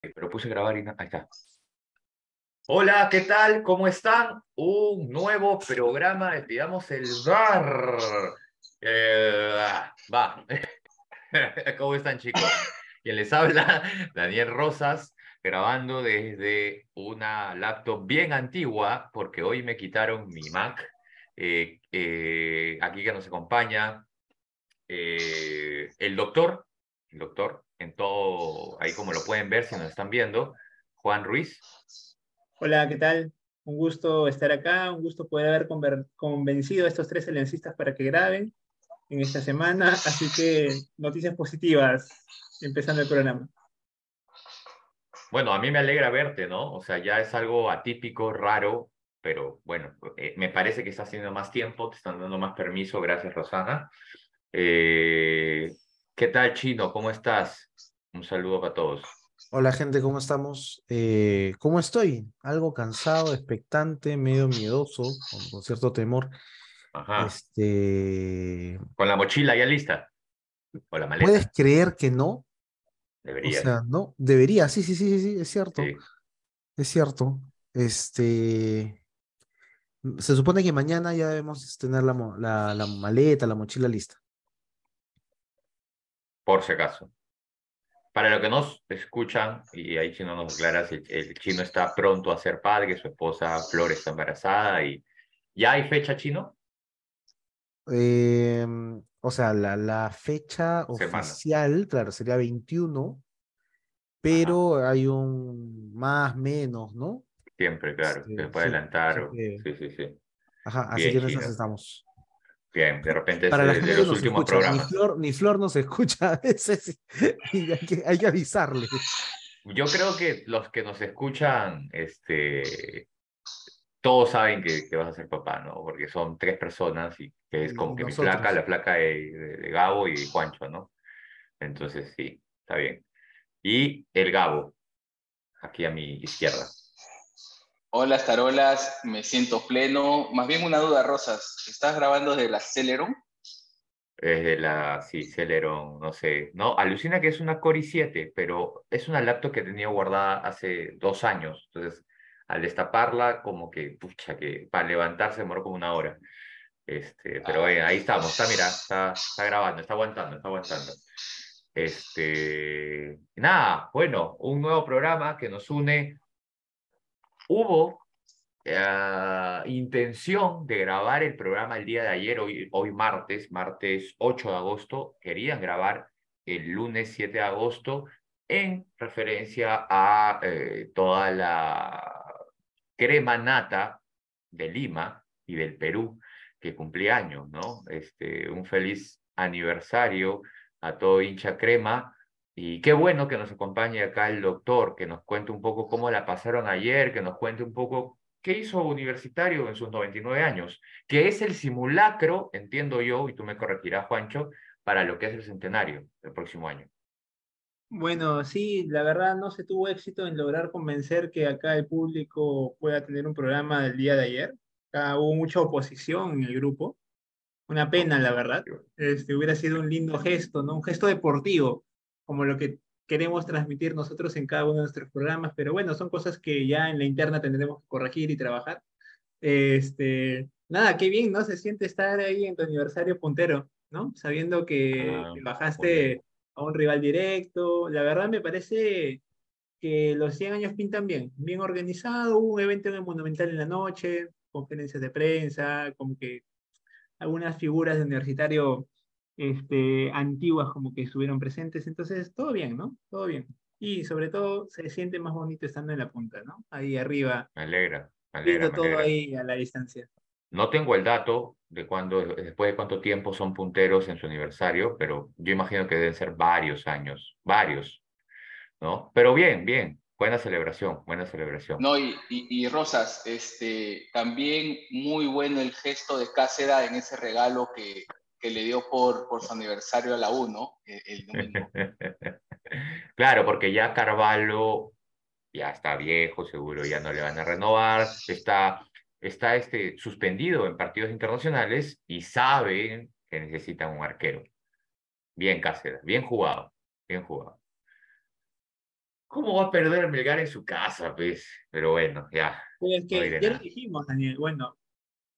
pero 0.00 0.30
puse 0.30 0.48
grabar 0.48 0.76
y 0.76 0.80
ahí 0.80 1.06
está. 1.06 1.28
Hola, 2.68 3.08
¿qué 3.10 3.22
tal? 3.22 3.62
¿Cómo 3.62 3.88
están? 3.88 4.40
Un 4.54 5.10
nuevo 5.10 5.58
programa 5.58 6.34
de 6.34 6.42
Pidamos 6.42 6.90
el 6.90 7.06
Bar. 7.26 7.98
Eh, 8.80 9.52
va. 10.12 10.44
¿Cómo 11.78 11.94
están, 11.94 12.18
chicos? 12.18 12.42
Quien 13.02 13.16
les 13.16 13.32
habla, 13.32 13.82
Daniel 14.14 14.48
Rosas, 14.48 15.14
grabando 15.42 16.02
desde 16.02 16.86
una 16.94 17.54
laptop 17.54 18.06
bien 18.06 18.32
antigua, 18.32 19.10
porque 19.12 19.42
hoy 19.42 19.62
me 19.62 19.76
quitaron 19.76 20.28
mi 20.28 20.42
Mac. 20.50 20.88
Eh, 21.36 21.80
eh, 21.90 22.78
aquí 22.80 23.02
que 23.02 23.12
nos 23.12 23.26
acompaña 23.26 24.04
el 24.86 26.16
doctor, 26.16 26.66
el 27.10 27.18
doctor 27.18 27.64
en 27.78 27.94
todo, 27.94 28.80
ahí 28.80 28.92
como 28.92 29.12
lo 29.12 29.24
pueden 29.24 29.48
ver 29.50 29.64
si 29.64 29.76
nos 29.76 29.88
están 29.88 30.10
viendo, 30.10 30.54
Juan 30.96 31.24
Ruiz. 31.24 31.60
Hola, 32.60 32.88
¿qué 32.88 32.96
tal? 32.96 33.32
Un 33.64 33.76
gusto 33.76 34.26
estar 34.26 34.50
acá, 34.50 34.92
un 34.92 35.02
gusto 35.02 35.28
poder 35.28 35.48
haber 35.48 35.68
convencido 36.16 36.86
a 36.86 36.88
estos 36.88 37.08
tres 37.08 37.28
aliancistas 37.28 37.74
para 37.76 37.94
que 37.94 38.04
graben 38.04 38.54
en 39.10 39.20
esta 39.20 39.40
semana, 39.40 39.92
así 39.92 40.26
que 40.34 40.68
noticias 40.96 41.34
positivas 41.36 42.08
empezando 42.60 43.02
el 43.02 43.08
programa. 43.08 43.48
Bueno, 45.30 45.52
a 45.52 45.58
mí 45.58 45.70
me 45.70 45.78
alegra 45.78 46.10
verte, 46.10 46.46
¿no? 46.46 46.72
O 46.72 46.82
sea, 46.82 46.98
ya 46.98 47.20
es 47.20 47.34
algo 47.34 47.70
atípico, 47.70 48.32
raro, 48.32 48.90
pero 49.20 49.60
bueno, 49.64 49.94
eh, 50.16 50.34
me 50.36 50.48
parece 50.48 50.82
que 50.82 50.90
está 50.90 51.02
haciendo 51.02 51.30
más 51.30 51.50
tiempo, 51.52 51.90
te 51.90 51.96
están 51.96 52.18
dando 52.18 52.38
más 52.38 52.54
permiso, 52.54 53.00
gracias 53.00 53.34
Rosana. 53.34 53.90
Eh, 54.52 55.70
¿Qué 56.18 56.26
tal, 56.26 56.52
Chino? 56.52 56.92
¿Cómo 56.92 57.12
estás? 57.12 57.70
Un 58.12 58.24
saludo 58.24 58.60
para 58.60 58.74
todos. 58.74 59.02
Hola, 59.52 59.70
gente, 59.70 60.02
¿cómo 60.02 60.18
estamos? 60.18 60.82
Eh, 60.88 61.54
¿Cómo 61.60 61.78
estoy? 61.78 62.26
Algo 62.42 62.74
cansado, 62.74 63.32
expectante, 63.32 64.16
medio 64.16 64.48
miedoso, 64.48 65.04
con, 65.52 65.62
cierto 65.62 65.92
temor. 65.92 66.28
Ajá. 66.92 67.24
Este... 67.24 68.80
¿Con 68.96 69.06
la 69.06 69.14
mochila 69.14 69.54
ya 69.54 69.64
lista? 69.64 70.08
¿O 70.88 70.98
la 70.98 71.06
maleta? 71.06 71.30
¿Puedes 71.30 71.48
creer 71.54 71.94
que 71.94 72.10
no? 72.10 72.44
Debería. 73.22 73.60
O 73.60 73.62
sea, 73.62 73.82
no, 73.86 74.16
debería, 74.18 74.68
sí, 74.68 74.82
sí, 74.82 74.96
sí, 74.96 75.20
sí, 75.20 75.38
es 75.38 75.48
cierto. 75.48 75.84
Es 76.76 76.88
cierto. 76.88 77.38
Este. 77.72 79.04
Se 80.18 80.34
supone 80.34 80.64
que 80.64 80.72
mañana 80.72 81.14
ya 81.14 81.28
debemos 81.28 81.78
tener 81.78 82.02
la, 82.02 82.34
la, 82.38 82.74
la 82.74 82.86
maleta, 82.86 83.46
la 83.46 83.54
mochila 83.54 83.86
lista 83.86 84.20
por 86.48 86.62
si 86.62 86.72
acaso. 86.72 87.12
Para 88.10 88.30
los 88.30 88.40
que 88.40 88.48
nos 88.48 88.82
escuchan, 88.88 89.64
y 89.74 89.98
ahí 89.98 90.14
Chino 90.14 90.34
nos 90.34 90.54
aclara, 90.54 90.88
el, 90.88 91.04
el, 91.06 91.34
chino 91.34 91.60
está 91.60 91.94
pronto 91.94 92.32
a 92.32 92.38
ser 92.38 92.62
padre, 92.62 92.96
su 92.96 93.08
esposa 93.08 93.58
Flor 93.70 93.92
está 93.92 94.12
embarazada 94.12 94.82
y 94.82 95.04
¿ya 95.54 95.72
hay 95.72 95.90
fecha 95.90 96.16
chino? 96.16 96.56
Em, 97.86 98.98
o 99.20 99.30
sea, 99.30 99.52
la, 99.52 99.76
la 99.76 100.08
fecha 100.08 100.86
oficial, 100.88 101.86
claro, 101.86 102.12
sería 102.12 102.36
21, 102.36 103.22
pero 104.22 104.88
hay 104.88 105.06
un 105.06 105.92
más, 105.94 106.34
menos, 106.34 106.94
¿no? 106.94 107.24
Siempre, 107.58 107.94
claro, 107.94 108.20
este, 108.20 108.42
se 108.42 108.48
puede 108.48 108.68
adelantar. 108.68 109.28
sí, 109.34 109.74
sí, 109.74 109.90
sí. 109.90 110.18
Ajá, 110.64 110.88
así 110.92 111.12
que 111.12 111.18
en 111.18 111.28
estamos. 111.28 112.07
Bien, 112.72 113.00
de 113.02 113.12
repente 113.12 113.48
Para 113.48 113.72
es 113.72 113.84
de, 113.84 113.96
los 113.96 114.08
últimos 114.08 114.44
programas. 114.44 114.84
Ni 114.84 114.88
Flor, 114.90 115.18
ni 115.18 115.32
Flor 115.32 115.58
nos 115.58 115.74
escucha 115.76 116.32
a 116.32 116.36
veces 116.36 117.00
y 117.52 117.72
hay 117.72 117.78
que, 117.78 118.02
hay 118.06 118.18
que 118.18 118.26
avisarle. 118.26 118.86
Yo 119.64 119.86
creo 119.86 120.16
que 120.16 120.44
los 120.46 120.70
que 120.70 120.82
nos 120.82 121.00
escuchan, 121.00 121.88
este, 121.92 123.08
todos 124.00 124.30
saben 124.30 124.62
que, 124.62 124.88
que, 124.88 124.96
vas 124.96 125.08
a 125.08 125.12
ser 125.12 125.28
papá, 125.28 125.60
¿no? 125.60 125.74
Porque 125.74 126.08
son 126.08 126.38
tres 126.38 126.58
personas 126.58 127.18
y 127.20 127.32
que 127.50 127.64
es 127.66 127.74
como 127.74 127.96
que 127.96 128.04
mi 128.04 128.12
flaca, 128.12 128.52
la 128.52 128.62
flaca 128.62 128.94
de, 128.94 129.32
de, 129.32 129.70
Gabo 129.70 130.08
y 130.08 130.26
Juancho, 130.26 130.68
¿no? 130.68 130.92
Entonces, 131.60 132.14
sí, 132.16 132.40
está 132.60 132.76
bien. 132.76 133.04
Y 133.62 134.06
el 134.12 134.30
Gabo, 134.30 134.74
aquí 135.62 135.84
a 135.84 135.90
mi 135.90 136.14
izquierda. 136.14 136.66
Hola, 137.90 138.22
Tarolas, 138.22 139.00
me 139.04 139.22
siento 139.22 139.66
pleno. 139.66 140.28
Más 140.32 140.46
bien 140.46 140.62
una 140.62 140.76
duda, 140.76 141.02
Rosas. 141.02 141.64
¿Estás 141.68 141.96
grabando 141.96 142.36
desde 142.36 142.50
la 142.50 142.60
Celeron? 142.60 143.16
Desde 144.14 144.58
la, 144.58 145.00
sí, 145.00 145.24
Celeron, 145.24 145.98
no 145.98 146.12
sé. 146.12 146.50
No, 146.52 146.76
alucina 146.76 147.18
que 147.18 147.28
es 147.28 147.40
una 147.40 147.60
Core 147.60 147.80
i7, 147.80 148.32
pero 148.36 148.84
es 148.90 149.08
una 149.08 149.22
laptop 149.22 149.52
que 149.52 149.62
tenía 149.62 149.88
guardada 149.88 150.40
hace 150.40 150.90
dos 150.98 151.24
años. 151.24 151.70
Entonces, 151.72 152.04
al 152.48 152.60
destaparla, 152.60 153.40
como 153.40 153.70
que, 153.70 153.96
pucha, 153.98 154.36
que 154.36 154.68
para 154.70 154.86
levantarse 154.86 155.40
demoró 155.40 155.62
como 155.62 155.76
una 155.76 155.94
hora. 155.94 156.18
Este, 156.86 157.40
pero 157.40 157.64
ah. 157.64 157.68
ahí 157.68 157.98
estamos, 157.98 158.30
está, 158.30 158.46
mira, 158.48 158.68
está, 158.68 159.12
está 159.12 159.44
grabando, 159.46 159.80
está 159.80 159.94
aguantando, 159.94 160.36
está 160.36 160.48
aguantando. 160.48 160.92
Este, 161.74 163.18
nada, 163.36 163.88
bueno, 163.94 164.36
un 164.40 164.60
nuevo 164.60 164.84
programa 164.84 165.38
que 165.38 165.48
nos 165.48 165.70
une 165.70 166.18
hubo 167.48 168.06
eh, 168.64 169.62
intención 169.66 170.66
de 170.66 170.78
grabar 170.78 171.22
el 171.22 171.36
programa 171.36 171.78
el 171.78 171.84
día 171.84 172.02
de 172.02 172.08
ayer, 172.08 172.40
hoy, 172.40 172.68
hoy 172.72 172.92
martes, 172.92 173.50
martes 173.50 174.14
8 174.18 174.50
de 174.50 174.56
agosto, 174.56 175.16
querían 175.20 175.60
grabar 175.60 176.08
el 176.46 176.68
lunes 176.68 177.12
7 177.12 177.32
de 177.32 177.44
agosto 177.44 178.04
en 178.46 178.86
referencia 178.96 179.86
a 179.88 180.40
eh, 180.42 180.90
toda 180.94 181.30
la 181.30 182.34
crema 182.96 183.36
nata 183.38 184.00
de 184.50 184.68
Lima 184.68 185.24
y 185.46 185.56
del 185.56 185.76
Perú 185.76 186.18
que 186.60 186.74
cumplía 186.74 187.16
años, 187.16 187.48
¿no? 187.50 187.84
Este, 187.88 188.50
un 188.50 188.64
feliz 188.64 189.20
aniversario 189.36 190.42
a 190.80 190.98
todo 190.98 191.22
hincha 191.22 191.56
crema 191.56 192.14
y 192.60 192.80
qué 192.80 192.92
bueno 192.92 193.28
que 193.28 193.38
nos 193.38 193.52
acompañe 193.52 194.02
acá 194.02 194.28
el 194.28 194.42
doctor, 194.42 194.96
que 194.96 195.06
nos 195.06 195.22
cuente 195.22 195.52
un 195.52 195.62
poco 195.62 195.86
cómo 195.86 196.10
la 196.10 196.26
pasaron 196.26 196.66
ayer, 196.66 197.12
que 197.12 197.22
nos 197.22 197.38
cuente 197.38 197.62
un 197.62 197.72
poco 197.72 198.18
qué 198.42 198.58
hizo 198.58 198.82
Universitario 198.82 199.68
en 199.68 199.76
sus 199.76 199.92
99 199.92 200.42
años, 200.42 200.80
que 201.06 201.28
es 201.28 201.40
el 201.40 201.54
simulacro, 201.54 202.50
entiendo 202.52 203.00
yo, 203.00 203.28
y 203.28 203.34
tú 203.34 203.44
me 203.44 203.56
corregirás, 203.56 204.06
Juancho, 204.06 204.50
para 204.82 205.04
lo 205.04 205.20
que 205.20 205.26
es 205.26 205.34
el 205.34 205.44
centenario 205.44 206.08
del 206.20 206.32
próximo 206.32 206.68
año. 206.68 206.88
Bueno, 207.90 208.44
sí, 208.44 208.88
la 208.88 209.04
verdad 209.04 209.36
no 209.36 209.52
se 209.52 209.62
tuvo 209.62 209.86
éxito 209.86 210.26
en 210.26 210.36
lograr 210.36 210.72
convencer 210.72 211.30
que 211.30 211.46
acá 211.46 211.76
el 211.76 211.86
público 211.86 212.74
pueda 212.80 213.06
tener 213.06 213.28
un 213.28 213.34
programa 213.34 213.84
del 213.84 213.96
día 213.96 214.16
de 214.16 214.24
ayer. 214.24 214.54
Acá 214.92 215.16
hubo 215.16 215.32
mucha 215.36 215.60
oposición 215.60 216.32
en 216.32 216.42
el 216.42 216.56
grupo. 216.56 216.96
Una 217.68 217.88
pena, 217.88 218.18
la 218.18 218.32
verdad. 218.32 218.64
Este, 218.96 219.36
hubiera 219.36 219.54
sido 219.54 219.78
un 219.78 219.88
lindo 219.88 220.18
gesto, 220.18 220.64
¿no? 220.64 220.74
Un 220.74 220.82
gesto 220.82 221.06
deportivo 221.06 221.84
como 222.28 222.44
lo 222.44 222.58
que 222.58 222.78
queremos 223.06 223.46
transmitir 223.46 223.94
nosotros 223.94 224.36
en 224.36 224.46
cada 224.46 224.64
uno 224.64 224.74
de 224.74 224.80
nuestros 224.80 225.10
programas, 225.10 225.54
pero 225.56 225.72
bueno, 225.72 225.94
son 225.94 226.10
cosas 226.10 226.38
que 226.38 226.66
ya 226.66 226.90
en 226.90 226.98
la 226.98 227.06
interna 227.06 227.40
tendremos 227.40 227.78
que 227.78 227.88
corregir 227.88 228.30
y 228.30 228.36
trabajar. 228.36 228.82
Este, 229.40 230.46
nada, 230.68 230.98
qué 230.98 231.08
bien, 231.08 231.32
¿no? 231.32 231.42
Se 231.42 231.56
siente 231.56 231.86
estar 231.86 232.20
ahí 232.20 232.44
en 232.44 232.54
tu 232.54 232.64
aniversario 232.64 233.18
puntero, 233.18 233.70
¿no? 233.90 234.12
Sabiendo 234.14 234.66
que, 234.66 235.10
ah, 235.10 235.32
bajaste 235.42 236.22
a 236.54 236.62
un 236.62 236.74
rival 236.74 237.00
directo. 237.00 237.88
La 237.88 238.02
verdad 238.02 238.28
me 238.28 238.42
parece 238.42 239.22
que 239.80 240.14
los 240.14 240.36
100 240.36 240.52
años 240.52 240.74
pintan 240.74 241.06
bien, 241.06 241.32
bien 241.36 241.62
organizado, 241.62 242.36
hubo 242.36 242.56
un 242.56 242.60
evento 242.60 242.90
en 242.90 242.96
el 242.96 243.04
Monumental 243.04 243.48
en 243.48 243.56
la 243.56 243.64
noche, 243.64 244.28
conferencias 244.52 245.00
de 245.00 245.08
prensa, 245.08 245.94
como 245.96 246.14
que 246.18 246.42
algunas 247.20 247.56
figuras 247.56 247.96
de 247.96 248.02
universitario 248.02 248.86
este, 249.38 250.10
antiguas 250.12 250.68
como 250.70 250.92
que 250.92 251.02
estuvieron 251.02 251.38
presentes. 251.38 251.86
Entonces, 251.86 252.34
todo 252.34 252.52
bien, 252.52 252.76
¿no? 252.76 252.96
Todo 253.08 253.26
bien. 253.26 253.46
Y 253.78 254.04
sobre 254.04 254.28
todo 254.28 254.66
se 254.68 254.90
siente 254.90 255.20
más 255.20 255.32
bonito 255.32 255.64
estando 255.64 255.92
en 255.92 256.00
la 256.00 256.10
punta, 256.10 256.42
¿no? 256.44 256.64
Ahí 256.70 256.96
arriba. 256.96 257.48
Me 257.54 257.62
alegra. 257.62 258.10
Me 258.32 258.40
alegra 258.40 258.70
todo 258.70 258.98
ahí 258.98 259.34
a 259.36 259.44
la 259.44 259.54
distancia. 259.54 260.08
No 260.50 260.68
tengo 260.68 260.94
el 260.96 261.04
dato 261.04 261.56
de 261.68 261.86
cuándo, 261.86 262.24
después 262.34 262.72
de 262.72 262.76
cuánto 262.76 263.00
tiempo 263.00 263.32
son 263.32 263.54
punteros 263.54 264.08
en 264.08 264.18
su 264.18 264.26
aniversario, 264.26 264.96
pero 264.98 265.30
yo 265.36 265.52
imagino 265.52 265.86
que 265.86 265.94
deben 265.94 266.14
ser 266.14 266.32
varios 266.32 266.86
años, 266.86 267.36
varios, 267.44 268.02
¿no? 268.80 269.12
Pero 269.14 269.34
bien, 269.34 269.66
bien, 269.66 270.00
buena 270.18 270.38
celebración, 270.38 271.04
buena 271.06 271.26
celebración. 271.26 271.78
No, 271.80 271.98
y, 271.98 272.16
y, 272.30 272.66
Rosas, 272.68 273.26
este, 273.26 274.08
también 274.12 274.78
muy 274.90 275.26
bueno 275.26 275.60
el 275.60 275.72
gesto 275.72 276.18
de 276.18 276.26
Cáceres 276.34 276.90
en 276.90 276.96
ese 276.96 277.16
regalo 277.16 277.68
que, 277.76 278.06
que 278.38 278.50
le 278.50 278.62
dio 278.62 278.84
por, 278.90 279.28
por 279.28 279.42
su 279.42 279.52
aniversario 279.52 280.14
a 280.14 280.18
la 280.18 280.30
1 280.30 280.78
eh, 280.86 281.02
el, 281.06 281.26
domingo. 281.26 281.70
claro, 283.16 283.44
porque 283.44 283.72
ya 283.72 283.92
Carvalho 283.92 284.92
ya 285.52 285.70
está 285.70 285.96
viejo, 285.96 286.44
seguro 286.44 286.84
ya 286.84 287.00
no 287.00 287.12
le 287.12 287.22
van 287.22 287.38
a 287.38 287.44
renovar, 287.44 288.06
está, 288.28 288.86
está 289.20 289.56
este, 289.56 289.98
suspendido 289.98 290.66
en 290.66 290.76
partidos 290.76 291.10
internacionales 291.10 292.00
y 292.06 292.22
saben 292.22 293.12
que 293.28 293.40
necesitan 293.40 293.96
un 293.96 294.04
arquero. 294.04 294.44
Bien 295.36 295.60
Cáceres, 295.60 296.02
bien 296.02 296.22
jugado, 296.22 296.72
bien 297.08 297.22
jugado. 297.24 297.60
¿Cómo 299.28 299.56
va 299.56 299.66
a 299.66 299.70
perder 299.70 300.08
Melgar 300.08 300.40
en 300.40 300.46
su 300.46 300.64
casa, 300.64 301.14
pues? 301.14 301.46
Pero 301.70 301.92
bueno, 301.92 302.28
ya. 302.32 302.62
Pues 302.78 303.04
que 303.06 303.38
ya 303.40 303.50
lo 303.50 303.58
dijimos, 303.58 304.06
Daniel. 304.06 304.38
Bueno, 304.38 304.78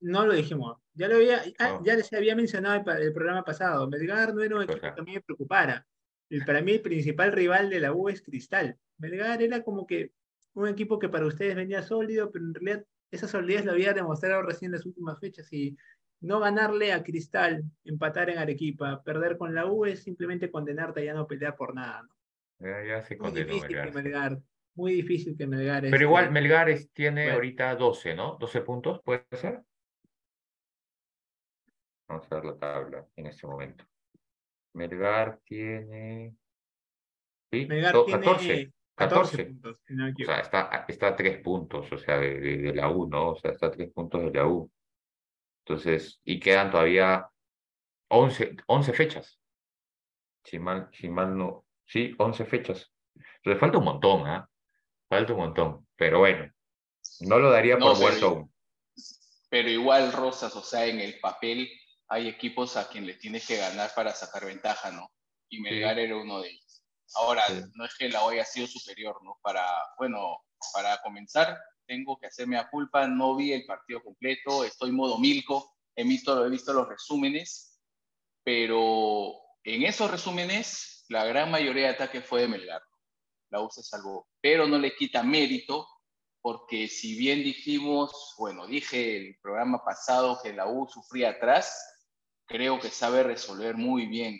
no 0.01 0.25
lo 0.25 0.33
dijimos. 0.33 0.77
Ya 0.93 1.07
lo 1.07 1.15
había, 1.15 1.41
ah, 1.59 1.79
ya 1.83 1.95
les 1.95 2.11
había 2.11 2.35
mencionado 2.35 2.83
el, 2.85 3.01
el, 3.03 3.13
programa 3.13 3.43
pasado. 3.43 3.89
Melgar 3.89 4.33
no 4.33 4.41
era 4.43 4.55
un 4.55 4.63
equipo 4.63 4.81
que 4.81 5.01
a 5.01 5.03
mí 5.03 5.13
me 5.13 5.21
preocupara. 5.21 5.87
El, 6.29 6.43
para 6.45 6.61
mí 6.61 6.73
el 6.73 6.81
principal 6.81 7.31
rival 7.31 7.69
de 7.69 7.79
la 7.79 7.93
U 7.93 8.09
es 8.09 8.21
Cristal. 8.21 8.77
Melgar 8.97 9.41
era 9.41 9.63
como 9.63 9.87
que 9.87 10.11
un 10.53 10.67
equipo 10.67 10.99
que 10.99 11.09
para 11.09 11.25
ustedes 11.25 11.55
venía 11.55 11.81
sólido, 11.81 12.31
pero 12.31 12.45
en 12.45 12.53
realidad 12.53 12.85
esa 13.11 13.27
solidez 13.27 13.65
lo 13.65 13.71
había 13.71 13.93
demostrado 13.93 14.41
recién 14.41 14.69
en 14.69 14.77
las 14.77 14.85
últimas 14.85 15.19
fechas 15.19 15.51
y 15.53 15.77
no 16.21 16.39
ganarle 16.39 16.93
a 16.93 17.03
Cristal, 17.03 17.63
empatar 17.83 18.29
en 18.29 18.37
Arequipa, 18.37 19.01
perder 19.03 19.37
con 19.37 19.53
la 19.55 19.65
U 19.65 19.85
es 19.85 20.03
simplemente 20.03 20.51
condenarte 20.51 21.01
a 21.01 21.05
ya 21.05 21.13
no 21.13 21.27
pelear 21.27 21.55
por 21.55 21.73
nada. 21.73 22.07
Ya, 22.59 23.01
se 23.01 23.17
muy 23.17 23.31
difícil 23.31 23.61
Melgar. 23.61 23.87
Que 23.87 23.93
Melgar. 23.93 24.39
Muy 24.75 24.93
difícil 24.93 25.35
que 25.35 25.47
Melgar. 25.47 25.81
Pero 25.81 26.03
igual 26.03 26.31
Melgar 26.31 26.69
tiene 26.93 27.31
ahorita 27.31 27.75
12, 27.75 28.15
¿no? 28.15 28.37
12 28.39 28.61
puntos, 28.61 29.01
¿puede 29.03 29.25
ser? 29.31 29.61
Vamos 32.11 32.29
a 32.29 32.35
ver 32.35 32.45
la 32.45 32.57
tabla 32.57 33.07
en 33.15 33.27
este 33.27 33.47
momento. 33.47 33.85
Melgar 34.73 35.39
tiene. 35.45 36.35
¿Sí? 37.49 37.65
Melgar 37.65 37.93
14. 37.93 38.73
14. 38.95 39.45
puntos, 39.45 39.77
o 39.77 40.25
sea, 40.25 40.39
está, 40.41 40.85
está 40.89 41.07
a 41.07 41.15
3 41.15 41.41
puntos, 41.41 41.91
o 41.91 41.97
sea, 41.97 42.17
de, 42.17 42.37
de, 42.37 42.75
la 42.75 42.89
U, 42.89 43.07
¿no? 43.07 43.29
O 43.29 43.35
sea, 43.37 43.51
está 43.51 43.67
a 43.67 43.71
3 43.71 43.93
puntos 43.93 44.23
de 44.23 44.31
la 44.31 44.45
U. 44.45 44.69
Entonces, 45.65 46.19
y 46.25 46.37
quedan 46.37 46.69
todavía 46.69 47.29
11, 48.09 48.57
11 48.67 48.93
fechas. 48.93 49.39
Si 50.43 50.59
mal, 50.59 50.89
si 50.91 51.07
mal 51.07 51.37
no. 51.37 51.65
Sí, 51.85 52.13
11 52.17 52.43
fechas. 52.43 52.93
Entonces, 53.37 53.59
falta 53.59 53.77
un 53.77 53.85
montón, 53.85 54.27
¿ah? 54.27 54.49
Falta 55.07 55.31
un 55.31 55.39
montón. 55.39 55.87
Pero 55.95 56.19
bueno, 56.19 56.51
no 57.21 57.39
lo 57.39 57.49
daría 57.49 57.77
por 57.77 57.97
muerto 57.97 58.27
aún. 58.27 58.53
Pero 59.49 59.69
igual, 59.69 60.11
Rosas, 60.11 60.53
o 60.57 60.61
sea, 60.61 60.85
en 60.85 60.99
el 60.99 61.17
papel 61.19 61.69
hay 62.11 62.27
equipos 62.27 62.75
a 62.75 62.89
quien 62.89 63.07
le 63.07 63.13
tienes 63.13 63.47
que 63.47 63.55
ganar 63.55 63.93
para 63.95 64.13
sacar 64.13 64.45
ventaja, 64.45 64.91
¿no? 64.91 65.09
Y 65.47 65.61
Melgar 65.61 65.97
era 65.97 66.17
uno 66.17 66.41
de 66.41 66.49
ellos. 66.49 66.83
Ahora, 67.15 67.41
no 67.73 67.85
es 67.85 67.95
que 67.95 68.09
la 68.09 68.23
hoy 68.23 68.35
haya 68.35 68.45
sido 68.45 68.67
superior, 68.67 69.17
¿no? 69.23 69.39
Para, 69.41 69.65
bueno, 69.97 70.43
para 70.73 71.01
comenzar, 71.01 71.57
tengo 71.87 72.17
que 72.19 72.27
hacerme 72.27 72.57
a 72.57 72.69
culpa, 72.69 73.07
no 73.07 73.37
vi 73.37 73.53
el 73.53 73.65
partido 73.65 74.03
completo, 74.03 74.65
estoy 74.65 74.91
modo 74.91 75.19
Milko, 75.19 75.73
he 75.95 76.03
visto, 76.03 76.45
he 76.45 76.49
visto 76.49 76.73
los 76.73 76.89
resúmenes, 76.89 77.79
pero 78.43 79.33
en 79.63 79.83
esos 79.83 80.11
resúmenes 80.11 81.05
la 81.07 81.23
gran 81.23 81.49
mayoría 81.49 81.83
de 81.83 81.93
ataques 81.93 82.25
fue 82.25 82.41
de 82.41 82.49
Melgar. 82.49 82.81
La 83.51 83.61
U 83.61 83.69
se 83.71 83.83
salvó, 83.83 84.27
pero 84.41 84.67
no 84.67 84.77
le 84.77 84.95
quita 84.95 85.23
mérito 85.23 85.87
porque 86.41 86.89
si 86.89 87.17
bien 87.17 87.41
dijimos, 87.41 88.35
bueno, 88.37 88.67
dije 88.67 89.15
el 89.15 89.37
programa 89.41 89.81
pasado 89.85 90.41
que 90.43 90.51
la 90.51 90.67
U 90.67 90.89
sufría 90.89 91.29
atrás, 91.29 91.90
creo 92.51 92.79
que 92.79 92.89
sabe 92.89 93.23
resolver 93.23 93.75
muy 93.77 94.05
bien, 94.05 94.39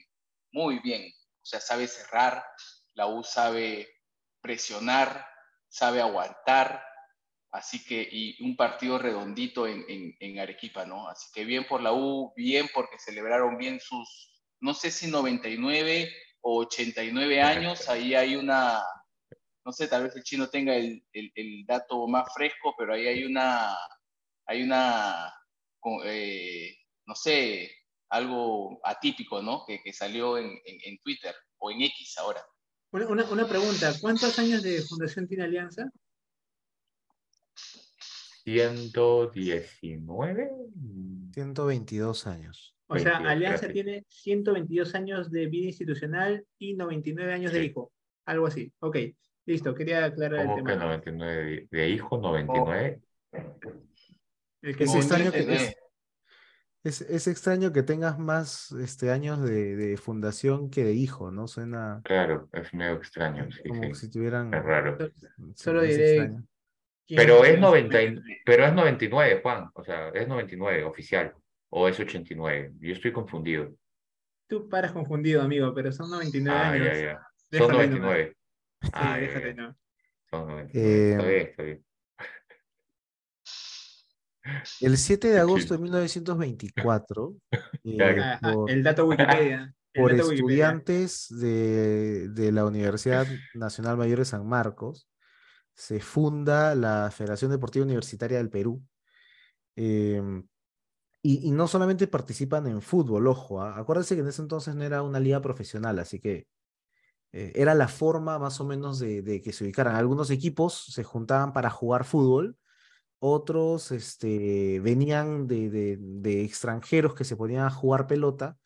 muy 0.51 0.79
bien. 0.79 1.11
O 1.41 1.45
sea, 1.45 1.59
sabe 1.59 1.87
cerrar, 1.87 2.43
la 2.93 3.07
U 3.07 3.23
sabe 3.23 3.87
presionar, 4.41 5.25
sabe 5.69 6.01
aguantar. 6.01 6.83
Así 7.51 7.83
que, 7.83 8.07
y 8.09 8.41
un 8.43 8.55
partido 8.55 8.97
redondito 8.97 9.67
en, 9.67 9.83
en, 9.87 10.39
Arequipa, 10.39 10.85
¿no? 10.85 11.07
Así 11.09 11.29
que 11.33 11.43
bien 11.43 11.65
por 11.67 11.81
la 11.81 11.93
U, 11.93 12.31
bien 12.35 12.69
porque 12.73 12.97
celebraron 12.97 13.57
bien 13.57 13.79
sus, 13.79 14.41
no 14.61 14.73
sé 14.73 14.89
si 14.89 15.07
99 15.07 16.13
o 16.41 16.59
89 16.59 17.41
años, 17.41 17.89
ahí 17.89 18.15
hay 18.15 18.35
una, 18.37 18.81
no 19.65 19.71
sé, 19.73 19.89
tal 19.89 20.03
vez 20.03 20.15
el 20.15 20.23
chino 20.23 20.49
tenga 20.49 20.75
el, 20.75 21.03
el, 21.11 21.65
dato 21.65 22.07
más 22.07 22.33
fresco, 22.33 22.73
pero 22.77 22.93
ahí 22.93 23.07
hay 23.07 23.25
una, 23.25 23.77
hay 24.45 24.63
una, 24.63 25.33
eh, 26.05 26.77
no 27.05 27.15
sé, 27.15 27.69
algo 28.11 28.79
atípico, 28.83 29.41
¿no? 29.41 29.65
Que, 29.65 29.81
que 29.81 29.91
salió 29.93 30.37
en, 30.37 30.59
en, 30.65 30.99
Twitter 30.99 31.33
o 31.57 31.71
en 31.71 31.81
X 31.81 32.19
ahora. 32.19 32.45
Una, 32.91 33.25
una, 33.25 33.47
pregunta, 33.47 33.91
¿cuántos 34.01 34.37
años 34.37 34.61
de 34.61 34.81
fundación 34.81 35.27
tiene 35.27 35.45
Alianza? 35.45 35.89
119. 38.43 40.51
122 41.33 42.27
años. 42.27 42.75
O 42.87 42.99
sea, 42.99 43.19
Alianza 43.19 43.69
tiene 43.69 44.03
122 44.09 44.93
años 44.95 45.31
de 45.31 45.47
vida 45.47 45.67
institucional 45.67 46.45
y 46.59 46.73
99 46.73 47.33
años 47.33 47.53
de 47.53 47.63
hijo. 47.63 47.93
Algo 48.25 48.47
así. 48.47 48.73
Ok, 48.79 48.97
listo, 49.45 49.73
quería 49.73 50.03
aclarar 50.03 50.41
el 50.41 50.55
tema. 50.55 50.71
que 50.71 50.75
99 50.75 51.69
de, 51.71 51.89
hijo, 51.89 52.17
99? 52.17 52.99
El 54.63 54.75
que 54.75 54.83
es 54.83 54.95
extraño 54.95 55.31
que, 55.31 55.39
es, 55.39 55.75
es, 56.83 57.27
extraño 57.27 57.71
que 57.71 57.83
tengas 57.83 58.17
más 58.17 58.71
este, 58.71 59.11
años 59.11 59.41
de, 59.41 59.75
de, 59.75 59.97
fundación 59.97 60.69
que 60.69 60.83
de 60.83 60.93
hijo, 60.93 61.31
¿no? 61.31 61.47
Suena. 61.47 62.01
Claro, 62.03 62.49
es 62.53 62.73
medio 62.73 62.93
extraño. 62.93 63.47
como 63.67 63.93
si 63.93 64.09
tuvieran. 64.09 64.53
Es 64.53 64.63
raro. 64.63 64.97
Solo 65.55 65.81
diré. 65.83 66.31
Pero 67.07 67.43
es, 67.43 67.59
90, 67.59 67.97
pero 68.45 68.65
es 68.65 68.73
99, 68.73 69.39
Juan. 69.43 69.69
O 69.73 69.83
sea, 69.83 70.09
es 70.09 70.27
99 70.27 70.83
oficial. 70.83 71.33
O 71.69 71.87
es 71.87 71.99
89. 71.99 72.73
Yo 72.79 72.93
estoy 72.93 73.11
confundido. 73.11 73.73
Tú 74.47 74.67
paras 74.67 74.91
confundido, 74.91 75.41
amigo, 75.41 75.73
pero 75.73 75.91
son 75.91 76.09
99 76.09 76.59
ah, 76.59 76.71
años. 76.71 76.87
Ya, 76.87 77.21
ya. 77.49 77.57
Son 77.57 77.71
99. 77.71 78.35
Sí, 78.81 78.89
ah, 78.93 79.17
déjate, 79.17 79.53
no. 79.53 79.75
Son 80.29 80.47
99. 80.47 80.71
Eh, 80.73 81.11
está 81.11 81.27
bien, 81.27 81.41
está 81.47 81.63
bien. 81.63 81.85
El 84.79 84.97
7 84.97 85.29
de 85.29 85.39
agosto 85.39 85.73
de 85.73 85.79
1924, 85.81 87.35
eh, 87.83 88.39
el 88.67 88.83
dato 88.83 89.05
Wikipedia. 89.05 89.73
por 89.93 90.13
estudiantes 90.13 91.27
De, 91.29 92.29
de, 92.29 92.51
la 92.51 92.65
Universidad 92.65 93.27
Nacional 93.53 93.97
Mayor 93.97 94.19
de 94.19 94.25
San 94.25 94.47
Marcos, 94.47 95.07
se 95.73 95.99
funda 95.99 96.75
la 96.75 97.11
Federación 97.11 97.51
Deportiva 97.51 97.85
Universitaria 97.85 98.37
del 98.37 98.49
Perú. 98.49 98.81
Em, 99.75 100.47
y, 101.21 101.47
y, 101.47 101.51
no 101.51 101.67
solamente 101.67 102.07
participan 102.07 102.67
en 102.67 102.81
fútbol, 102.81 103.27
ojo, 103.27 103.61
¿ah? 103.61 103.77
acuérdense 103.77 104.15
que 104.15 104.21
en 104.21 104.27
ese 104.27 104.41
entonces 104.41 104.75
no 104.75 104.83
era 104.83 105.03
una 105.03 105.19
liga 105.19 105.41
profesional, 105.41 105.99
así 105.99 106.19
que 106.19 106.47
eh, 107.31 107.51
era 107.55 107.75
la 107.75 107.87
forma 107.87 108.39
más 108.39 108.59
o 108.59 108.65
menos 108.65 108.99
de, 108.99 109.21
de, 109.21 109.41
que 109.41 109.53
se 109.53 109.63
ubicaran. 109.63 109.95
Algunos 109.95 110.29
equipos 110.31 110.85
se 110.93 111.03
juntaban 111.03 111.53
para 111.53 111.69
jugar 111.69 112.05
fútbol 112.05 112.57
otros 113.23 113.91
este, 113.91 114.79
venían 114.79 115.47
de, 115.47 115.69
de, 115.99 116.43
extranjeros 116.43 117.13
que 117.13 117.23
se 117.23 117.35
ponían 117.35 117.65
a 117.65 117.69
jugar 117.69 118.07
pelota, 118.07 118.57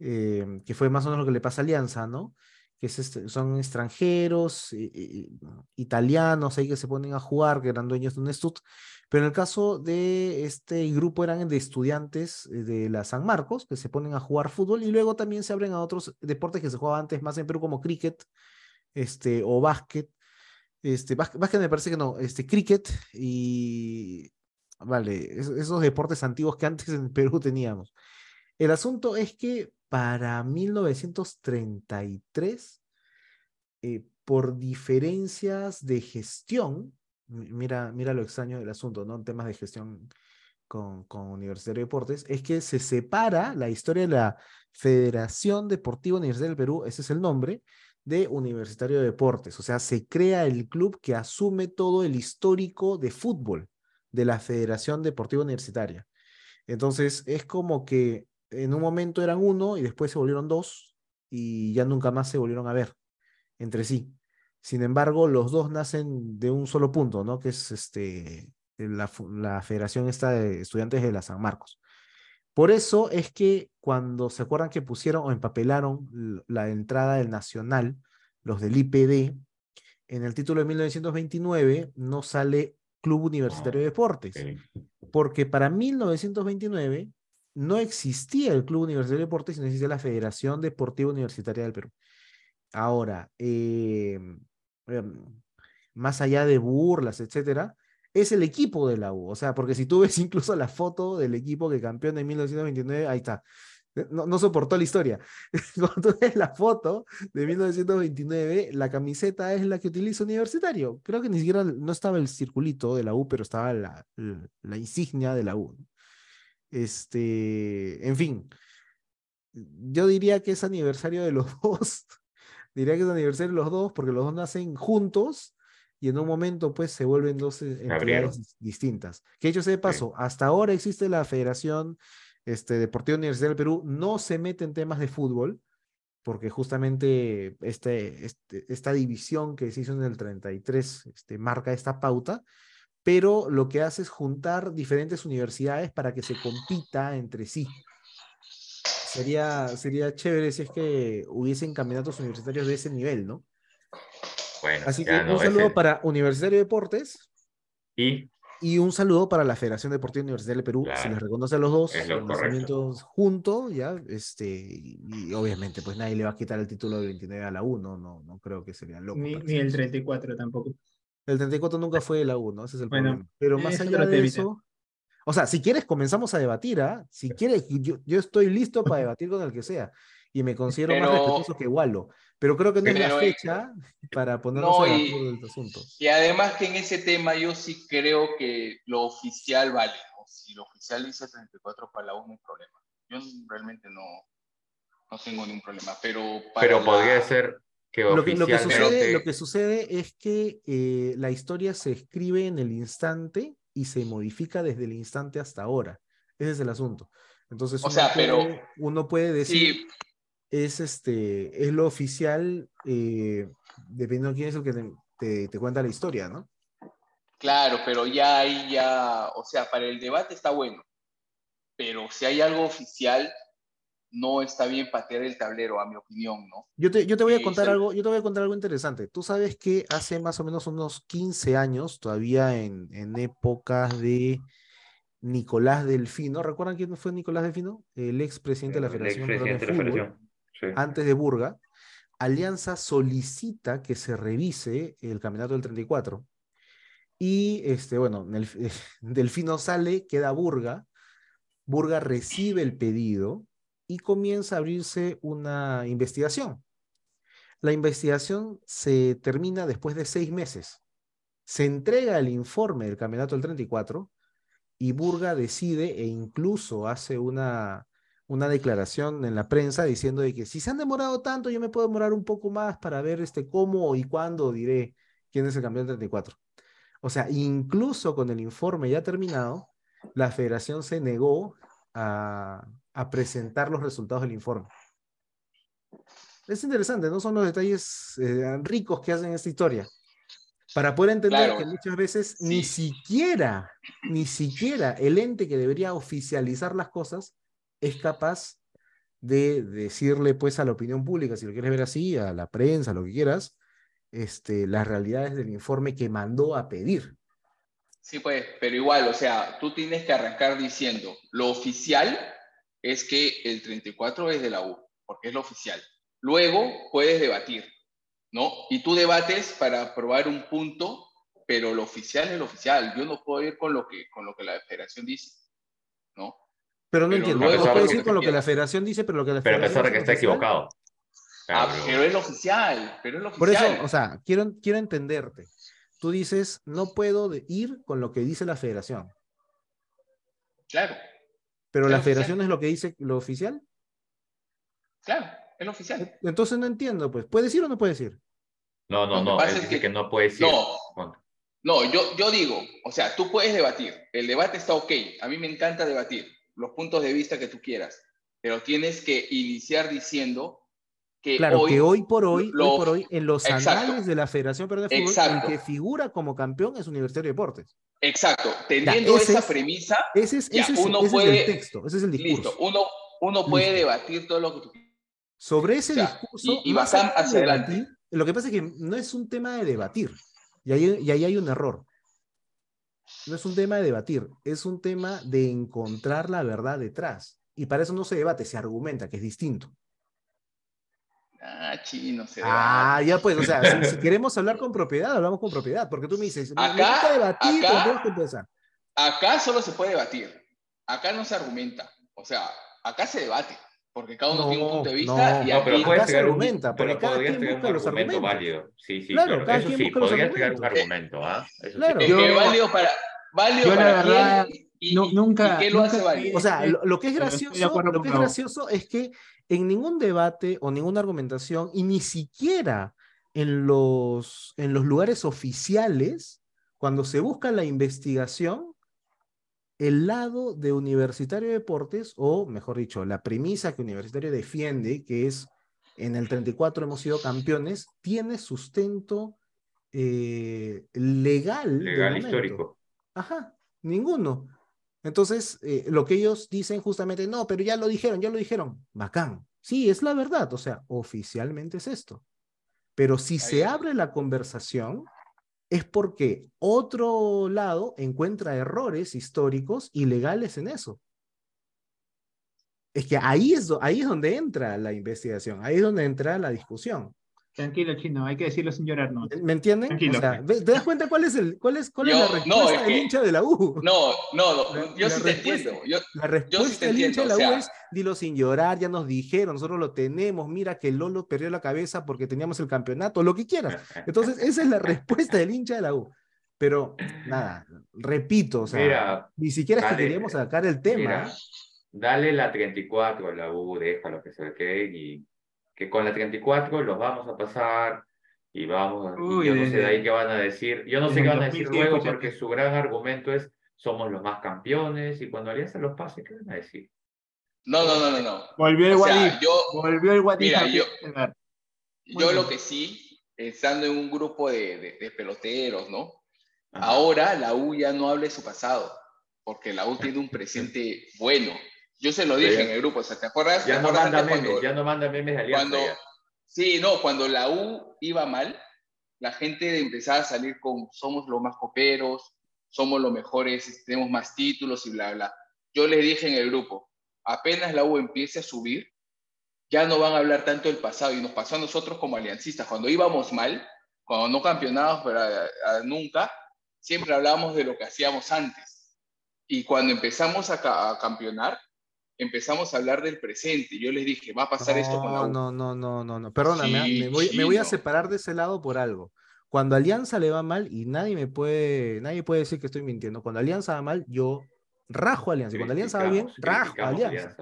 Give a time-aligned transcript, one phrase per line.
[0.00, 2.34] eh, que fue más o menos lo que le pasa a Alianza, ¿no?
[2.80, 5.28] Que este, son extranjeros, eh, eh,
[5.76, 8.58] italianos ahí que se ponen a jugar, que eran dueños de un estut.
[9.08, 13.76] Pero en el caso de este grupo eran de estudiantes de la San Marcos, que
[13.76, 16.76] se ponen a jugar fútbol y luego también se abren a otros deportes que se
[16.76, 18.20] jugaban antes más en Perú como cricket
[18.94, 20.10] este, o básquet
[20.82, 24.32] este, básquet me parece que no, este, cricket y,
[24.80, 27.94] vale, esos deportes antiguos que antes en Perú teníamos.
[28.58, 32.82] El asunto es que para 1933,
[33.82, 36.96] eh, por diferencias de gestión,
[37.26, 39.16] mira, mira lo extraño del asunto, ¿no?
[39.16, 40.08] En temas de gestión
[40.66, 44.36] con, con Universitario de Deportes, es que se separa la historia de la
[44.72, 47.62] Federación Deportiva Universitaria del Perú, ese es el nombre,
[48.04, 49.58] de Universitario de Deportes.
[49.58, 53.68] O sea, se crea el club que asume todo el histórico de fútbol
[54.10, 56.06] de la Federación Deportiva Universitaria.
[56.66, 60.96] Entonces, es como que en un momento eran uno y después se volvieron dos
[61.30, 62.92] y ya nunca más se volvieron a ver
[63.58, 64.12] entre sí.
[64.60, 67.38] Sin embargo, los dos nacen de un solo punto, ¿no?
[67.38, 69.08] Que es este, la,
[69.62, 71.80] Federación esta de Estudiantes de la San Marcos.
[72.54, 77.96] Por eso es que cuando se acuerdan que pusieron o empapelaron la entrada del Nacional,
[78.42, 79.34] los del IPD,
[80.08, 84.34] en el título de 1929 no sale Club Universitario de Deportes,
[85.10, 87.08] porque para 1929
[87.54, 91.90] no existía el Club Universitario de Deportes, sino existía la Federación Deportiva Universitaria del Perú.
[92.72, 94.40] Ahora, em,
[95.94, 97.74] más allá de burlas, etcétera,
[98.14, 99.28] es el equipo de la U.
[99.30, 103.06] O sea, porque si tú ves incluso la foto del equipo que campeón en 1929,
[103.06, 103.42] ahí está.
[104.10, 105.18] No, soportó la historia.
[105.74, 107.04] Cuando tú ves la foto
[107.34, 111.00] de 1929, la camiseta es la que utiliza Universitario.
[111.02, 114.06] Creo que ni siquiera no estaba el circulito de la U, pero estaba la,
[114.62, 115.76] la, insignia de la U.
[116.70, 118.48] Este, en fin,
[119.52, 122.06] yo diría que es aniversario de los dos.
[122.74, 125.54] diría que es aniversario de los dos porque los dos nacen juntos
[126.02, 129.22] y en un momento pues se vuelven dos eh, entidades distintas.
[129.38, 131.96] Que hecho sea de paso, hasta ahora existe la Federación
[132.44, 135.60] este, Deportiva Universidad del Perú, no se mete en temas de fútbol,
[136.24, 142.00] porque justamente este, este, esta división que se hizo en el 33 este, marca esta
[142.00, 142.42] pauta,
[143.04, 147.68] pero lo que hace es juntar diferentes universidades para que se compita entre sí.
[149.06, 153.44] Sería, sería chévere si es que hubiesen campeonatos universitarios de ese nivel, ¿no?
[154.86, 157.30] Así que un saludo para Universitario de Deportes.
[157.96, 158.30] Y
[158.62, 160.86] y un saludo para la Federación Deportiva Universitaria del Perú.
[160.94, 161.92] Se les reconoce a los dos
[162.68, 167.08] los juntos, ya, este, y, obviamente, pues nadie le va a quitar el título del
[167.08, 169.18] 29 a la 1, no, no creo que sería loco.
[169.18, 170.72] Ni, ni el 34 tampoco.
[171.26, 173.26] El 34 nunca fue de la 1, ese es el problema.
[173.36, 174.62] Pero más allá de eso,
[175.26, 177.04] o sea, si quieres comenzamos a debatir, ¿ah?
[177.10, 179.90] Si quieres, yo, yo estoy listo para debatir con el que sea
[180.32, 182.08] y me considero más respetuoso que Walo.
[182.38, 183.72] Pero creo que no es la fecha
[184.10, 185.80] para ponernos no, y, del asunto.
[185.98, 189.92] Y además que en ese tema yo sí creo que lo oficial vale.
[190.26, 192.78] Si lo oficial dice 34 para la 1, no hay problema.
[193.08, 194.02] Yo realmente no,
[195.10, 195.92] no tengo ningún problema.
[196.02, 197.60] Pero, pero podría ser
[197.92, 201.92] que lo que, lo que, sucede, lo que sucede es que eh, la historia se
[201.92, 206.00] escribe en el instante y se modifica desde el instante hasta ahora.
[206.38, 207.10] Ese es el asunto.
[207.50, 208.48] Entonces, o sea, pero,
[208.78, 209.86] uno puede decir,
[210.52, 213.50] es, este, es lo oficial, eh,
[213.88, 214.72] dependiendo de quién es el que
[215.18, 216.46] te, te, cuenta la historia, ¿no?
[217.38, 220.84] Claro, pero ya ahí ya, o sea, para el debate está bueno,
[221.74, 223.32] pero si hay algo oficial,
[224.10, 226.68] no está bien patear el tablero, a mi opinión, ¿no?
[226.76, 229.08] Yo te, yo te voy a contar algo, yo te voy a contar algo interesante.
[229.08, 234.38] Tú sabes que hace más o menos unos 15 años, todavía en, en épocas de
[235.22, 237.86] Nicolás Delfino, ¿recuerdan quién fue Nicolás Delfino?
[237.94, 239.26] El ex presidente de la Federación.
[239.26, 240.31] de, la Federación
[240.76, 241.58] antes de Burga,
[242.18, 246.24] Alianza solicita que se revise el campeonato del 34.
[247.18, 248.48] Y este, bueno, el,
[249.00, 250.86] Delfino sale, queda Burga.
[251.66, 253.44] Burga recibe el pedido
[253.86, 256.62] y comienza a abrirse una investigación.
[257.60, 260.82] La investigación se termina después de seis meses.
[261.44, 264.10] Se entrega el informe del campeonato del 34
[264.78, 267.86] y Burga decide e incluso hace una,
[268.32, 271.68] una declaración en la prensa diciendo de que si se han demorado tanto, yo me
[271.68, 274.96] puedo demorar un poco más para ver este cómo y cuándo diré
[275.30, 276.34] quién es el campeón 34.
[277.02, 279.68] O sea, incluso con el informe ya terminado,
[280.14, 281.56] la federación se negó
[281.92, 282.66] a,
[283.10, 284.66] presentar los resultados del informe.
[286.48, 287.20] Es interesante, ¿no?
[287.20, 289.86] Son los detalles eh, ricos que hacen esta historia.
[290.74, 293.70] Para poder entender que muchas veces ni siquiera,
[294.08, 297.34] ni siquiera el ente que debería oficializar las cosas
[297.82, 298.58] es capaz
[299.20, 302.94] de decirle pues a la opinión pública, si lo quieres ver así, a la prensa,
[302.94, 303.58] lo que quieras,
[304.10, 307.16] este, las realidades del informe que mandó a pedir.
[308.00, 312.18] Sí, pues, pero igual, o sea, tú tienes que arrancar diciendo, lo oficial
[312.82, 315.80] es que el 34 es de la U, porque es lo oficial.
[316.20, 317.64] Luego puedes debatir,
[318.32, 318.52] ¿no?
[318.70, 321.08] Y tú debates para probar un punto,
[321.46, 322.94] pero lo oficial es lo oficial.
[322.96, 325.30] Yo no puedo ir con lo que, con lo que la federación dice,
[326.16, 326.41] ¿no?
[326.92, 327.50] Pero no entiendo.
[327.50, 329.66] No puedo decir con lo que la federación dice, pero lo que la federación Pero
[329.66, 330.68] a pesar de que está equivocado.
[331.48, 335.48] Ah, pero es lo oficial, pero es lo Por eso, o sea, quiero, quiero entenderte.
[335.98, 339.10] Tú dices, no puedo ir con lo que dice la federación.
[340.68, 340.94] Claro.
[341.70, 343.62] Pero la federación es lo que dice lo oficial.
[345.02, 345.26] Claro,
[345.58, 346.18] es lo oficial.
[346.20, 347.24] Entonces no entiendo, pues.
[347.24, 348.18] ¿Puede decir o no puede decir?
[348.90, 349.42] No, no, no.
[349.42, 350.46] Es que, que, no puede decir.
[350.46, 351.14] No,
[351.62, 353.94] no yo, yo digo, o sea, tú puedes debatir.
[354.12, 354.92] El debate está ok.
[355.22, 358.00] A mí me encanta debatir los puntos de vista que tú quieras,
[358.40, 360.60] pero tienes que iniciar diciendo
[361.22, 364.26] que claro, hoy, que hoy por hoy, hoy por hoy, en los anales de la
[364.26, 367.76] Federación Peruana de Fútbol, el que figura como campeón es Universitario de Deportes.
[368.00, 372.50] Exacto, teniendo esa premisa, ese es, uno puede, el texto, ese es el discurso.
[372.50, 372.84] Listo, uno,
[373.20, 374.72] uno puede debatir todo lo que tú
[375.36, 377.86] Sobre ese discurso, y, y hacia adelante.
[378.10, 380.10] lo que pasa es que no es un tema de debatir,
[380.64, 381.86] y ahí, y ahí hay un error.
[383.26, 387.38] No es un tema de debatir, es un tema de encontrar la verdad detrás.
[387.54, 389.72] Y para eso no se debate, se argumenta, que es distinto.
[391.44, 395.50] Ah, chino, se Ah, ya pues, o sea, si, queremos hablar con propiedad, hablamos con
[395.50, 398.48] propiedad, porque tú me dices, acá, debatir, acá,
[398.94, 400.32] acá solo se puede debatir,
[400.86, 402.48] acá no se argumenta, o sea,
[402.84, 403.58] acá se debate,
[403.92, 406.98] porque cada uno tiene un punto de vista y no, pero acá se argumenta, pero
[406.98, 408.22] cada quien busca los argumentos.
[408.22, 408.70] Válido.
[408.76, 411.46] Sí, sí, claro, cada eso quien sí, busca podría los un argumento, ¿ah?
[411.74, 412.00] claro.
[412.00, 412.90] Es que válido para,
[413.32, 416.38] válido yo para la verdad, y, nunca, ¿y qué lo hace válido?
[416.38, 419.10] O sea, lo, que es gracioso, lo que es gracioso es que
[419.48, 422.94] en ningún debate o ninguna argumentación, y ni siquiera
[423.34, 426.42] en los, en los lugares oficiales,
[426.78, 428.71] cuando se busca la investigación,
[429.82, 435.26] el lado de Universitario de Deportes, o mejor dicho, la premisa que Universitario defiende, que
[435.26, 435.46] es
[435.96, 439.36] en el 34 hemos sido campeones, tiene sustento
[439.92, 441.82] eh, legal.
[441.82, 442.78] Legal histórico.
[443.14, 444.46] Ajá, ninguno.
[445.02, 448.86] Entonces, eh, lo que ellos dicen justamente, no, pero ya lo dijeron, ya lo dijeron,
[448.92, 449.46] bacán.
[449.60, 452.22] Sí, es la verdad, o sea, oficialmente es esto.
[452.94, 455.04] Pero si se abre la conversación,
[455.72, 461.00] es porque otro lado encuentra errores históricos y legales en eso.
[462.92, 466.50] Es que ahí es, ahí es donde entra la investigación, ahí es donde entra la
[466.50, 467.14] discusión.
[467.54, 469.28] Tranquilo, chino, hay que decirlo sin llorar, ¿no?
[469.42, 469.92] ¿Me entienden?
[469.92, 472.96] O sea, ¿Te das cuenta cuál es, el, cuál es, cuál es la respuesta del
[472.96, 473.78] hincha de la U?
[473.82, 475.72] No, no, no yo sí te entiendo.
[476.14, 479.78] la respuesta del hincha de la U es, dilo sin llorar, ya nos dijeron, nosotros
[479.78, 483.82] lo tenemos, mira que Lolo perdió la cabeza porque teníamos el campeonato, lo que quieras.
[484.06, 486.10] Entonces, esa es la respuesta del hincha de la U.
[486.56, 491.30] Pero, nada, repito, o sea, ni siquiera es que queríamos sacar el tema.
[491.90, 495.26] dale la 34 a la U, déjalo que se queden y
[495.82, 498.04] que con la 34 los vamos a pasar
[498.52, 501.28] y vamos, yo no sé de ahí qué van a decir, yo no sé qué
[501.28, 505.50] van a decir luego porque su gran argumento es somos los más campeones y cuando
[505.50, 506.88] Alianza los pase, ¿qué van a decir?
[507.64, 508.44] No, no, no, no, no.
[508.56, 509.38] Volvió el Guadí.
[509.72, 510.46] Volvió el Guadí.
[510.46, 510.84] Mira, yo,
[512.04, 516.12] yo lo que sí, estando en un grupo de, de, peloteros, ¿no?
[516.72, 518.92] Ahora la U ya no habla de su pasado,
[519.42, 521.52] porque la U tiene un presente bueno.
[522.02, 523.64] Yo se lo dije en el grupo, o sea, ¿te acuerdas?
[523.64, 525.70] Ya, no, manda memes, ya no manda memes de alianza.
[525.70, 525.98] Cuando,
[526.48, 528.60] sí, no, cuando la U iba mal,
[529.20, 532.34] la gente empezaba a salir con somos los más coperos,
[532.70, 535.34] somos los mejores, tenemos más títulos y bla, bla.
[535.72, 536.90] Yo les dije en el grupo,
[537.24, 538.84] apenas la U empiece a subir,
[539.70, 542.66] ya no van a hablar tanto del pasado y nos pasó a nosotros como aliancistas.
[542.66, 543.64] Cuando íbamos mal,
[544.02, 545.20] cuando no campeonábamos, pero
[545.84, 546.32] nunca,
[546.80, 548.98] siempre hablábamos de lo que hacíamos antes.
[549.46, 551.60] Y cuando empezamos a, a campeonar,
[552.18, 553.78] empezamos a hablar del presente.
[553.78, 555.28] Yo les dije, va a pasar esto con la U.
[555.28, 556.32] No, no, no, no, no.
[556.32, 556.84] Perdóname, ¿ah?
[556.84, 559.12] me, voy, me voy a separar de ese lado por algo.
[559.48, 563.22] Cuando Alianza le va mal, y nadie me puede, nadie puede decir que estoy mintiendo,
[563.22, 564.40] cuando Alianza va mal, yo
[564.88, 565.56] rajo Alianza.
[565.56, 567.36] Y cuando Alianza va bien, rajo Alianza.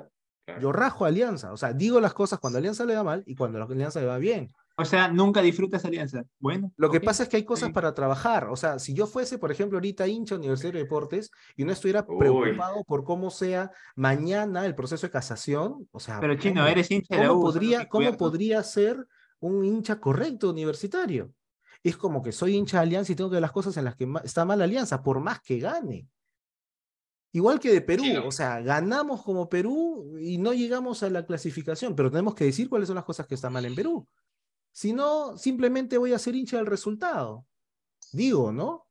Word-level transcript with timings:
Yo 0.60 0.72
rajo 0.72 1.04
Alianza. 1.04 1.52
O 1.52 1.56
sea, 1.56 1.72
digo 1.72 2.00
las 2.00 2.12
cosas 2.12 2.40
cuando 2.40 2.58
Alianza 2.58 2.84
le 2.84 2.96
va 2.96 3.04
mal 3.04 3.22
y 3.26 3.36
cuando 3.36 3.62
Alianza 3.62 4.00
le 4.00 4.06
va 4.06 4.18
bien. 4.18 4.52
O 4.80 4.84
sea, 4.84 5.08
nunca 5.08 5.42
disfrutas 5.42 5.84
alianza. 5.84 6.24
Bueno. 6.38 6.72
Lo 6.76 6.90
que 6.90 7.00
pasa 7.00 7.22
es 7.22 7.28
que 7.28 7.36
hay 7.36 7.44
cosas 7.44 7.70
para 7.70 7.94
trabajar. 7.94 8.48
O 8.48 8.56
sea, 8.56 8.78
si 8.78 8.94
yo 8.94 9.06
fuese, 9.06 9.38
por 9.38 9.52
ejemplo, 9.52 9.78
ahorita 9.78 10.06
hincha 10.06 10.36
Universitario 10.36 10.78
de 10.78 10.84
Deportes 10.84 11.30
y 11.56 11.64
no 11.64 11.72
estuviera 11.72 12.06
preocupado 12.06 12.82
por 12.84 13.04
cómo 13.04 13.30
sea 13.30 13.70
mañana 13.94 14.64
el 14.66 14.74
proceso 14.74 15.06
de 15.06 15.10
casación, 15.10 15.88
o 15.92 16.00
sea. 16.00 16.20
Pero 16.20 16.34
chino, 16.36 16.66
eres 16.66 16.90
hincha 16.90 17.16
de 17.16 17.24
la 17.24 17.32
U, 17.32 17.40
podría, 17.40 17.88
¿Cómo 17.88 18.16
podría 18.16 18.62
ser 18.62 19.06
un 19.40 19.64
hincha 19.64 20.00
correcto 20.00 20.50
universitario? 20.50 21.32
Es 21.82 21.96
como 21.96 22.22
que 22.22 22.32
soy 22.32 22.56
hincha 22.56 22.78
de 22.78 22.82
Alianza 22.82 23.12
y 23.12 23.14
tengo 23.16 23.30
que 23.30 23.34
ver 23.36 23.42
las 23.42 23.52
cosas 23.52 23.76
en 23.76 23.84
las 23.84 23.96
que 23.96 24.08
está 24.24 24.44
mal 24.44 24.60
Alianza, 24.60 25.02
por 25.02 25.20
más 25.20 25.40
que 25.40 25.58
gane. 25.58 26.08
Igual 27.32 27.60
que 27.60 27.72
de 27.72 27.80
Perú, 27.80 28.04
o 28.26 28.32
sea, 28.32 28.60
ganamos 28.60 29.22
como 29.22 29.48
Perú 29.48 30.16
y 30.20 30.38
no 30.38 30.52
llegamos 30.52 31.04
a 31.04 31.10
la 31.10 31.24
clasificación, 31.24 31.94
pero 31.94 32.10
tenemos 32.10 32.34
que 32.34 32.44
decir 32.44 32.68
cuáles 32.68 32.88
son 32.88 32.96
las 32.96 33.04
cosas 33.04 33.26
que 33.26 33.36
están 33.36 33.52
mal 33.52 33.64
en 33.64 33.74
Perú. 33.76 34.06
Si 34.72 34.92
no, 34.92 35.36
simplemente 35.36 35.98
voy 35.98 36.12
a 36.12 36.18
ser 36.18 36.34
hincha 36.34 36.56
del 36.58 36.66
resultado. 36.66 37.46
Digo, 38.12 38.52
¿no? 38.52 38.88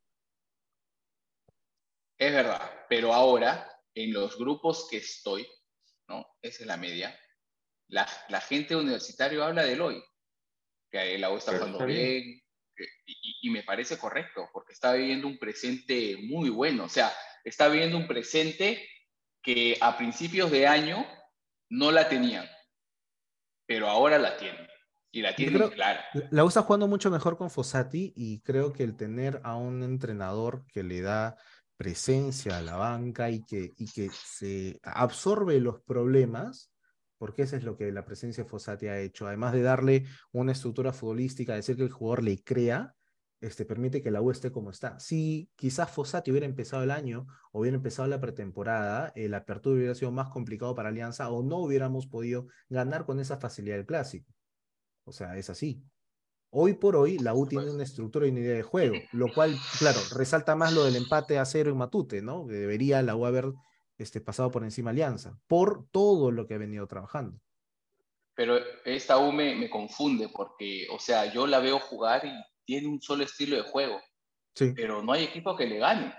Es 2.18 2.34
verdad, 2.34 2.86
pero 2.90 3.14
ahora, 3.14 3.72
en 3.94 4.14
los 4.14 4.38
grupos 4.38 4.88
que 4.90 4.98
estoy, 4.98 5.48
¿no? 6.08 6.26
Esa 6.42 6.64
es 6.64 6.68
la 6.68 6.78
media, 6.78 7.18
la, 7.88 8.06
gente 8.42 8.76
universitaria 8.76 9.46
habla 9.46 9.64
del 9.64 9.82
hoy, 9.82 10.04
que 10.92 11.18
la 11.18 11.32
U 11.32 11.38
está 11.38 11.58
jugando 11.58 11.86
bien, 11.86 12.42
y, 13.06 13.38
y, 13.42 13.50
me 13.50 13.64
parece 13.64 13.98
correcto, 13.98 14.50
porque 14.54 14.74
está 14.74 14.94
viviendo 14.94 15.28
un 15.28 15.40
presente 15.40 16.18
muy 16.18 16.50
bueno, 16.50 16.86
o 16.86 16.90
sea, 16.90 17.12
está 17.44 17.68
viviendo 17.68 17.98
un 17.98 18.08
presente 18.08 18.88
que 19.42 19.78
a 19.82 19.98
principios 19.98 20.52
de 20.52 20.68
año 20.68 21.06
no 21.70 21.92
la 21.92 22.08
tenían, 22.10 22.50
pero 23.66 23.88
ahora 23.88 24.18
la 24.18 24.38
tienen. 24.38 24.69
Y 25.12 25.22
la 25.22 25.36
tiene 25.36 25.70
clara. 25.72 26.02
La 26.30 26.44
usa 26.44 26.62
jugando 26.62 26.88
mucho 26.88 27.10
mejor 27.10 27.38
con 27.38 27.50
Fossati 27.50 28.14
y 28.16 28.42
creo 28.42 28.74
que 28.74 28.84
el 28.84 28.96
tener 28.96 29.42
a 29.44 29.56
un 29.56 29.84
entrenador 29.84 30.66
que 30.68 30.84
le 30.84 31.02
da 31.02 31.36
presencia 31.78 32.58
a 32.58 32.62
la 32.62 32.76
banca 32.76 33.30
y 33.30 33.44
que, 33.44 33.72
y 33.78 33.90
que 33.92 34.10
se 34.12 34.80
absorbe 34.84 35.60
los 35.60 35.82
problemas, 35.82 36.72
porque 37.18 37.44
eso 37.44 37.56
es 37.56 37.64
lo 37.64 37.78
que 37.78 37.92
la 37.92 38.06
presencia 38.06 38.44
de 38.44 38.50
Fossati 38.50 38.88
ha 38.88 39.00
hecho, 39.00 39.28
además 39.28 39.54
de 39.54 39.62
darle 39.62 40.06
una 40.32 40.52
estructura 40.52 40.94
futbolística, 40.94 41.56
decir 41.56 41.78
que 41.78 41.84
el 41.84 41.92
jugador 41.92 42.24
le 42.24 42.44
crea, 42.44 42.94
este, 43.42 43.66
permite 43.66 44.02
que 44.02 44.12
la 44.12 44.22
U 44.22 44.30
esté 44.30 44.52
como 44.52 44.70
está. 44.70 45.00
Si 45.00 45.50
quizás 45.56 45.90
Fossati 45.90 46.30
hubiera 46.32 46.46
empezado 46.46 46.84
el 46.84 46.92
año 46.92 47.26
o 47.52 47.62
hubiera 47.62 47.78
empezado 47.78 48.08
la 48.10 48.20
pretemporada, 48.20 49.12
el 49.16 49.34
apertura 49.34 49.78
hubiera 49.78 49.96
sido 49.96 50.12
más 50.12 50.30
complicado 50.30 50.76
para 50.76 50.90
Alianza 50.90 51.30
o 51.30 51.42
no 51.44 51.58
hubiéramos 51.58 52.08
podido 52.08 52.48
ganar 52.68 53.06
con 53.06 53.20
esa 53.20 53.38
facilidad 53.38 53.78
del 53.78 53.86
clásico. 53.86 54.30
O 55.10 55.12
sea, 55.12 55.36
es 55.38 55.50
así. 55.50 55.82
Hoy 56.52 56.74
por 56.74 56.96
hoy, 56.96 57.20
la 57.20 57.34
U 57.36 57.46
tiene 57.48 57.70
una 57.70 57.84
estructura 57.84 58.26
y 58.26 58.32
una 58.32 58.40
idea 58.40 58.56
de 58.56 58.64
juego, 58.64 58.96
lo 59.12 59.32
cual, 59.34 59.56
claro, 59.78 60.00
resalta 60.16 60.56
más 60.56 60.74
lo 60.74 60.84
del 60.84 60.96
empate 60.96 61.38
a 61.38 61.46
cero 61.46 61.70
en 61.72 61.78
Matute, 61.78 62.22
¿no? 62.22 62.46
Debería 62.48 63.02
la 63.04 63.16
U 63.16 63.26
haber 63.26 63.52
este, 63.98 64.20
pasado 64.22 64.50
por 64.50 64.64
encima 64.64 64.90
Alianza, 64.92 65.38
por 65.48 65.88
todo 65.92 66.32
lo 66.32 66.48
que 66.48 66.56
ha 66.56 66.58
venido 66.58 66.88
trabajando. 66.88 67.40
pero 68.34 68.58
esta 68.86 69.18
U 69.18 69.32
me, 69.34 69.54
me 69.56 69.70
confunde 69.70 70.30
porque, 70.30 70.88
o 70.92 70.98
sea, 71.00 71.32
yo 71.32 71.46
la 71.46 71.60
veo 71.60 71.78
jugar 71.80 72.26
y 72.26 72.32
tiene 72.66 72.88
un 72.88 73.02
solo 73.02 73.24
estilo 73.26 73.56
de 73.58 73.64
juego, 73.64 74.00
Sí. 74.56 74.74
pero 74.76 75.04
no 75.04 75.12
hay 75.14 75.26
equipo 75.26 75.56
que 75.56 75.66
le 75.68 75.78
gane. 75.78 76.14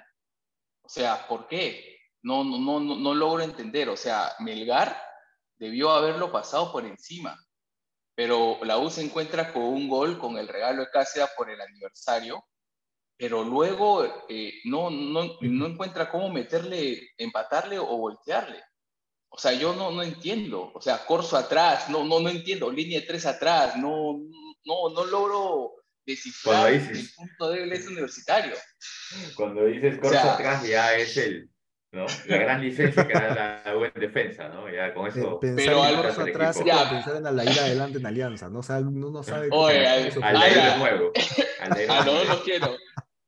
O 0.83 0.89
sea, 0.89 1.27
¿por 1.27 1.47
qué? 1.49 1.97
No, 2.23 2.45
no, 2.45 2.59
no, 2.59 2.79
no, 2.81 2.97
no 2.97 3.15
logro 3.15 3.43
entender. 3.43 3.89
O 3.89 3.97
sea, 3.97 4.33
Melgar 4.41 4.97
debió 5.59 5.91
haberlo 5.91 6.31
pasado 6.31 6.71
por 6.73 6.85
encima, 6.85 7.37
pero 8.21 8.59
la 8.65 8.77
U 8.77 8.91
se 8.91 9.01
encuentra 9.01 9.51
con 9.51 9.63
un 9.63 9.89
gol 9.89 10.19
con 10.19 10.37
el 10.37 10.47
regalo 10.47 10.83
de 10.83 10.91
Cáceres 10.91 11.31
por 11.35 11.49
el 11.49 11.59
aniversario, 11.59 12.45
pero 13.17 13.43
luego 13.43 14.05
eh, 14.29 14.61
no, 14.65 14.91
no, 14.91 15.39
no 15.41 15.67
encuentra 15.67 16.11
cómo 16.11 16.29
meterle, 16.31 17.13
empatarle 17.17 17.79
o 17.79 17.87
voltearle. 17.97 18.63
O 19.31 19.39
sea, 19.39 19.55
yo 19.55 19.75
no, 19.75 19.91
no 19.91 20.03
entiendo. 20.03 20.71
O 20.75 20.83
sea, 20.83 20.99
Corso 21.07 21.35
atrás, 21.35 21.89
no, 21.89 22.05
no, 22.05 22.21
no 22.21 22.29
entiendo. 22.29 22.71
Línea 22.71 23.01
de 23.01 23.07
tres 23.07 23.25
atrás, 23.25 23.79
no, 23.79 24.19
no, 24.67 24.91
no 24.95 25.05
logro 25.07 25.77
descifrar 26.05 26.57
Cuando 26.65 26.69
el 26.77 26.89
dices- 26.93 27.15
punto 27.17 27.49
débil 27.49 27.71
de 27.71 27.77
ese 27.77 27.89
universitario. 27.89 28.55
Cuando 29.35 29.65
dices 29.65 29.95
corto 29.99 30.11
sea- 30.11 30.35
atrás 30.35 30.69
ya 30.69 30.95
es 30.95 31.17
el, 31.17 31.49
¿no? 31.93 32.07
La 32.27 32.37
gran 32.37 32.61
licencia 32.61 33.07
que 33.07 33.13
da 33.15 33.63
la 33.65 33.77
U 33.77 33.85
en 33.85 33.93
defensa, 33.95 34.49
¿no? 34.49 34.71
Ya 34.71 34.95
con 34.95 35.07
eso. 35.09 35.41
Pensar 35.41 35.57
Pero 35.65 35.79
en 35.79 35.85
al- 35.97 36.03
Corso 36.03 36.21
al 36.23 36.29
atrás 36.29 36.57
equipo. 36.57 36.67
Ya. 36.77 36.91
pensar 36.91 37.17
en 37.17 37.23
la 37.37 37.45
ida 37.45 37.63
adelante 37.65 37.99
en 37.99 38.07
Alianza, 38.07 38.49
¿no? 38.49 38.61
O 38.61 38.63
sea, 38.63 38.79
uno 38.79 39.11
no 39.11 39.23
sabe 39.23 39.49
Oye, 39.51 39.87
al- 39.87 40.07
eso- 40.07 40.21
Al 40.23 40.35
de 40.41 40.77
nuevo. 40.79 41.13
Al 41.61 41.71
de 41.75 41.87
Ah, 41.89 42.05
no, 42.05 42.13
nuevo. 42.13 42.25
no 42.25 42.35
lo 42.37 42.43
quiero. 42.45 42.77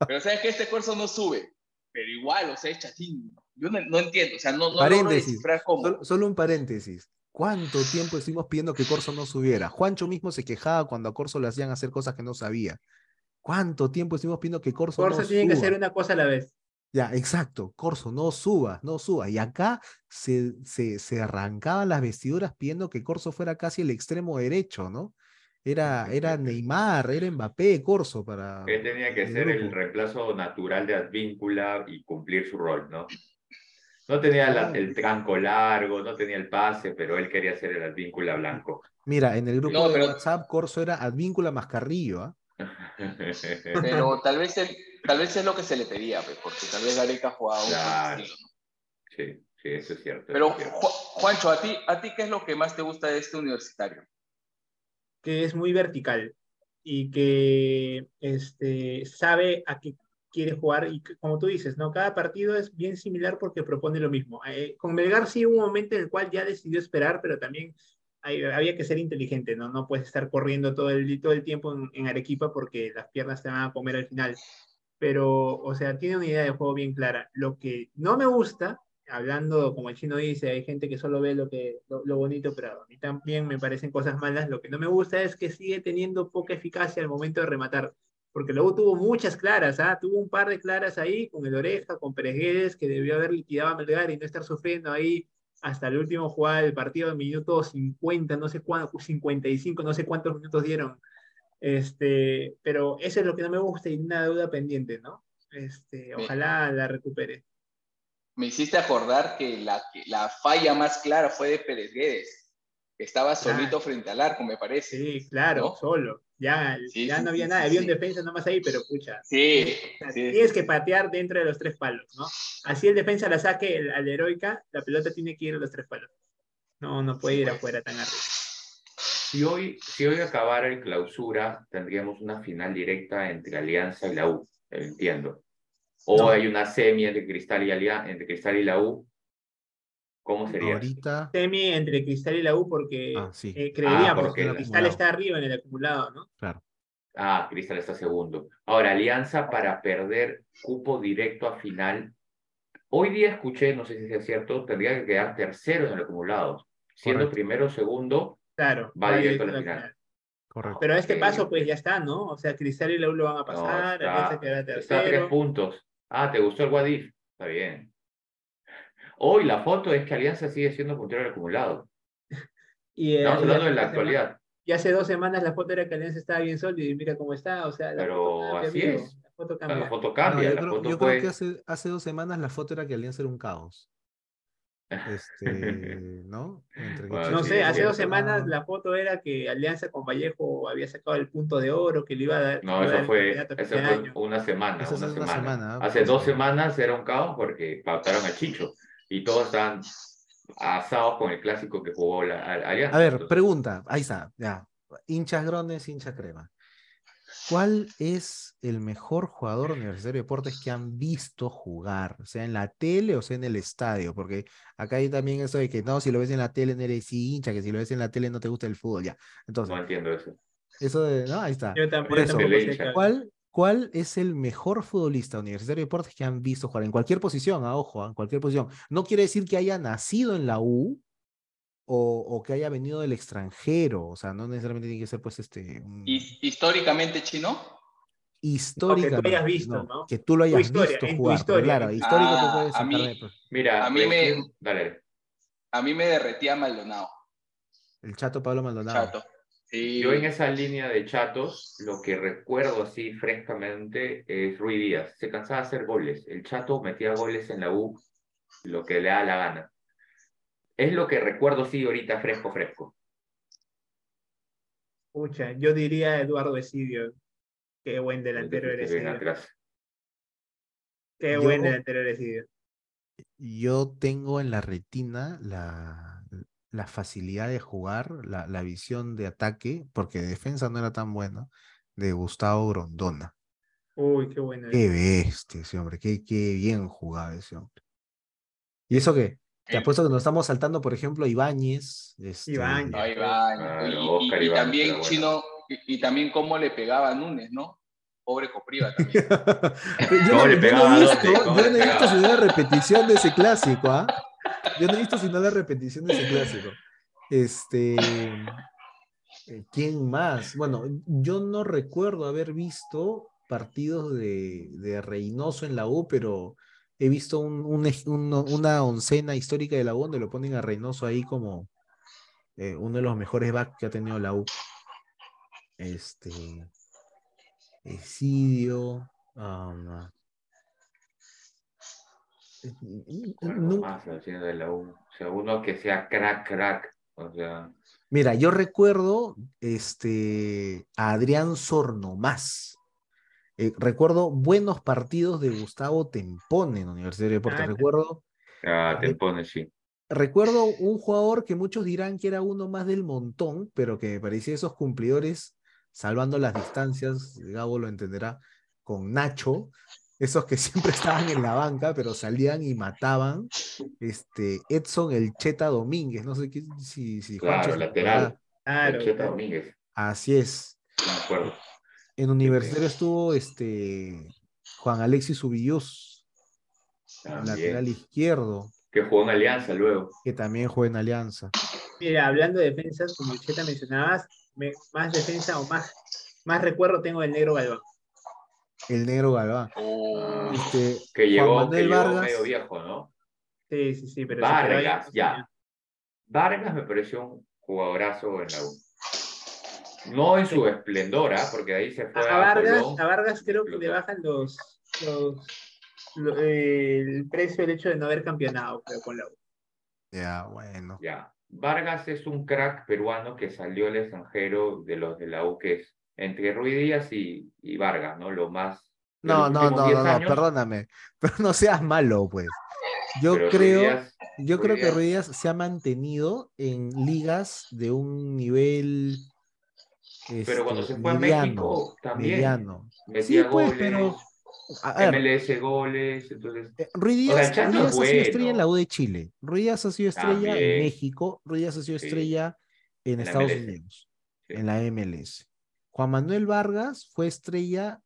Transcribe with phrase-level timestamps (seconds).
[0.07, 1.53] Pero sabes que este curso no sube.
[1.93, 3.35] Pero igual, o sea, es chatín.
[3.57, 5.27] Yo no, no entiendo, o sea, no, no logro Paréntesis.
[5.27, 5.83] descifrar cómo.
[5.83, 7.11] Solo, solo un paréntesis.
[7.33, 9.69] ¿Cuánto tiempo estuvimos pidiendo que Corso no subiera?
[9.69, 12.77] Juancho mismo se quejaba cuando a Corso le hacían hacer cosas que no sabía.
[13.41, 15.67] ¿Cuánto tiempo estuvimos pidiendo que Corso, Corso no tiene que suba?
[15.67, 16.53] hacer una cosa a la vez.
[16.93, 17.73] Ya, exacto.
[17.75, 19.31] Corso, no suba, no suba.
[19.31, 24.37] Y acá se, se, se arrancaban las vestiduras pidiendo que Corso fuera casi el extremo
[24.39, 25.15] derecho, ¿no?
[25.65, 28.65] Era, era Neymar, era Mbappé, Corso para.
[28.67, 33.07] Él tenía que el ser el reemplazo natural de Advíncula y cumplir su rol, ¿no?
[34.09, 37.85] No tenía la- el tranco largo, no tenía el pase, pero él quería ser el
[37.85, 38.83] Advíncula blanco.
[39.07, 42.37] Mira, en el grupo No, de pero- WhatsApp, Corso era Advíncula más Carrillo, ¿ah?
[43.83, 46.83] Pero tal vez, él- tal vez es lo que se le pedía, pues, porque tal
[46.83, 48.23] vez Gareca jugaba un Claro.
[48.23, 48.49] estilo, ¿no?
[49.17, 50.33] Sí, sí, eso es cierto.
[50.33, 50.77] Pero, es cierto.
[50.81, 50.89] Ju-
[51.21, 54.07] Juancho, ¿a ti, ¿a ti qué es lo que más te gusta de este universitario?
[55.23, 56.35] que es muy vertical
[56.83, 59.95] y que este, sabe a qué
[60.33, 61.93] quiere jugar y que, como tú dices, ¿no?
[61.93, 64.41] Cada partido es bien similar porque propone lo mismo.
[64.45, 67.73] Eh, con Melgar sí hubo un momento en el cual ya decidió esperar, pero también
[68.21, 69.69] hay- había que ser inteligente, ¿no?
[69.71, 73.45] No puedes estar corriendo todo el, todo el tiempo en, en Arequipa porque las piernas
[73.45, 74.35] te van a comer al final.
[75.03, 77.29] Pero, o sea, tiene una idea de juego bien clara.
[77.35, 81.35] Lo que no me gusta, hablando como el chino dice, hay gente que solo ve
[81.35, 84.49] lo, que, lo, bonito, pero a mí también me parecen cosas malas.
[84.49, 87.93] Lo que no me gusta es que sigue teniendo poca eficacia al momento de rematar.
[88.31, 89.99] Porque luego tuvo muchas claras, ¿ah?
[90.01, 93.33] Tuvo un par de claras ahí con el Oreja, con Pérez Guedes, que debió haber
[93.33, 95.29] liquidado a Melgar y no estar sufriendo ahí
[95.63, 100.37] hasta el último jugada del partido, minuto 50, no sé cuánto, 55, no sé cuántos
[100.37, 101.01] minutos dieron.
[101.63, 105.25] Este, pero eso es lo que no me gusta y una deuda pendiente, ¿no?
[105.53, 107.45] Este, ojalá la recupere.
[108.35, 112.51] Me hiciste acordar que la, que la falla más clara fue de Pérez Guedes,
[112.99, 114.99] que estaba solito frente al arco, me parece.
[114.99, 115.77] Sí, claro, ¿No?
[115.77, 116.23] solo.
[116.37, 119.21] Ya, Sí, ya sí, no había sí, nada, había un defensa nomás ahí, pero pucha.
[119.23, 119.77] Sí,
[120.13, 122.27] tienes que patear dentro de los tres palos, ¿no?
[122.65, 125.87] Así el defensa la saque al heroica, la pelota tiene que ir a los tres
[125.87, 126.11] palos.
[126.81, 127.57] No, no puede ir pues.
[127.57, 128.42] afuera tan arriba.
[129.33, 134.29] Si hoy, si hoy acabara el clausura, tendríamos una final directa entre Alianza y la
[134.29, 135.43] U, entiendo.
[136.05, 136.29] O No.
[136.29, 139.09] hay una semi entre Cristal y, Alia- entre Cristal y la U.
[140.23, 140.75] ¿Cómo sería?
[140.75, 141.31] Ahorita.
[141.33, 143.55] Semi entre Cristal y la U porque Ah, sí.
[143.57, 146.31] eh, Ah, porque que el Cristal está arriba en el acumulado, ¿no?
[146.37, 146.63] Claro.
[147.17, 148.51] Ah, Cristal está segundo.
[148.67, 152.13] Ahora, Alianza para perder cupo directo a final.
[152.91, 156.67] Hoy día escuché, no sé si es cierto, tendría que quedar tercero en el acumulado.
[156.95, 157.35] Siendo Correcto.
[157.35, 158.93] primero o segundo, Claro.
[159.01, 159.95] Va directo a la la final.
[160.49, 160.79] Correcto.
[160.81, 162.27] Pero a este paso, pues ya está, ¿no?
[162.27, 164.71] O sea, Cristal y la U lo van a no, pasar, está, Alianza quedará está
[164.71, 165.29] a tres tercero.
[165.29, 165.87] puntos.
[166.11, 167.11] Ah, ¿te gustó el Guadif?
[167.33, 167.93] Está bien.
[169.19, 171.89] Hoy la foto es que Alianza sigue siendo puntero del acumulado.
[172.95, 174.39] Y, eh, Estamos hablando de la dos semanas- actualidad.
[174.65, 177.33] Y hace dos semanas la foto era que Alianza estaba bien sólido y mira cómo
[177.33, 179.17] está, o sea, la Pero foto cambia, así amigo, es.
[179.23, 179.79] La foto cambia.
[179.79, 181.13] la foto No, cambia, yo la creo, foto yo puede...
[181.19, 183.89] creo que hace, hace dos semanas la foto era que Alianza era un caos.
[185.09, 185.47] Este,
[186.27, 186.65] ¿no?
[186.75, 190.05] Entre que Bueno, No sí, sé, hace dos semanas la foto era que Alianza con
[190.05, 192.65] Vallejo había sacado el punto de oro, que le iba a dar.
[192.65, 193.47] No, eso fue, eso
[193.79, 195.77] fue una semana, una una semana.
[195.77, 198.75] Hace Pues, dos semanas era un caos porque pautaron a Chicho
[199.09, 199.81] y todos estaban
[200.59, 202.97] asados con el clásico que jugó la Alianza.
[202.97, 204.65] A ver, Entonces, pregunta, ahí está, ya.
[205.07, 206.51] Hinchas grones, hincha crema.
[207.51, 212.17] ¿Cuál es el mejor jugador universitario de deportes que han visto jugar?
[212.25, 214.45] Sea en la tele o sea en el estadio, porque
[214.77, 217.13] acá hay también eso de que no, si lo ves en la tele no eres
[217.13, 219.17] hincha, que si lo ves en la tele no te gusta el fútbol, ya.
[219.47, 220.37] Entonces, no entiendo eso.
[220.81, 221.75] eso de, no, ahí está.
[221.77, 226.25] Yo tam- Por eso, qué- ¿Cuál, ¿Cuál es el mejor futbolista universitario de deportes que
[226.25, 226.85] han visto jugar?
[226.85, 228.69] En cualquier posición, a ojo, ah, en cualquier posición.
[228.89, 231.01] No quiere decir que haya nacido en la U
[231.85, 234.07] o, o que haya venido del extranjero.
[234.09, 235.81] O sea, no necesariamente tiene que ser, pues, este.
[235.81, 237.61] un- Y, históricamente, chino,
[238.41, 239.29] históricamente.
[239.29, 240.07] hayas visto, ¿no?
[240.07, 241.39] Que tú lo hayas historia, visto jugar.
[241.39, 241.65] historia.
[241.65, 243.33] claro, histórico Ah, tú puedes a mí- pues.
[243.51, 245.03] Mira, A mí me- dale,
[245.73, 247.09] a mí me derretía Maldonado.
[248.03, 249.07] El chato Pablo Maldonado.
[249.07, 249.25] Chato.
[249.67, 250.01] Sí.
[250.01, 255.15] Yo en esa línea de chatos, lo que recuerdo así frescamente es Rui Díaz.
[255.19, 256.27] Se cansaba de hacer goles.
[256.29, 257.99] El chato metía goles en la U,
[258.65, 259.72] lo que le da la gana.
[260.77, 262.97] Es lo que recuerdo, sí, ahorita fresco, fresco.
[265.13, 267.13] Pucha, yo diría Eduardo Esidio.
[267.85, 268.91] Qué buen delantero eres.
[271.19, 272.19] Qué Yo- buen delantero eres.
[272.19, 272.47] Esidio.
[273.37, 276.25] Yo tengo en la retina la,
[276.71, 281.13] la facilidad de jugar, la, la visión de ataque, porque de defensa no era tan
[281.13, 281.49] buena,
[281.95, 283.35] de Gustavo Grondona.
[283.95, 284.69] Uy, qué bueno.
[284.71, 287.83] Qué bestia ese hombre, qué, qué bien jugaba ese hombre.
[288.89, 292.15] Y eso que, te apuesto que nos estamos saltando, por ejemplo, a Ibáñez.
[292.19, 292.91] este, Ibáñez.
[293.15, 295.05] Claro, y, también bueno.
[295.05, 297.79] Chino, y, y también cómo le pegaba a Núñez, ¿no?
[298.25, 299.27] Pobre Copriva también.
[299.29, 302.09] yo ¿Cómo no, le yo no pegaba he visto, yo no he visto pegaba?
[302.09, 304.07] sino la repetición de ese clásico, ¿ah?
[304.81, 306.69] Yo no he visto sino la repetición de ese clásico.
[307.31, 307.97] Este,
[309.47, 310.57] eh, ¿quién más?
[310.57, 316.57] Bueno, yo no recuerdo haber visto partidos de, de Reynoso en la U, pero
[317.05, 321.05] he visto un- un una oncena histórica de la U donde lo ponen a Reynoso
[321.05, 321.69] ahí como
[322.57, 324.45] eh, uno de los mejores backs que ha tenido la U.
[325.79, 326.31] Este,
[327.83, 330.09] Esidio, um,
[333.81, 334.91] más de la U.
[334.91, 336.95] O sea, uno que sea crack, crack.
[337.15, 337.71] O sea,
[338.11, 342.77] Mira, yo recuerdo este, a Adrián Sornomás.
[343.63, 347.61] Eh, recuerdo buenos partidos de Gustavo Tempone en Universidad de Deportes.
[347.63, 348.25] Ah, Recuerdo,
[348.65, 349.73] ah, te Re- pone, sí.
[350.09, 354.21] recuerdo un jugador que muchos dirán que era uno más del montón, pero que me
[354.21, 355.57] parecía esos cumplidores,
[355.93, 358.41] salvando las distancias, Gabo lo entenderá,
[358.83, 359.69] con Nacho,
[360.19, 360.57] esos que
[360.91, 363.47] siempre estaban en la banca, pero salían y mataban.
[364.01, 368.39] Este, Edson el Cheta Domínguez, no sé qué, si, si Juancho Claro, lateral.
[368.65, 369.31] Claro, Cheta claro.
[369.31, 370.81] Domínguez, Así es.
[371.07, 371.53] no me acuerdo.
[372.17, 374.29] En Universitario estuvo este
[374.79, 376.27] Juan Alexis Ubillus,
[377.45, 380.11] lateral izquierdo, Que jugó en Alianza luego.
[380.25, 381.51] que también juega en Alianza.
[382.01, 385.95] Mira, hablando de defensas, como Cheta mencionabas, me- más defensa o más,
[386.45, 387.79] más recuerdo tengo del negro Galván.
[388.89, 389.71] El negro Galván.
[389.77, 392.23] Oh, Este, Que Juan llegó, que llegó Vargas.
[392.25, 393.13] medio viejo, ¿no?
[393.71, 395.49] Sí, sí, sí, pero Vargas, ya.
[396.27, 398.82] Vargas me pareció un jugadorazo en la U.
[400.11, 401.49] No en su esplendor, ¿ah?
[401.51, 403.01] porque ahí se fue A, Vargas, Colón.
[403.01, 404.57] a Vargas creo que le bajan los,
[405.05, 405.47] los
[406.17, 409.37] lo- eh, el precio del hecho de no haber campeonado, creo, con la U.
[410.11, 410.99] ya, bueno.
[411.01, 411.33] Ya.
[411.55, 415.75] Vargas es un crack peruano que salió al extranjero de los de la U, que
[415.81, 418.31] es entre Ruiz Díaz y, y Vargas, ¿no?
[418.31, 418.81] Lo más.
[419.23, 420.89] No, no, no, 10 no, años, perdóname.
[421.21, 422.47] Pero no seas malo, pues.
[423.21, 426.89] Yo pero Ruiz creo, Díaz- yo Ruiz creo que Díaz- Ruiz se ha mantenido en
[427.05, 429.17] ligas de un nivel.
[430.29, 432.89] Pero cuando este, se fue a mediano, México, también mediano.
[433.09, 434.17] metía Sí, pues, goles, pero.
[434.85, 436.73] A ver, MLS goles, entonces.
[436.79, 438.75] Eh, Ruiz O sea, Díaz ha sido estrella en la bueno.
[438.75, 439.33] U de Chile.
[439.43, 440.79] Ruiz Díaz ha sido estrella en También.
[440.85, 441.43] México.
[441.45, 442.07] Ruiz Díaz ha sido Sí.
[442.07, 442.59] estrella
[443.05, 443.63] en, En Estados MLS.
[443.69, 444.09] Unidos,
[444.49, 444.55] Sí.
[444.55, 445.49] en la MLS.
[445.91, 448.01] Juan Manuel Vargas fue estrella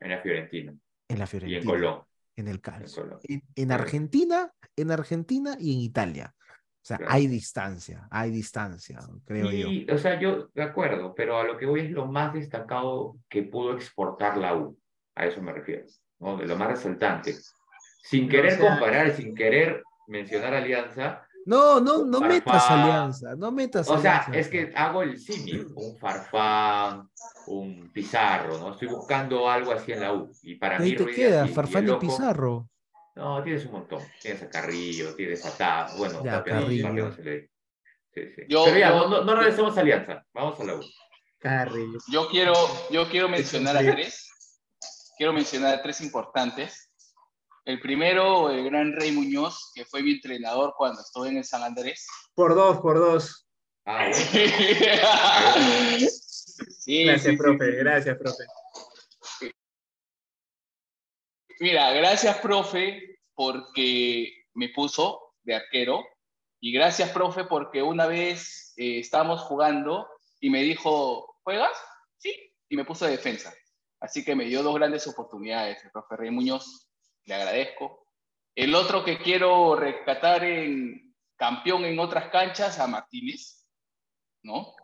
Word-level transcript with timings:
En 0.00 0.10
la 0.10 0.20
Fiorentina 0.22 0.74
en 1.08 1.18
la 1.18 1.24
y 1.24 1.26
Fiorentina, 1.28 1.60
en 1.60 1.66
Colón. 1.66 2.02
en 2.36 2.48
el 2.48 2.54
En 2.54 2.60
Calcio, 2.60 3.20
en, 3.24 3.42
en. 3.54 3.72
Argentina, 3.72 4.52
en 4.76 4.90
Argentina 4.92 5.56
y 5.60 5.74
en 5.74 5.80
Italia. 5.80 6.34
O 6.82 6.86
sea, 6.86 6.96
Claro. 6.96 7.12
hay 7.12 7.26
distancia, 7.26 8.08
hay 8.10 8.30
distancia, 8.30 8.98
creo 9.26 9.50
yo. 9.50 9.68
Y, 9.68 9.86
o 9.90 9.98
sea, 9.98 10.18
yo 10.18 10.48
de 10.54 10.62
acuerdo, 10.62 11.14
pero 11.14 11.38
a 11.38 11.44
lo 11.44 11.58
que 11.58 11.66
voy 11.66 11.80
es 11.80 11.90
lo 11.90 12.06
más 12.06 12.32
destacado 12.32 13.16
que 13.28 13.42
pudo 13.42 13.74
exportar 13.74 14.38
la 14.38 14.56
U. 14.56 14.78
A 15.14 15.26
eso 15.26 15.42
me 15.42 15.52
refiero, 15.52 15.84
¿no? 16.18 16.38
De 16.38 16.46
lo 16.46 16.56
más 16.56 16.68
resaltante. 16.68 17.36
Sin 18.02 18.28
querer 18.30 18.54
o 18.54 18.56
sea- 18.56 18.70
comparar, 18.70 19.14
sin 19.14 19.34
querer 19.34 19.82
mencionar 20.08 20.54
Alianza, 20.54 21.22
No, 21.46 21.80
no, 21.80 22.04
no 22.04 22.18
Farfán. 22.20 22.28
metas 22.28 22.70
alianza, 22.70 23.34
no 23.36 23.50
metas 23.50 23.88
o 23.88 23.98
sea, 23.98 24.18
alianza. 24.18 24.38
es 24.40 24.48
que 24.48 24.72
hago 24.76 25.02
el 25.02 25.18
símil, 25.18 25.68
un 25.74 25.96
Farfán, 25.98 27.08
un 27.46 27.90
Pizarro, 27.92 28.58
¿no? 28.58 28.72
Estoy 28.72 28.88
buscando 28.88 29.48
algo 29.48 29.72
así 29.72 29.92
en 29.92 30.00
la 30.00 30.12
U. 30.12 30.30
Y 30.42 30.56
para 30.56 30.78
Y 30.78 30.82
ahí 30.82 30.90
mí, 30.90 30.96
te 30.96 31.04
Ruiz 31.04 31.16
queda, 31.16 31.46
y- 31.46 31.48
Farfán 31.48 31.88
y 31.88 31.94
Pizarro. 31.96 32.68
No, 33.20 33.42
tienes 33.42 33.66
un 33.66 33.72
montón. 33.72 34.02
Tienes 34.22 34.42
a 34.42 34.48
Carrillo, 34.48 35.14
tienes 35.14 35.44
a 35.44 35.54
Ta, 35.54 35.88
bueno, 35.98 36.24
Ya, 36.24 36.38
Tapia 36.38 36.54
Carrillo. 36.54 36.88
Tapia 36.88 37.02
no 37.04 37.12
se 37.14 37.22
le- 37.22 37.50
Sí, 38.14 38.22
sí. 38.34 38.42
Yo- 38.48 38.64
Pero 38.64 38.78
ya, 38.78 38.88
yo- 38.88 38.94
no, 38.96 39.08
no, 39.08 39.24
no 39.24 39.36
regresemos 39.36 39.76
a 39.76 39.80
Alianza, 39.82 40.24
vamos 40.32 40.58
a 40.58 40.64
la 40.64 40.74
U. 40.76 40.80
Carrillo. 41.38 41.98
Yo 42.10 42.28
quiero, 42.30 42.54
yo 42.90 43.06
quiero 43.10 43.28
mencionar 43.28 43.76
a 43.76 43.80
tres. 43.80 44.30
Quiero 45.18 45.34
mencionar 45.34 45.74
a 45.74 45.82
tres 45.82 46.00
importantes. 46.00 46.90
El 47.66 47.78
primero, 47.78 48.50
el 48.50 48.64
gran 48.64 48.94
Rey 48.94 49.12
Muñoz, 49.12 49.70
que 49.74 49.84
fue 49.84 50.02
mi 50.02 50.12
entrenador 50.12 50.72
cuando 50.76 51.02
estuve 51.02 51.28
en 51.28 51.36
el 51.36 51.44
San 51.44 51.62
Andrés. 51.62 52.06
Por 52.34 52.54
dos, 52.54 52.78
por 52.80 52.98
dos. 52.98 53.46
Ah, 53.84 54.08
bueno. 54.08 54.16
Sí, 56.78 57.04
Gracias, 57.04 57.32
sí, 57.32 57.36
profe, 57.38 57.70
sí. 57.70 57.76
gracias, 57.76 58.18
profe. 58.18 58.44
Mira, 61.60 61.92
gracias, 61.92 62.38
profe, 62.38 63.09
porque 63.40 64.44
me 64.52 64.68
puso 64.68 65.32
de 65.44 65.54
arquero. 65.54 66.04
Y 66.60 66.72
gracias, 66.72 67.08
profe, 67.08 67.44
porque 67.44 67.82
una 67.82 68.06
vez 68.06 68.74
eh, 68.76 68.98
estábamos 68.98 69.40
jugando 69.40 70.06
y 70.40 70.50
me 70.50 70.60
dijo, 70.60 71.38
¿juegas? 71.42 71.72
Sí. 72.18 72.34
Y 72.68 72.76
me 72.76 72.84
puso 72.84 73.06
de 73.06 73.12
defensa. 73.12 73.50
Así 73.98 74.26
que 74.26 74.36
me 74.36 74.44
dio 74.44 74.62
dos 74.62 74.74
grandes 74.74 75.06
oportunidades, 75.06 75.82
el 75.82 75.90
profe 75.90 76.16
Rey 76.18 76.30
Muñoz. 76.30 76.90
Le 77.24 77.34
agradezco. 77.34 78.12
El 78.54 78.74
otro 78.74 79.02
que 79.02 79.16
quiero 79.16 79.74
rescatar 79.74 80.44
en 80.44 81.14
campeón 81.36 81.86
en 81.86 81.98
otras 81.98 82.28
canchas, 82.28 82.78
a 82.78 82.86
Martínez, 82.88 83.66
¿no? 84.42 84.74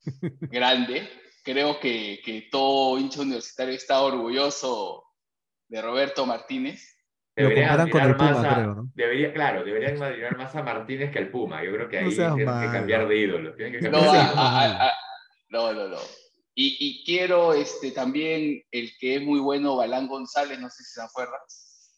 Grande. 0.50 1.08
Creo 1.42 1.80
que, 1.80 2.20
que 2.22 2.48
todo 2.50 2.98
hincha 2.98 3.22
universitario 3.22 3.72
está 3.72 4.02
orgulloso 4.02 5.06
de 5.68 5.80
Roberto 5.80 6.26
Martínez. 6.26 6.95
Lo 7.36 7.42
Deberían 7.50 7.68
comparan 7.68 7.90
con 7.90 8.00
el 8.00 8.06
admirar 8.10 8.16
Puma, 8.34 8.42
más 8.42 8.52
a- 8.52 8.54
creo, 8.54 8.74
¿no? 8.74 8.90
Debería, 8.94 9.32
claro, 9.34 9.64
deberían 9.64 10.02
admirar 10.02 10.36
más 10.38 10.54
a 10.56 10.62
Martínez 10.62 11.12
que 11.12 11.18
al 11.18 11.28
Puma. 11.30 11.62
Yo 11.62 11.72
creo 11.72 11.88
que 11.88 11.98
ahí 11.98 12.08
tienen 12.14 12.36
que 12.38 12.44
cambiar 12.72 13.06
de 13.08 13.16
ídolo. 13.18 13.54
Que 13.56 13.70
No, 13.70 13.90
cambiar 13.90 14.04
Sí, 14.04 14.10
de 14.10 14.18
a- 14.18 14.24
ídolo. 14.24 14.34
no, 14.34 14.42
a- 14.42 14.68
no. 14.68 14.74
a- 14.84 14.92
no, 15.48 15.72
no, 15.74 15.88
no. 15.88 15.98
Y, 16.54 16.76
y 16.80 17.04
quiero 17.04 17.52
este, 17.52 17.90
también 17.92 18.62
el 18.70 18.90
que 18.98 19.16
es 19.16 19.22
muy 19.22 19.38
bueno, 19.40 19.76
Balán 19.76 20.08
González, 20.08 20.58
no 20.58 20.70
sé 20.70 20.82
si 20.84 20.94
se 20.94 21.02
acuerdan. 21.02 21.38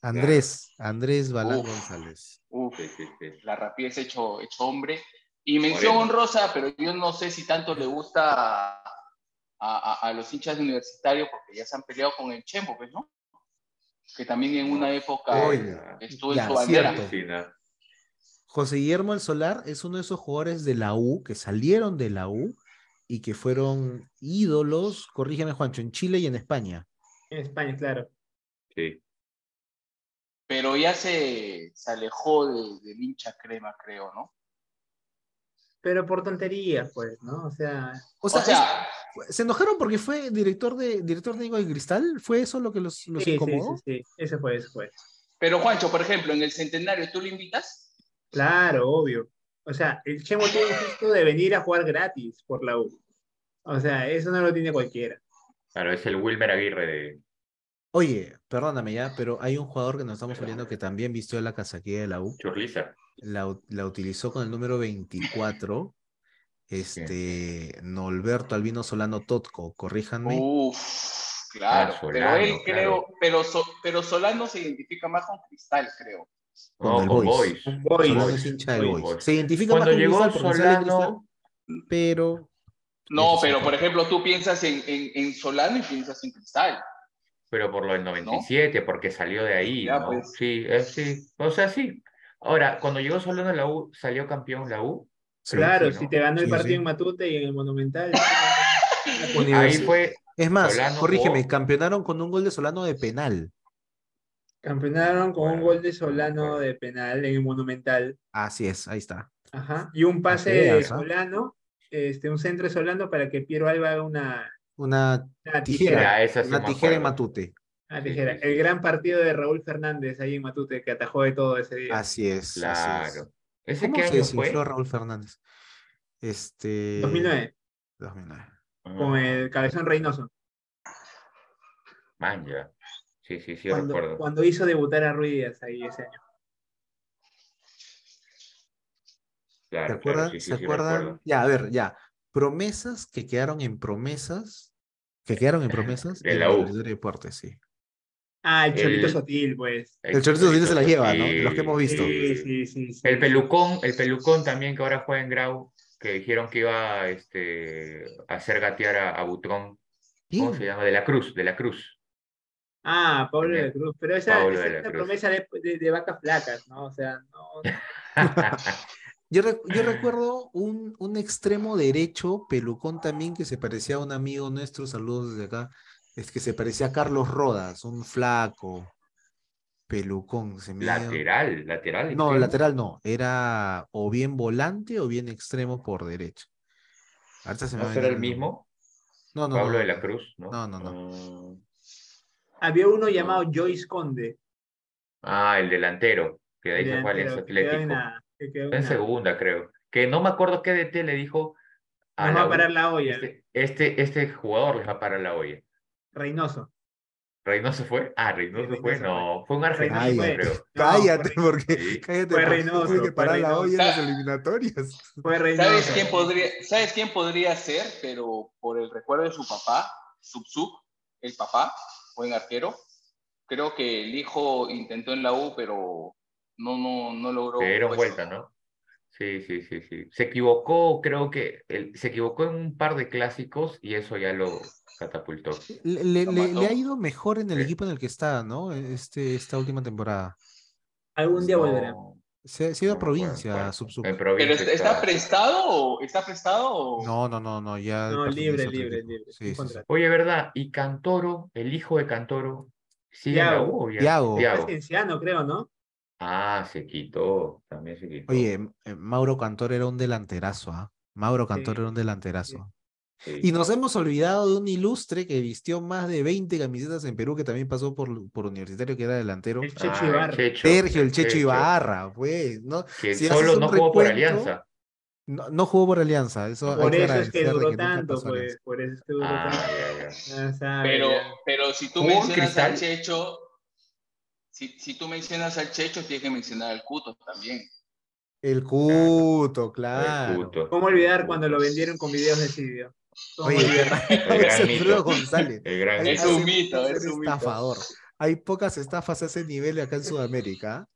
Andrés, 0.03 0.74
Andrés 0.79 1.33
Balán 1.33 1.59
Uf. 1.61 1.66
González. 1.68 2.42
Uf, 2.48 2.77
Sí, 2.77 2.88
sí, 2.96 3.05
sí. 3.20 3.27
la 3.44 3.55
rapidez 3.57 3.98
hecho, 3.98 4.40
hecho 4.40 4.64
hombre. 4.64 5.01
Y 5.44 5.59
mención 5.61 5.94
Moreno. 5.94 6.12
honrosa, 6.12 6.51
pero 6.53 6.68
yo 6.77 6.94
no 6.94 7.12
sé 7.12 7.31
si 7.31 7.46
tanto 7.46 7.74
le 7.74 7.87
gusta 7.87 8.72
a, 8.72 8.83
a- 9.61 9.98
a 10.03 10.12
los 10.12 10.33
hinchas 10.35 10.57
de 10.57 10.62
universitario, 10.62 11.29
porque 11.31 11.57
ya 11.59 11.64
se 11.64 11.77
han 11.77 11.83
peleado 11.83 12.12
con 12.16 12.33
el 12.33 12.42
Chembo, 12.44 12.77
pues, 12.77 12.90
¿no? 12.92 13.09
Que 14.16 14.25
también 14.25 14.66
en 14.66 14.73
una 14.73 14.90
época 14.92 15.47
Oye, 15.47 15.79
estuvo 16.01 16.35
ya, 16.35 16.42
en 16.44 16.49
su 16.49 16.55
bandera. 16.55 17.09
cierto. 17.09 17.53
José 18.47 18.77
Guillermo 18.77 19.14
El 19.14 19.21
Solar 19.21 19.62
es 19.66 19.85
uno 19.85 19.97
de 19.97 20.03
esos 20.03 20.18
jugadores 20.18 20.64
de 20.64 20.75
la 20.75 20.94
U 20.94 21.23
que 21.23 21.35
salieron 21.35 21.99
de 21.99 22.11
la 22.11 22.29
U 22.29 22.57
y 23.07 23.21
que 23.21 23.35
fueron 23.35 24.11
ídolos, 24.21 25.07
corrígeme 25.09 25.53
Juancho, 25.53 25.81
en 25.83 25.92
Chile 25.92 26.18
y 26.18 26.27
en 26.27 26.35
España. 26.35 26.87
En 27.31 27.38
España, 27.40 27.77
claro. 27.77 28.11
Sí. 28.75 29.03
Pero 30.47 30.77
ya 30.77 30.94
se, 30.94 31.71
se 31.75 31.90
alejó 31.92 32.47
de- 32.47 32.81
del 32.88 33.03
hincha 33.03 33.37
crema, 33.37 33.75
creo, 33.79 34.12
¿no? 34.14 34.35
Pero 35.83 36.07
por 36.07 36.23
tonterías, 36.25 36.90
pues, 36.94 37.23
¿no? 37.23 37.44
O 37.47 37.51
sea, 37.51 37.92
O 38.21 38.29
sea, 38.29 38.40
o 38.40 38.44
sea, 38.44 38.83
es- 38.83 38.88
¿se 39.29 39.42
enojaron 39.42 39.77
porque 39.79 39.99
fue 39.99 40.31
director 40.31 40.77
de 40.77 41.03
director 41.03 41.35
técnico 41.35 41.57
de 41.57 41.66
Cristal? 41.66 42.21
¿Fue 42.21 42.40
eso 42.40 42.61
lo 42.61 42.73
que 42.73 42.81
los, 42.81 43.07
los 43.09 43.23
sí, 43.23 43.31
sí, 43.31 43.35
incomodó? 43.37 43.77
sí, 43.77 43.83
sí. 43.99 44.03
Ese 44.16 44.38
fue, 44.38 44.57
ese 44.57 44.68
fue. 44.68 44.90
pero 45.38 45.61
Juancho, 45.61 45.90
por 45.90 46.01
ejemplo, 46.01 46.33
en 46.33 46.42
el 46.42 46.53
centenario, 46.53 47.09
¿tú 47.12 47.21
lo 47.21 47.27
invitas? 47.27 47.92
Claro, 48.31 48.90
obvio. 48.90 49.31
O 49.64 49.75
sea, 49.75 50.01
el 50.05 50.23
Chemo 50.23 50.44
tuvo 50.47 50.62
el 50.62 50.75
gesto 50.75 51.12
de 51.12 51.25
venir 51.25 51.55
a 51.55 51.61
jugar 51.61 51.85
gratis 51.85 52.42
por 52.47 52.64
la 52.64 52.79
U. 52.79 52.88
O 53.62 53.79
sea, 53.81 54.09
eso 54.09 54.31
no 54.31 54.40
lo 54.40 54.53
tiene 54.53 54.73
cualquiera. 54.73 55.21
Claro, 55.73 55.92
es 55.92 56.07
el 56.07 56.16
Wilmer 56.16 56.51
Aguirre 56.51 56.87
de. 56.87 57.21
Oye, 57.90 58.37
perdóname 58.49 58.94
ya, 58.94 59.12
pero 59.16 59.38
hay 59.40 59.59
un 59.59 59.66
jugador 59.66 59.99
que 59.99 60.05
nos 60.05 60.14
estamos 60.14 60.40
oliendo 60.40 60.68
que 60.68 60.77
también 60.77 61.12
vistió 61.12 61.40
la 61.40 61.55
casaquilla 61.55 62.01
de 62.01 62.07
la 62.07 62.21
U. 62.21 62.35
Churliza. 62.38 62.94
La, 63.16 63.59
la 63.68 63.87
utilizó 63.87 64.33
con 64.33 64.42
el 64.42 64.51
número 64.51 64.79
24. 64.79 65.94
Este, 66.68 67.78
Norberto 67.83 68.54
Albino 68.54 68.83
Solano 68.83 69.20
Totco, 69.20 69.72
corríjanme. 69.74 70.37
Uf, 70.40 70.76
claro. 71.52 71.94
Ah, 71.94 71.98
pero 72.00 72.12
Solano, 72.12 72.37
él 72.37 72.48
claro. 72.48 72.62
creo, 72.64 73.07
pero, 73.20 73.44
So- 73.44 73.64
pero 73.83 74.02
Solano 74.02 74.46
se 74.46 74.61
identifica 74.61 75.09
más 75.09 75.24
con 75.26 75.38
Cristal, 75.48 75.88
creo. 75.98 76.28
Con 76.76 76.92
No, 76.92 77.02
el 77.02 77.09
con 77.09 77.24
Boys. 77.24 77.38
Boys. 77.38 77.64
Con 77.64 77.83
Boys. 77.85 78.09
Solano 78.09 78.24
Boys. 78.26 78.35
es 78.37 78.46
hincha 78.46 78.72
del 78.74 78.87
Boys. 78.87 79.02
Boys. 79.02 79.24
Se 79.24 79.35
identifica 79.35 79.72
más 79.74 79.78
Cuando 79.85 79.92
con 79.92 80.00
llegó 80.00 80.22
Cristal 80.22 80.40
Solano, 80.57 81.26
Cristal, 81.66 81.87
pero 81.88 82.50
No, 83.11 83.38
pero 83.40 83.61
por 83.62 83.74
ejemplo, 83.74 84.07
tú 84.07 84.22
piensas 84.22 84.62
en, 84.64 84.83
en, 84.87 85.11
en 85.14 85.35
Solano 85.35 85.78
y 85.78 85.83
piensas 85.83 86.22
en 86.24 86.33
Cristal. 86.33 86.78
pero 87.48 87.70
por 87.70 87.87
lo 87.87 87.94
del 87.94 88.04
97, 88.04 88.83
porque 88.83 89.11
salió 89.11 89.42
de 89.44 89.54
ahí, 89.54 89.85
Ya, 89.87 90.00
¿no? 90.00 90.07
pues. 90.09 90.33
Sí, 90.33 90.66
sí. 90.85 91.26
O 91.38 91.50
sea, 91.50 91.68
sí. 91.70 92.02
Ahora, 92.40 92.78
cuando 92.78 93.00
llegó 93.00 93.18
Solano 93.20 93.48
a 93.48 93.54
la 93.54 93.66
U, 93.66 93.90
¿salió 93.94 94.26
campeón 94.28 94.68
la 94.68 94.83
U? 94.83 95.09
Claro, 95.56 95.87
sí, 95.88 95.94
¿no? 95.94 96.00
si 96.00 96.08
te 96.08 96.18
ganó 96.18 96.40
el 96.40 96.46
Sí, 96.46 96.50
partido 96.50 96.68
sí. 96.68 96.74
en 96.74 96.82
Matute 96.82 97.28
y 97.28 97.37
en 97.37 97.42
el 97.44 97.52
Monumental. 97.54 98.12
Ahí 99.54 99.72
fue. 99.78 100.14
Es 100.37 100.50
más, 100.50 100.72
Solano 100.74 101.00
corrígeme, 101.00 101.38
jugó- 101.40 101.48
campeonaron 101.48 102.04
con 102.04 102.20
un 102.22 102.30
gol 102.30 102.44
de 102.44 102.50
Solano 102.50 102.84
de 102.84 102.94
penal. 102.94 103.50
Campeonaron 104.61 105.32
con 105.32 105.50
un 105.52 105.61
gol 105.61 105.80
de 105.82 105.92
Solano 105.92 106.58
de 106.58 106.74
penal 106.74 107.24
en 107.24 107.34
el 107.37 107.42
Monumental. 107.42 108.18
Así 108.32 108.66
es, 108.66 108.87
ahí 108.88 108.98
está. 108.98 109.30
Ajá. 109.52 109.90
Y 109.94 110.04
un 110.04 110.20
pase 110.20 110.50
de 110.52 110.70
¿ah? 110.72 110.82
Solano, 110.82 111.56
este, 111.90 112.28
un 112.28 112.38
centro 112.38 112.64
de 112.64 112.70
Solano 112.70 113.08
para 113.08 113.30
que 113.30 113.40
Piero 113.42 113.68
Alba 113.68 113.90
haga 113.92 114.02
una, 114.02 114.50
Una 114.76 115.26
una 115.46 115.64
Tijera. 115.64 116.18
tijera. 116.26 116.42
Sí 116.44 116.48
Una 116.48 116.64
tijera 116.64 116.96
en. 116.96 117.02
Matute. 117.02 117.54
una 117.88 118.02
tijera. 118.02 118.32
El 118.32 118.56
gran 118.58 118.80
partido 118.82 119.20
de 119.20 119.32
Raúl 119.32 119.62
Fernández 119.62 120.20
ahí 120.20 120.34
en 120.34 120.42
Matute, 120.42 120.82
que 120.82 120.90
atajó 120.90 121.22
de 121.22 121.32
todo 121.32 121.56
ese 121.58 121.76
día. 121.76 121.98
Así 121.98 122.28
es. 122.28 122.62
así 122.62 123.18
es. 123.20 123.26
Claro. 123.68 123.76
¿Ese 123.76 123.87
¿Cómo 123.90 123.94
qué 123.94 124.02
se 124.02 124.14
año 124.16 124.24
fue? 124.24 124.44
desinfló 124.44 124.64
Raúl 124.64 124.87
Fernández? 124.87 125.40
Este. 126.20 127.00
2009, 127.02 127.57
2009. 127.98 128.44
con 128.83 129.16
el 129.16 129.50
Cabezón 129.50 129.87
Reynoso. 129.87 130.31
Man, 132.18 132.46
ya. 132.46 132.70
Sí, 133.20 133.40
sí, 133.40 133.57
sí, 133.57 133.68
cuando, 133.68 133.94
recuerdo. 133.94 134.16
cuando 134.18 134.42
hizo 134.44 134.64
debutar 134.66 135.04
a 135.04 135.12
Ruiz 135.12 135.33
Díaz 135.33 135.62
ahí 135.62 135.83
ese 135.85 136.02
año. 136.02 136.20
¿Se 139.70 139.76
Claro, 139.76 139.87
claro, 139.87 139.98
acuerdan? 139.98 140.31
sí, 140.31 140.40
sí, 140.40 140.50
¿Se 140.50 140.57
sí, 140.57 140.64
acuerdan? 140.64 141.20
Ya, 141.24 141.42
a 141.42 141.46
ver, 141.46 141.70
ya. 141.70 141.96
Promesas 142.33 143.07
que 143.07 143.26
quedaron 143.26 143.61
en 143.61 143.78
promesas. 143.78 144.74
Que 145.24 145.37
quedaron 145.37 145.62
en 145.62 145.68
promesas 145.68 146.20
De 146.22 146.33
en 146.33 146.40
la 146.40 146.50
U. 146.52 146.64
De 146.74 146.83
Deportes, 146.83 147.37
sí. 147.37 147.54
Ah, 148.42 148.66
el 148.68 148.74
Cholito 148.74 149.07
El- 149.07 149.12
Sotil, 149.12 149.57
pues. 149.57 149.98
El 150.03 150.22
Chorito 150.22 150.53
sí 150.53 150.66
se 150.66 150.74
la 150.74 150.83
lleva, 150.83 151.12
¿no? 151.14 151.27
los 151.27 151.55
que 151.55 151.61
hemos 151.61 151.79
visto. 151.79 152.05
Sí, 152.05 152.37
sí, 152.37 152.66
sí. 152.66 152.92
sí. 152.92 153.01
El 153.05 153.18
pelucón, 153.18 153.79
el 153.83 153.94
pelucón 153.94 154.44
también 154.44 154.77
que 154.77 154.83
ahora 154.83 155.03
juega 155.05 155.22
en 155.22 155.29
Grau, 155.31 155.72
que 155.98 156.12
dijeron 156.14 156.48
que 156.48 156.61
iba 156.61 157.09
este, 157.09 158.05
a 158.29 158.35
hacer 158.37 158.61
gatear 158.61 158.96
a, 158.96 159.11
a 159.16 159.22
Butrón. 159.24 159.79
¿Cómo 160.31 160.55
se 160.55 160.64
llama? 160.66 160.85
De 160.85 160.92
la 160.92 161.05
Cruz, 161.05 161.35
de 161.35 161.44
la 161.44 161.57
Cruz. 161.57 161.98
Ah, 162.85 163.29
Pablo 163.33 163.57
de 163.57 163.62
la. 163.66 163.72
Cruz. 163.72 163.96
Pero 163.98 164.16
esa, 164.16 164.48
esa 164.48 164.64
es 164.64 164.70
una 164.70 164.81
Cruz. 164.83 164.92
promesa 164.92 165.31
de, 165.31 165.46
de- 165.62 165.79
de 165.79 165.90
vacas 165.90 166.18
flacas, 166.20 166.68
¿no? 166.68 166.85
O 166.87 166.92
sea, 166.92 167.18
no. 167.31 167.62
Yo, 169.31 169.42
rec- 169.42 169.61
yo 169.74 169.83
recuerdo 169.83 170.48
un, 170.55 170.94
un 170.98 171.16
extremo 171.18 171.77
derecho, 171.77 172.46
pelucón 172.48 172.98
también, 173.01 173.35
que 173.35 173.44
se 173.44 173.59
parecía 173.59 173.96
a 173.96 173.98
un 173.98 174.11
amigo 174.11 174.48
nuestro, 174.48 174.87
saludos 174.87 175.33
desde 175.33 175.44
acá, 175.44 175.70
es 176.18 176.33
que 176.33 176.40
se 176.40 176.52
parecía 176.54 176.87
a 176.88 176.92
Carlos 176.92 177.28
Rodas, 177.31 177.85
un 177.85 178.04
flaco, 178.04 178.92
pelucón. 179.87 180.61
Se 180.61 180.74
me 180.74 180.81
dio- 180.85 180.92
Lateral, 180.94 181.66
lateral. 181.66 182.16
No, 182.16 182.24
extremo. 182.24 182.38
lateral 182.38 182.76
no, 182.76 183.00
era 183.04 183.87
o 183.92 184.11
bien 184.11 184.37
volante 184.37 184.98
o 185.00 185.07
bien 185.09 185.28
extremo 185.28 185.83
por 185.83 186.04
derecha. 186.04 186.46
Ahorita 187.44 187.66
se 187.68 187.76
me 187.76 187.85
¿No 187.85 187.92
será 187.92 188.09
el 188.09 188.18
mismo? 188.18 188.66
No, 189.35 189.46
no, 189.48 189.54
Pablo 189.57 189.72
no, 189.74 189.78
de 189.78 189.85
la 189.87 189.94
no. 189.94 190.00
Cruz, 190.00 190.35
¿no? 190.38 190.50
No, 190.50 190.66
no, 190.66 191.11
Mm. 191.11 191.62
Había 192.61 192.88
uno 192.88 193.09
llamado 193.09 193.44
Joyce 193.54 193.87
Conde. 193.87 194.38
Ah, 195.22 195.61
el 195.61 195.70
delantero, 195.70 196.40
que 196.61 196.70
de 196.70 196.76
ahí 196.76 196.85
se 196.87 197.00
fue 197.02 197.11
al 197.12 197.38
Atlético. 197.38 197.94
en 198.40 198.83
segunda, 198.83 199.38
creo. 199.38 199.70
Que 199.90 200.09
no 200.09 200.20
me 200.20 200.28
acuerdo 200.28 200.61
qué 200.62 200.72
DT 200.72 201.04
le 201.04 201.14
dijo 201.14 201.54
a 202.16 202.26
Nos 202.33 202.40
va 202.40 202.44
a 202.46 202.48
parar 202.48 202.70
la 202.72 202.92
olla. 202.92 203.14
Este, 203.14 203.44
este, 203.52 204.02
este 204.02 204.28
jugador 204.31 204.76
les 204.76 204.88
va 204.88 204.92
a 204.92 205.00
parar 205.00 205.20
la 205.20 205.35
olla. 205.35 205.61
Reynoso. 206.12 206.73
¿Reynoso 207.44 207.85
fue? 207.85 208.12
Ah, 208.16 208.33
Reynoso 208.33 208.62
Reynoso 208.64 208.83
fue. 208.83 208.97
fue. 208.99 209.07
No, 209.09 209.44
fue 209.47 209.57
un 209.57 209.64
argentino, 209.64 210.23
fue. 210.23 210.35
creo. 210.37 210.53
Cállate, 210.75 211.31
fue- 211.31 211.42
porque 211.44 211.75
Sí. 211.79 212.01
cállate, 212.01 212.35
Fue 212.35 212.44
Reynoso, 212.44 212.87
tiene 212.87 213.01
que 213.01 213.07
fue 213.07 213.12
parar 213.12 213.38
la 213.38 213.49
Reynoso. 213.49 213.61
olla 213.62 213.73
en 213.73 213.79
las 213.79 213.99
eliminatorias. 213.99 215.14
Fue 215.23 215.38
Reynoso. 215.38 215.68
¿Sabes 215.71 215.90
quién 215.92 216.11
podría, 216.11 216.47
¿sabes 216.62 216.92
quién 216.92 217.12
podría 217.12 217.57
ser? 217.57 217.87
Pero 218.03 218.51
por 218.61 218.79
el 218.81 218.90
recuerdo 218.90 219.25
de 219.25 219.33
su 219.33 219.47
papá, 219.49 219.90
Subsub, 220.21 220.71
el 221.23 221.35
papá, 221.37 221.73
buen 222.16 222.33
arquero. 222.35 222.75
Creo 223.47 223.75
que 223.75 224.03
el 224.05 224.14
hijo 224.14 224.68
intentó 224.68 225.12
en 225.14 225.23
la 225.23 225.33
U, 225.33 225.55
pero 225.57 226.14
no, 226.59 226.77
no, 226.77 227.14
no 227.14 227.33
logró. 227.33 227.61
Le 227.62 227.68
dieron 227.68 227.97
vuelta, 227.97 228.27
¿no? 228.27 228.53
Sí, 229.18 229.40
sí, 229.42 229.62
sí, 229.62 229.81
sí. 229.83 230.09
Se 230.12 230.24
equivocó, 230.24 231.00
creo 231.00 231.28
que 231.31 231.62
él, 231.66 231.90
se 231.96 232.09
equivocó 232.09 232.44
en 232.44 232.54
un 232.54 232.76
par 232.76 232.94
de 232.94 233.09
clásicos 233.09 233.78
y 233.83 233.94
eso 233.94 234.16
ya 234.16 234.33
lo 234.33 234.61
catapultó. 234.98 235.50
Le, 235.83 236.04
le- 236.04 236.24
Lo 236.24 236.33
le- 236.33 236.48
mató. 236.48 236.61
le 236.61 236.66
ha 236.68 236.72
ido 236.72 236.96
mejor 236.96 237.38
en 237.40 237.50
el 237.50 237.59
Sí. 237.59 237.64
equipo 237.64 237.85
en 237.85 237.90
el 237.90 237.98
que 237.98 238.07
está, 238.07 238.44
¿no? 238.44 238.72
Este, 238.72 239.35
esta 239.35 239.59
última 239.59 239.83
temporada. 239.83 240.37
Algún 241.16 241.44
día 241.46 241.57
volverá. 241.57 241.94
Se, 242.44 242.74
se 242.76 242.85
ha 242.85 242.87
ido 242.87 242.94
a 242.94 242.98
provincia, 242.98 243.52
cuál. 243.52 243.74
Sub 243.74 243.90
Sub. 243.90 244.02
¿Pero 244.04 244.37
está, 244.37 245.00
prestado 245.00 245.64
o 245.66 246.00
está 246.00 246.24
prestado 246.24 246.70
o 246.72 247.05
No, 247.05 247.28
no, 247.28 247.40
no, 247.40 247.61
no, 247.61 247.76
ya 247.76 248.11
No, 248.11 248.24
libre, 248.26 248.68
libre, 248.70 249.03
libre. 249.03 249.24
Sí, 249.26 249.32
sin 249.32 249.47
sí, 249.49 249.51
sí. 249.51 249.57
contrato. 249.57 249.84
Oye, 249.88 250.09
¿verdad? 250.09 250.53
¿Y 250.55 250.70
Cantoro, 250.70 251.51
el 251.55 251.74
hijo 251.74 251.99
de 251.99 252.07
Cantoro, 252.07 252.68
sigue 253.11 253.40
en 253.40 253.47
la 253.47 253.51
Thiago. 253.55 253.72
U 253.72 253.86
o 253.86 253.90
ya? 253.90 253.99
Thiago. 254.01 254.36
Thiago. 254.38 254.59
Es 254.61 254.66
Cienciano, 254.66 255.18
creo, 255.20 255.43
¿no? 255.43 255.68
Ah, 256.21 256.69
se 256.71 256.87
quitó, 256.87 257.62
también 257.69 257.99
se 257.99 258.09
quitó. 258.09 258.33
Oye, 258.33 258.59
eh, 258.85 258.95
Mauro 258.97 259.37
Cantor 259.39 259.73
era 259.73 259.87
un 259.87 259.97
delanterazo, 259.97 260.73
¿ah? 260.73 260.91
Mauro 261.14 261.47
Cantor 261.47 261.77
Sí, 261.77 261.81
era 261.81 261.89
un 261.91 261.95
delanterazo. 261.95 262.73
Sí. 263.21 263.41
Y 263.43 263.51
nos 263.53 263.69
hemos 263.71 263.97
olvidado 263.97 264.49
de 264.49 264.57
un 264.61 264.69
ilustre 264.69 265.27
que 265.27 265.41
vistió 265.41 265.81
más 265.81 266.09
de 266.09 266.23
20 266.23 266.57
camisetas 266.59 267.05
en 267.05 267.16
Perú, 267.16 267.35
que 267.35 267.43
también 267.43 267.66
pasó 267.66 267.95
por, 267.95 268.31
por 268.31 268.47
Universitario, 268.47 268.97
que 268.97 269.03
era 269.05 269.16
delantero. 269.16 269.62
El 269.62 269.75
Checho 269.75 269.91
Ah, 269.93 270.01
el 270.03 270.09
Ibarra. 270.09 270.37
Checho, 270.37 270.69
Sergio, 270.69 271.01
el 271.03 271.07
el 271.09 271.12
Checho 271.12 271.29
Checho, 271.29 271.39
Ibarra, 271.39 272.12
pues, 272.12 272.62
¿no? 272.62 272.85
Que 273.01 273.14
Si 273.14 273.27
solo 273.27 273.57
no 273.57 273.69
jugó 273.69 273.93
por 273.93 274.07
Alianza. 274.07 274.64
No, 275.27 275.49
no 275.51 275.66
jugó 275.66 275.87
por 275.89 275.99
Alianza, 275.99 276.49
eso 276.49 276.77
Por 276.79 276.95
eso 276.95 277.12
es 277.14 277.31
que 277.31 277.45
duró 277.45 277.77
tanto, 277.77 278.21
pues. 278.23 278.57
Por 278.64 278.81
eso 278.81 278.95
es 278.95 279.01
que 279.05 279.12
duró 279.12 279.27
Ah, 279.29 279.51
tanto. 279.51 279.66
ya, 279.99 280.09
ya. 280.09 280.53
Sabe, 280.55 280.89
Pero, 280.89 281.11
ya. 281.11 281.23
pero 281.45 281.73
si 281.75 281.93
tú 281.93 282.01
¿Jugó 282.01 282.12
en 282.12 282.16
mencionas 282.19 282.45
Cristal? 282.47 282.71
al 282.73 282.79
Checho, 282.79 283.39
Si, 284.59 284.76
si 284.76 284.94
tú 284.94 285.06
mencionas 285.06 285.56
al 285.56 285.70
Checho, 285.70 286.02
tienes 286.04 286.20
que 286.20 286.30
mencionar 286.30 286.72
al 286.72 286.82
Cuto 286.82 287.16
también. 287.24 287.62
El 288.42 288.64
Cuto, 288.64 289.70
claro. 289.70 290.32
El 290.32 290.36
Cuto. 290.46 290.68
¿Cómo 290.68 290.86
olvidar 290.86 291.26
cuando 291.28 291.48
lo 291.48 291.61
vendieron 291.61 291.96
con 291.96 292.11
videos 292.11 292.40
de 292.40 292.48
Silvio? 292.48 292.92
¿Cómo 293.36 293.50
Oye? 293.50 293.82
El 294.09 294.38
gran 294.40 294.66
mito. 294.66 295.04
González. 295.04 295.62
El 295.64 295.78
gran 295.78 296.04
Es 296.09 296.24
un 296.24 296.44
mito, 296.44 296.88
es 296.88 297.04
un 297.06 297.20
mito. 297.20 297.32
estafador. 297.34 297.76
Hay 298.18 298.34
pocas 298.34 298.76
estafas 298.78 299.22
a 299.22 299.26
ese 299.26 299.44
nivel 299.44 299.78
acá 299.78 299.94
en 299.94 300.04
Sudamérica. 300.04 300.88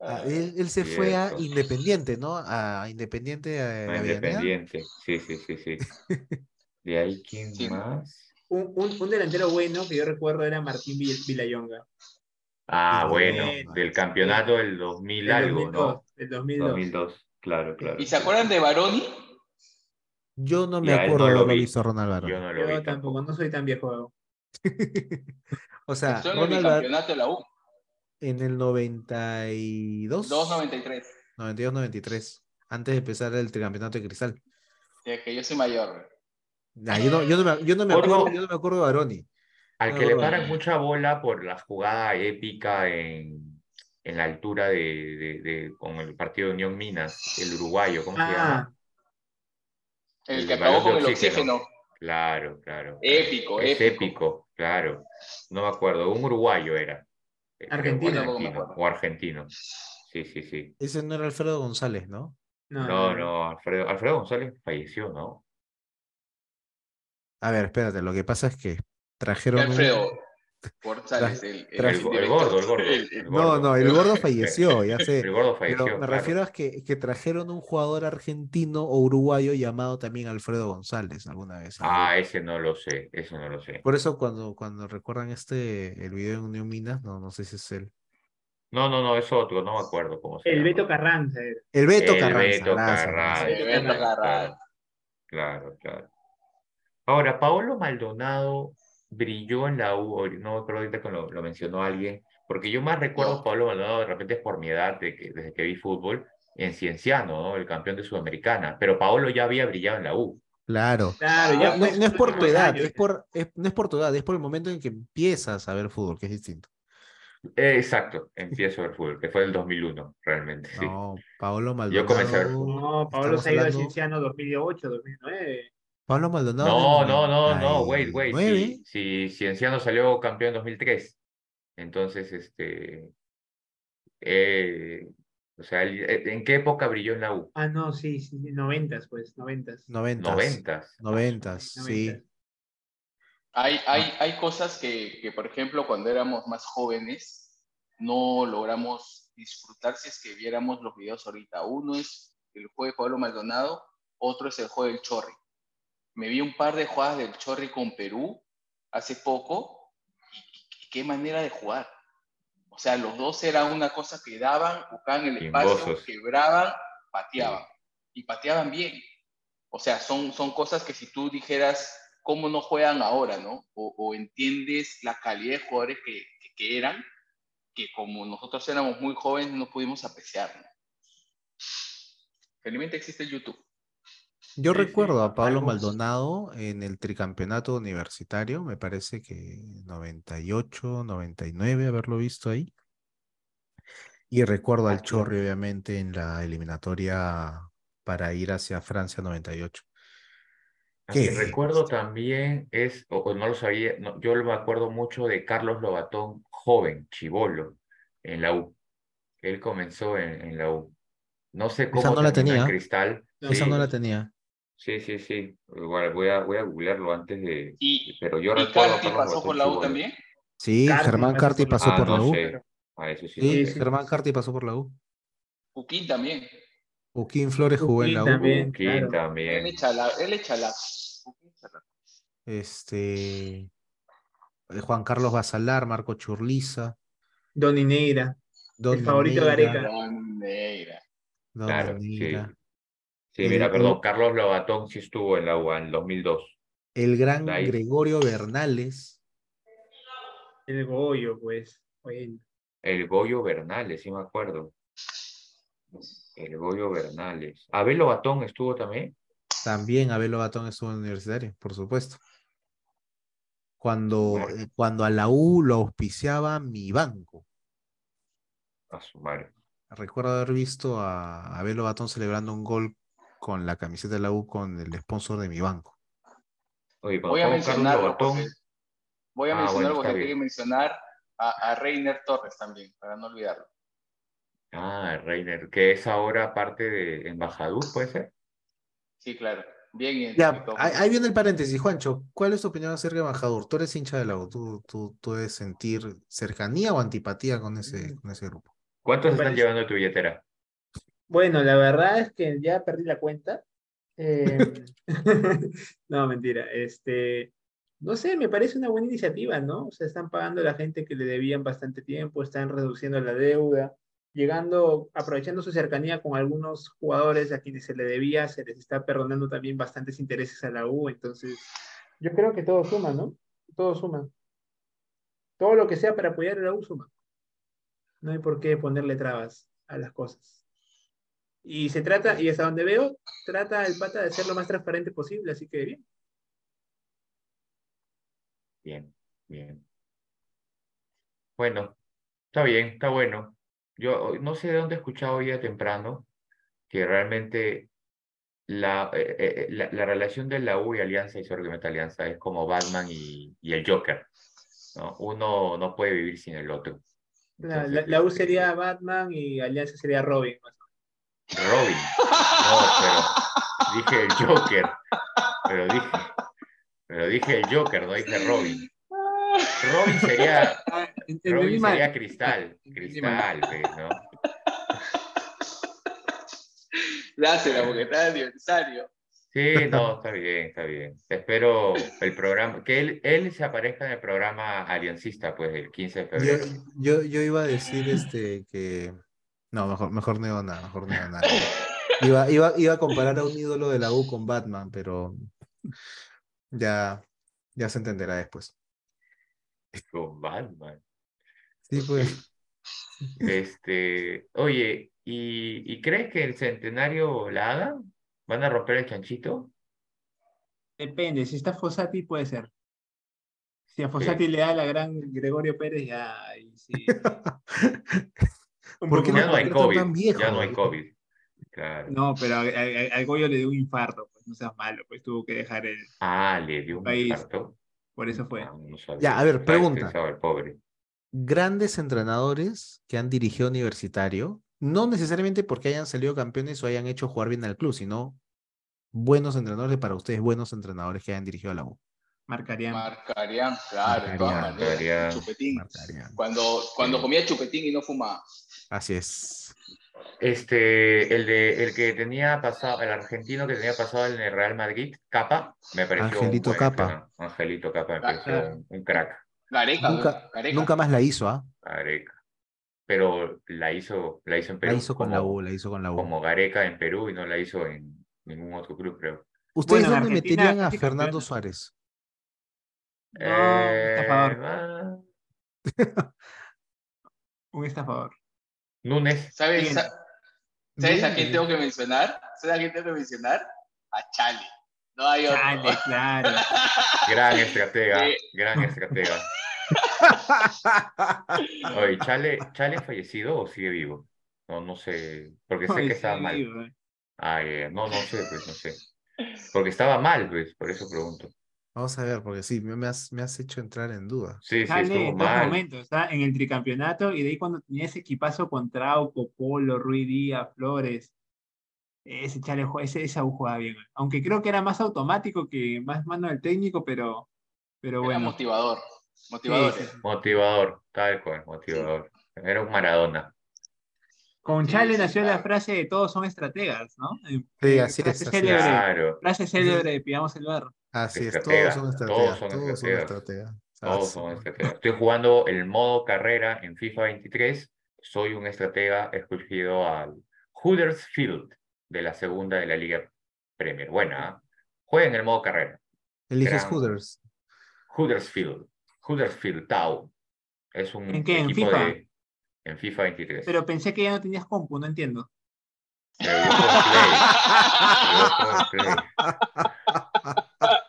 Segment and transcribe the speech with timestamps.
[0.00, 1.32] Ah, él, él se fue a.
[1.38, 2.36] Independiente, ¿no?
[2.36, 4.14] A Independiente eh, Ah, Avellaneda.
[4.42, 4.82] Independiente.
[5.04, 5.78] Sí, sí, sí, sí.
[6.84, 7.68] De ahí, ¿quién Sí.
[7.70, 8.27] más?
[8.50, 11.84] Un, un- un delantero bueno que yo recuerdo era Martín Vill- Villayonga.
[12.66, 16.04] Ah, bueno, bueno, del campeonato del 2000 Del algo, 2002, ¿no?
[16.16, 16.68] del 2002.
[16.70, 17.96] 2002, claro, claro.
[17.98, 19.04] ¿Y se acuerdan de Baroni?
[20.36, 22.30] Yo no me Ya, acuerdo no lo visto a Ronald Barón.
[22.30, 23.22] Yo no lo Yo vi tampoco, tampoco.
[23.22, 24.12] no soy tan viejo.
[25.86, 27.42] O sea, Estuvo en el campeonato de la U.
[28.20, 31.02] en el 92, 2.93.
[31.38, 34.42] 92-93, antes de empezar el tricampeonato de cristal.
[35.04, 36.08] Es que yo soy mayor.
[36.80, 38.82] Nah, yo, no, yo, no me, yo no me acuerdo, yo no me acuerdo de
[38.84, 39.26] Baroni.
[39.78, 43.60] Al No, que le paran mucha bola por la jugada épica en,
[44.04, 48.16] en la altura de, de- de- con el partido de Unión Minas, el uruguayo, ¿cómo
[48.16, 48.74] se Ah, llama?
[50.26, 51.54] El El que acabó con el oxígeno.
[51.54, 51.60] oxígeno.
[51.98, 52.98] Claro, claro.
[53.02, 53.60] Épico.
[53.60, 54.04] Es épico.
[54.04, 55.04] épico, claro.
[55.50, 57.04] No me acuerdo, un uruguayo era.
[57.60, 58.22] O Argentino.
[58.76, 59.46] O argentino.
[59.48, 60.74] Sí, sí, sí.
[60.78, 62.36] Ese no era Alfredo González, ¿no?
[62.70, 65.44] no, No, no, Alfredo, Alfredo González falleció, ¿no?
[67.40, 68.82] A ver, espérate, lo que pasa es que ¿Qué
[69.18, 70.10] trajeron un- Alfredo
[70.82, 72.82] González, el, el, El, gordo, el gordo.
[72.84, 73.60] El- el No, gordo.
[73.60, 75.20] no, el gordo falleció, ya sé.
[75.20, 75.98] El gordo Pero falleció.
[75.98, 76.12] me claro.
[76.12, 81.60] refiero a que, que trajeron un jugador argentino o uruguayo llamado también Alfredo González alguna
[81.60, 81.76] vez.
[81.80, 83.80] Ah, ese no lo sé, eso no lo sé.
[83.84, 87.54] Por eso cuando, cuando recuerdan este, el video de Unión Minas, no, no sé si
[87.54, 87.92] es él.
[88.72, 90.68] No, no, no, es otro, no me acuerdo cómo se El llama.
[90.70, 91.40] Beto Carranza.
[91.72, 92.40] El Beto El Carranza.
[92.64, 92.70] Beto.
[93.46, 94.58] El Beto Carranza.
[95.26, 96.08] Claro, claro.
[97.08, 98.72] Ahora, Paolo Maldonado
[99.08, 102.82] brilló en la U, no me acuerdo ahorita que lo, lo mencionó alguien, porque yo
[102.82, 103.38] más recuerdo No.
[103.40, 106.26] a Paolo Maldonado de repente es por mi edad, de que, desde que vi fútbol,
[106.56, 107.56] en Cienciano, ¿no?
[107.56, 110.38] El campeón de Sudamericana, pero Paolo ya había brillado en la U.
[110.66, 111.14] Claro.
[111.18, 112.84] Claro, No, ya no- no es por tu edad, años.
[112.84, 115.66] es por, es- no es por tu edad, es por el momento en que empiezas
[115.66, 116.68] a ver fútbol, que es distinto.
[117.56, 120.84] Eh, exacto, empiezo a ver fútbol, que fue el 2001, realmente, sí.
[120.84, 122.80] No, Paolo Yo comencé a ver Maldonado.
[122.80, 125.72] No, estamos se ha ido a hablando- Cienciano 2008, 2009.
[126.08, 126.70] Pablo Maldonado.
[126.70, 128.32] No, no, no, no, wait, wait.
[128.32, 128.80] 99.
[128.82, 131.18] Si, si Cienciano salió campeón en 2003,
[131.76, 133.10] entonces, este,
[134.22, 135.06] eh,
[135.58, 137.50] o sea, eh, ¿en qué época brilló en la U?
[137.52, 139.86] Ah, no, sí, sí, noventas, pues, noventas.
[139.86, 140.32] Noventas.
[140.32, 140.96] Noventas.
[141.00, 142.16] Noventas, sí.
[143.52, 147.62] Hay, hay, hay cosas que, que, por ejemplo, cuando éramos más jóvenes,
[147.98, 151.66] no logramos disfrutar si es que viéramos los videos ahorita.
[151.66, 153.82] Uno es el juego de Pablo Maldonado,
[154.16, 155.34] otro es el juego del Chorri.
[156.18, 158.42] Me vi un par de jugadas del Chorri con Perú
[158.90, 159.94] hace poco
[160.32, 161.88] y, y qué manera de jugar.
[162.70, 166.74] O sea, los dos eran una cosa que daban, buscaban el espacio, quebraban,
[167.12, 167.62] pateaban.
[168.14, 169.00] Y pateaban bien.
[169.68, 173.68] O sea, son, son cosas que si tú dijeras cómo no juegan ahora, ¿no?
[173.74, 177.00] O, o entiendes la calidad de jugadores que, que, que eran,
[177.76, 180.64] que como nosotros éramos muy jóvenes no pudimos apreciar, ¿no?
[182.60, 183.67] Felizmente existe YouTube.
[184.56, 191.04] Yo Sí, sí, recuerdo a Pablo Maldonado en el tricampeonato universitario, me parece que 98,
[191.04, 192.72] 99 haberlo visto ahí.
[194.30, 195.02] Y recuerdo al Ah.
[195.02, 197.60] Chorri, obviamente, en la eliminatoria
[198.04, 199.82] para ir hacia Francia 98.
[201.06, 205.26] A que recuerdo también es, o, o no lo sabía, no, yo me acuerdo mucho
[205.26, 207.76] de Carlos Lobatón, joven, chivolo,
[208.22, 208.74] en la U.
[209.40, 210.94] Él comenzó en, en la U.
[211.52, 212.66] No sé cómo no la tenía.
[212.66, 213.24] Cristal.
[213.40, 214.30] Esa Sí, no la tenía.
[214.78, 215.58] Sí, sí, sí.
[215.66, 217.76] Voy a, voy a googlearlo antes de...
[217.78, 220.12] Y, Pero yo y recuerdo Carti pasó por la U también.
[220.56, 222.32] Sí, Carti Germán Carti pasó Ah, por la U.
[222.32, 222.62] sé.
[222.96, 223.72] A eso sí Sí, no Sí, sé.
[223.74, 223.78] sí.
[223.78, 224.90] Germán Carti pasó por la U.
[225.74, 226.48] Joaquín también.
[227.12, 228.26] Joaquín Flores jugó en la U.
[228.26, 228.72] También.
[228.72, 229.06] Claro.
[229.06, 229.66] Él también.
[229.66, 230.76] es chala- él es chalaco.
[232.46, 233.58] Este
[234.70, 236.96] eh, Juan Carlos Basalar, Marco Churliza,
[237.54, 238.36] Donny Neira.
[238.78, 239.82] Don favorito de Gareca.
[239.82, 241.00] Don Neira.
[241.52, 242.18] Don Claro, sí.
[242.18, 242.46] Neira.
[242.48, 242.54] Sí,
[243.38, 246.58] El- mira, perdón, Carlos Lobatón sí estuvo en la U en el 2002.
[246.94, 247.46] El gran.
[247.46, 249.22] Gregorio Bernales.
[250.66, 251.80] El Goyo, pues.
[252.02, 252.38] Bueno.
[252.82, 254.72] El Goyo Bernales, sí me acuerdo.
[256.36, 257.66] El Goyo Bernales.
[257.72, 259.16] Abel Lobatón estuvo también.
[259.64, 262.16] También Abel Batón estuvo en universitario, por supuesto.
[263.76, 264.48] Cuando, Bueno.
[264.62, 267.46] eh, cuando a la U lo auspiciaba mi banco.
[268.90, 269.52] A su madre.
[269.90, 272.96] Recuerdo haber visto a Abel Batón celebrando un gol
[273.38, 275.98] con la camiseta de la U con el sponsor de mi banco.
[277.00, 278.48] Oye, Voy a porque
[279.34, 280.98] Voy a Ah, mencionar bueno, porque hay que mencionar
[281.38, 283.66] a, a Reiner Torres también, para no olvidarlo.
[284.72, 288.32] Ah, Reiner, que es ahora parte de Embajador, ¿puede ser?
[289.18, 289.64] Sí, claro.
[289.92, 292.24] Bien Ya, ahí, viene el paréntesis, Juancho.
[292.34, 293.66] ¿Cuál es tu opinión acerca de embajador?
[293.66, 294.48] Tú eres hincha del lago.
[294.48, 298.74] ¿Tú, tú, tú debes sentir cercanía o antipatía con ese, con ese grupo?
[299.02, 300.44] ¿Cuántos están llevando tu billetera?
[301.28, 303.62] Bueno, la verdad es que ya perdí la cuenta.
[304.16, 304.58] Eh,
[306.08, 306.66] no, mentira.
[306.72, 307.52] Este,
[308.00, 309.88] no sé, me parece una buena iniciativa, ¿no?
[309.88, 313.34] O sea, están pagando a la gente que le debían bastante tiempo, están reduciendo la
[313.34, 313.94] deuda,
[314.32, 319.04] llegando, aprovechando su cercanía con algunos jugadores a quienes se le debía, se les está
[319.04, 321.08] perdonando también bastantes intereses a la U.
[321.08, 321.58] Entonces,
[322.20, 323.36] yo creo que todo suma, ¿no?
[323.76, 324.28] Todo suma.
[325.58, 327.10] Todo lo que sea para apoyar a la U suma.
[328.20, 330.57] No hay por qué ponerle trabas a las cosas.
[331.70, 335.12] Y se trata, y hasta donde veo, trata el pata de ser lo más transparente
[335.12, 336.06] posible, así que bien.
[338.82, 339.14] Bien,
[339.46, 339.84] bien.
[341.56, 341.96] Bueno,
[342.46, 343.56] está bien, está bueno.
[343.96, 346.26] Yo no sé de dónde he escuchado hoy día temprano
[346.88, 347.90] que realmente
[348.66, 352.38] la, eh, eh, la, la relación de la U y Alianza y Sorgimenta Alianza es
[352.38, 354.26] como Batman y, y el Joker,
[354.96, 355.16] ¿no?
[355.20, 357.02] Uno no puede vivir sin el otro.
[357.58, 360.58] La, Entonces, la- la U sería Batman y Alianza sería Robin.
[360.62, 360.77] más.
[361.56, 361.96] Robin.
[362.18, 364.86] No, pero dije el Joker.
[365.68, 366.06] Pero dije,
[367.06, 368.90] pero dije el Joker, no dije Robin.
[369.92, 371.08] Robin sería, Ah,
[371.44, 372.78] Robin sería Cristal.
[372.94, 374.08] Cristal, pues, ¿no?
[377.36, 379.10] Dásela porque está de aniversario.
[379.52, 381.16] Sí, no, está bien, está bien.
[381.28, 386.18] Espero el programa, que él, él se aparezca en el programa aliancista, pues, el 15
[386.18, 386.64] de Yo, febrero.
[386.96, 389.12] yo, yo iba a decir este que.
[389.70, 391.48] No, mejor, mejor no digo nada, mejor no digo nada.
[392.20, 395.36] Iba, iba, iba a comparar a un ídolo de la U con Batman, pero
[396.70, 397.22] ya,
[397.74, 398.76] ya se entenderá después.
[400.10, 401.00] Con Batman.
[401.82, 402.52] Sí, pues.
[403.38, 408.12] Este, oye, ¿y, y crees que el centenario la hagan?
[408.46, 409.70] ¿Van a romper el chanchito?
[410.96, 412.70] Depende, si está Fossati puede ser.
[413.86, 416.36] Si a Fossati le da la gran Gregorio Pérez, ya
[416.74, 416.92] sí.
[419.00, 420.40] Un ¿Por qué poco Ya no hay COVID, tan viejo?
[420.40, 421.04] ya no hay COVID.
[421.70, 422.08] Claro.
[422.10, 425.54] No, pero al Goyo le dio un infarto, pues no seas malo, pues tuvo que
[425.54, 425.96] dejar el.
[426.20, 427.28] Ah, le dio un País.
[427.28, 427.76] infarto.
[428.14, 428.62] Por eso fue.
[428.62, 429.20] Ah, no sabía.
[429.20, 430.00] Ya, a ver, pregunta.
[430.00, 430.78] estresado el pobre.
[431.30, 437.28] Grandes entrenadores que han dirigido universitario, no necesariamente porque hayan salido campeones o hayan hecho
[437.28, 438.36] jugar bien al club, sino
[439.12, 441.98] buenos entrenadores para ustedes, buenos entrenadores que hayan dirigido a la U.
[442.48, 442.92] Marcarían.
[442.94, 445.30] Marcarían, claro, Marcarían.
[445.32, 445.76] Chupetín.
[445.76, 446.34] Marcarían.
[446.34, 447.22] Cuando, cuando Sí.
[447.22, 448.42] comía chupetín y no fumaba.
[448.90, 449.74] Así es.
[450.40, 454.74] Este, el de, el que tenía pasado, el argentino que tenía pasado en el Real
[454.76, 457.28] Madrid, Capa, me pareció Angelito Capa.
[457.36, 458.76] Angelito Capa me pareció claro.
[458.76, 459.36] un, un crack,
[459.70, 460.74] Gareca, Nunca, Gareca.
[460.74, 461.64] nunca más la hizo, ¿ah?
[461.82, 462.32] Gareca.
[463.04, 466.02] Pero la hizo, la hizo en La Perú, hizo con la U, la hizo con
[466.02, 466.16] la U.
[466.16, 469.46] como Gareca en Perú y no la hizo en ningún otro club, creo.
[469.74, 471.40] ¿Ustedes Bueno, dónde Argentina meterían a Fernando.
[471.40, 471.94] Suárez?
[473.38, 474.64] No, un estafador.
[474.64, 475.16] ah,
[477.72, 478.34] Un estafador.
[479.04, 480.10] Núñez, ¿Sabes, sa-
[480.96, 482.40] ¿sabes a quién tengo que mencionar?
[482.60, 483.64] ¿Sabes a quién tengo que mencionar?
[484.12, 484.66] A Chale.
[485.16, 485.58] No hay otro.
[485.58, 486.50] Chale, claro.
[487.28, 488.36] gran estratega, Sí.
[488.54, 489.36] gran estratega.
[491.96, 494.26] Oye, ¿Chale, ¿Chale ha fallecido o sigue vivo?
[494.68, 496.74] No, no sé, porque sé Ay, que estaba mal.
[496.74, 496.92] güey.
[497.38, 497.60] Ah.
[497.90, 498.94] No, no sé, pues, no sé.
[499.72, 501.48] Porque estaba mal, pues, por eso pregunto.
[501.98, 504.60] Vamos a ver, porque sí, me has, me has hecho entrar en duda.
[504.62, 506.28] Sí, sí, Chale estuvo en dos momentos, ¿está?
[506.28, 510.68] En el tricampeonato y de ahí cuando tenía ese equipazo con Trauco, Polo, Ruiz Díaz,
[510.76, 511.32] Flores.
[512.24, 513.96] Ese Chale, ese, ese aún jugaba bien.
[514.14, 517.48] Aunque creo que era más automático que más mano del técnico, pero,
[518.00, 518.40] pero Era bueno.
[518.52, 518.98] motivador.
[519.50, 519.92] Motivador.
[519.94, 520.18] Sí, sí, sí.
[520.22, 522.30] Motivador, tal cual, motivador.
[522.54, 523.52] Era un Maradona.
[524.62, 525.62] Con Sí, Chale sí, nació la claro.
[525.64, 527.30] frase de todos son estrategas, ¿no?
[527.48, 528.82] Sí, eh, así frase es, célebre.
[528.82, 530.84] Claro, frase célebre de Pidamos el Bar.
[531.12, 533.20] Así es, todos son todos estrategas, son todos son estrategas.
[533.22, 533.74] estrategas.
[534.00, 534.56] todos son sí.
[534.58, 534.94] estrategas.
[534.94, 537.90] Estoy jugando el modo carrera en FIFA 23.
[538.20, 540.34] Soy un estratega escogido al
[540.82, 541.72] Huddersfield
[542.08, 543.30] de la segunda de la Liga
[543.76, 544.10] Premier.
[544.10, 544.62] Buena, ¿ah?
[545.04, 546.00] Juega en el modo carrera.
[546.48, 547.40] Eliges Gran- Hooters.
[548.16, 548.86] Huddersfield,
[549.26, 550.32] Huddersfield Town.
[550.92, 551.58] Es un ¿En qué?
[551.60, 552.04] ¿En equipo FIFA?
[552.04, 552.28] de
[552.84, 553.64] en FIFA 23.
[553.66, 555.50] Pero pensé que ya no tenías compu, no entiendo.
[556.38, 557.30] Pero yo juego en Play.
[558.38, 559.14] Yo juego en Play.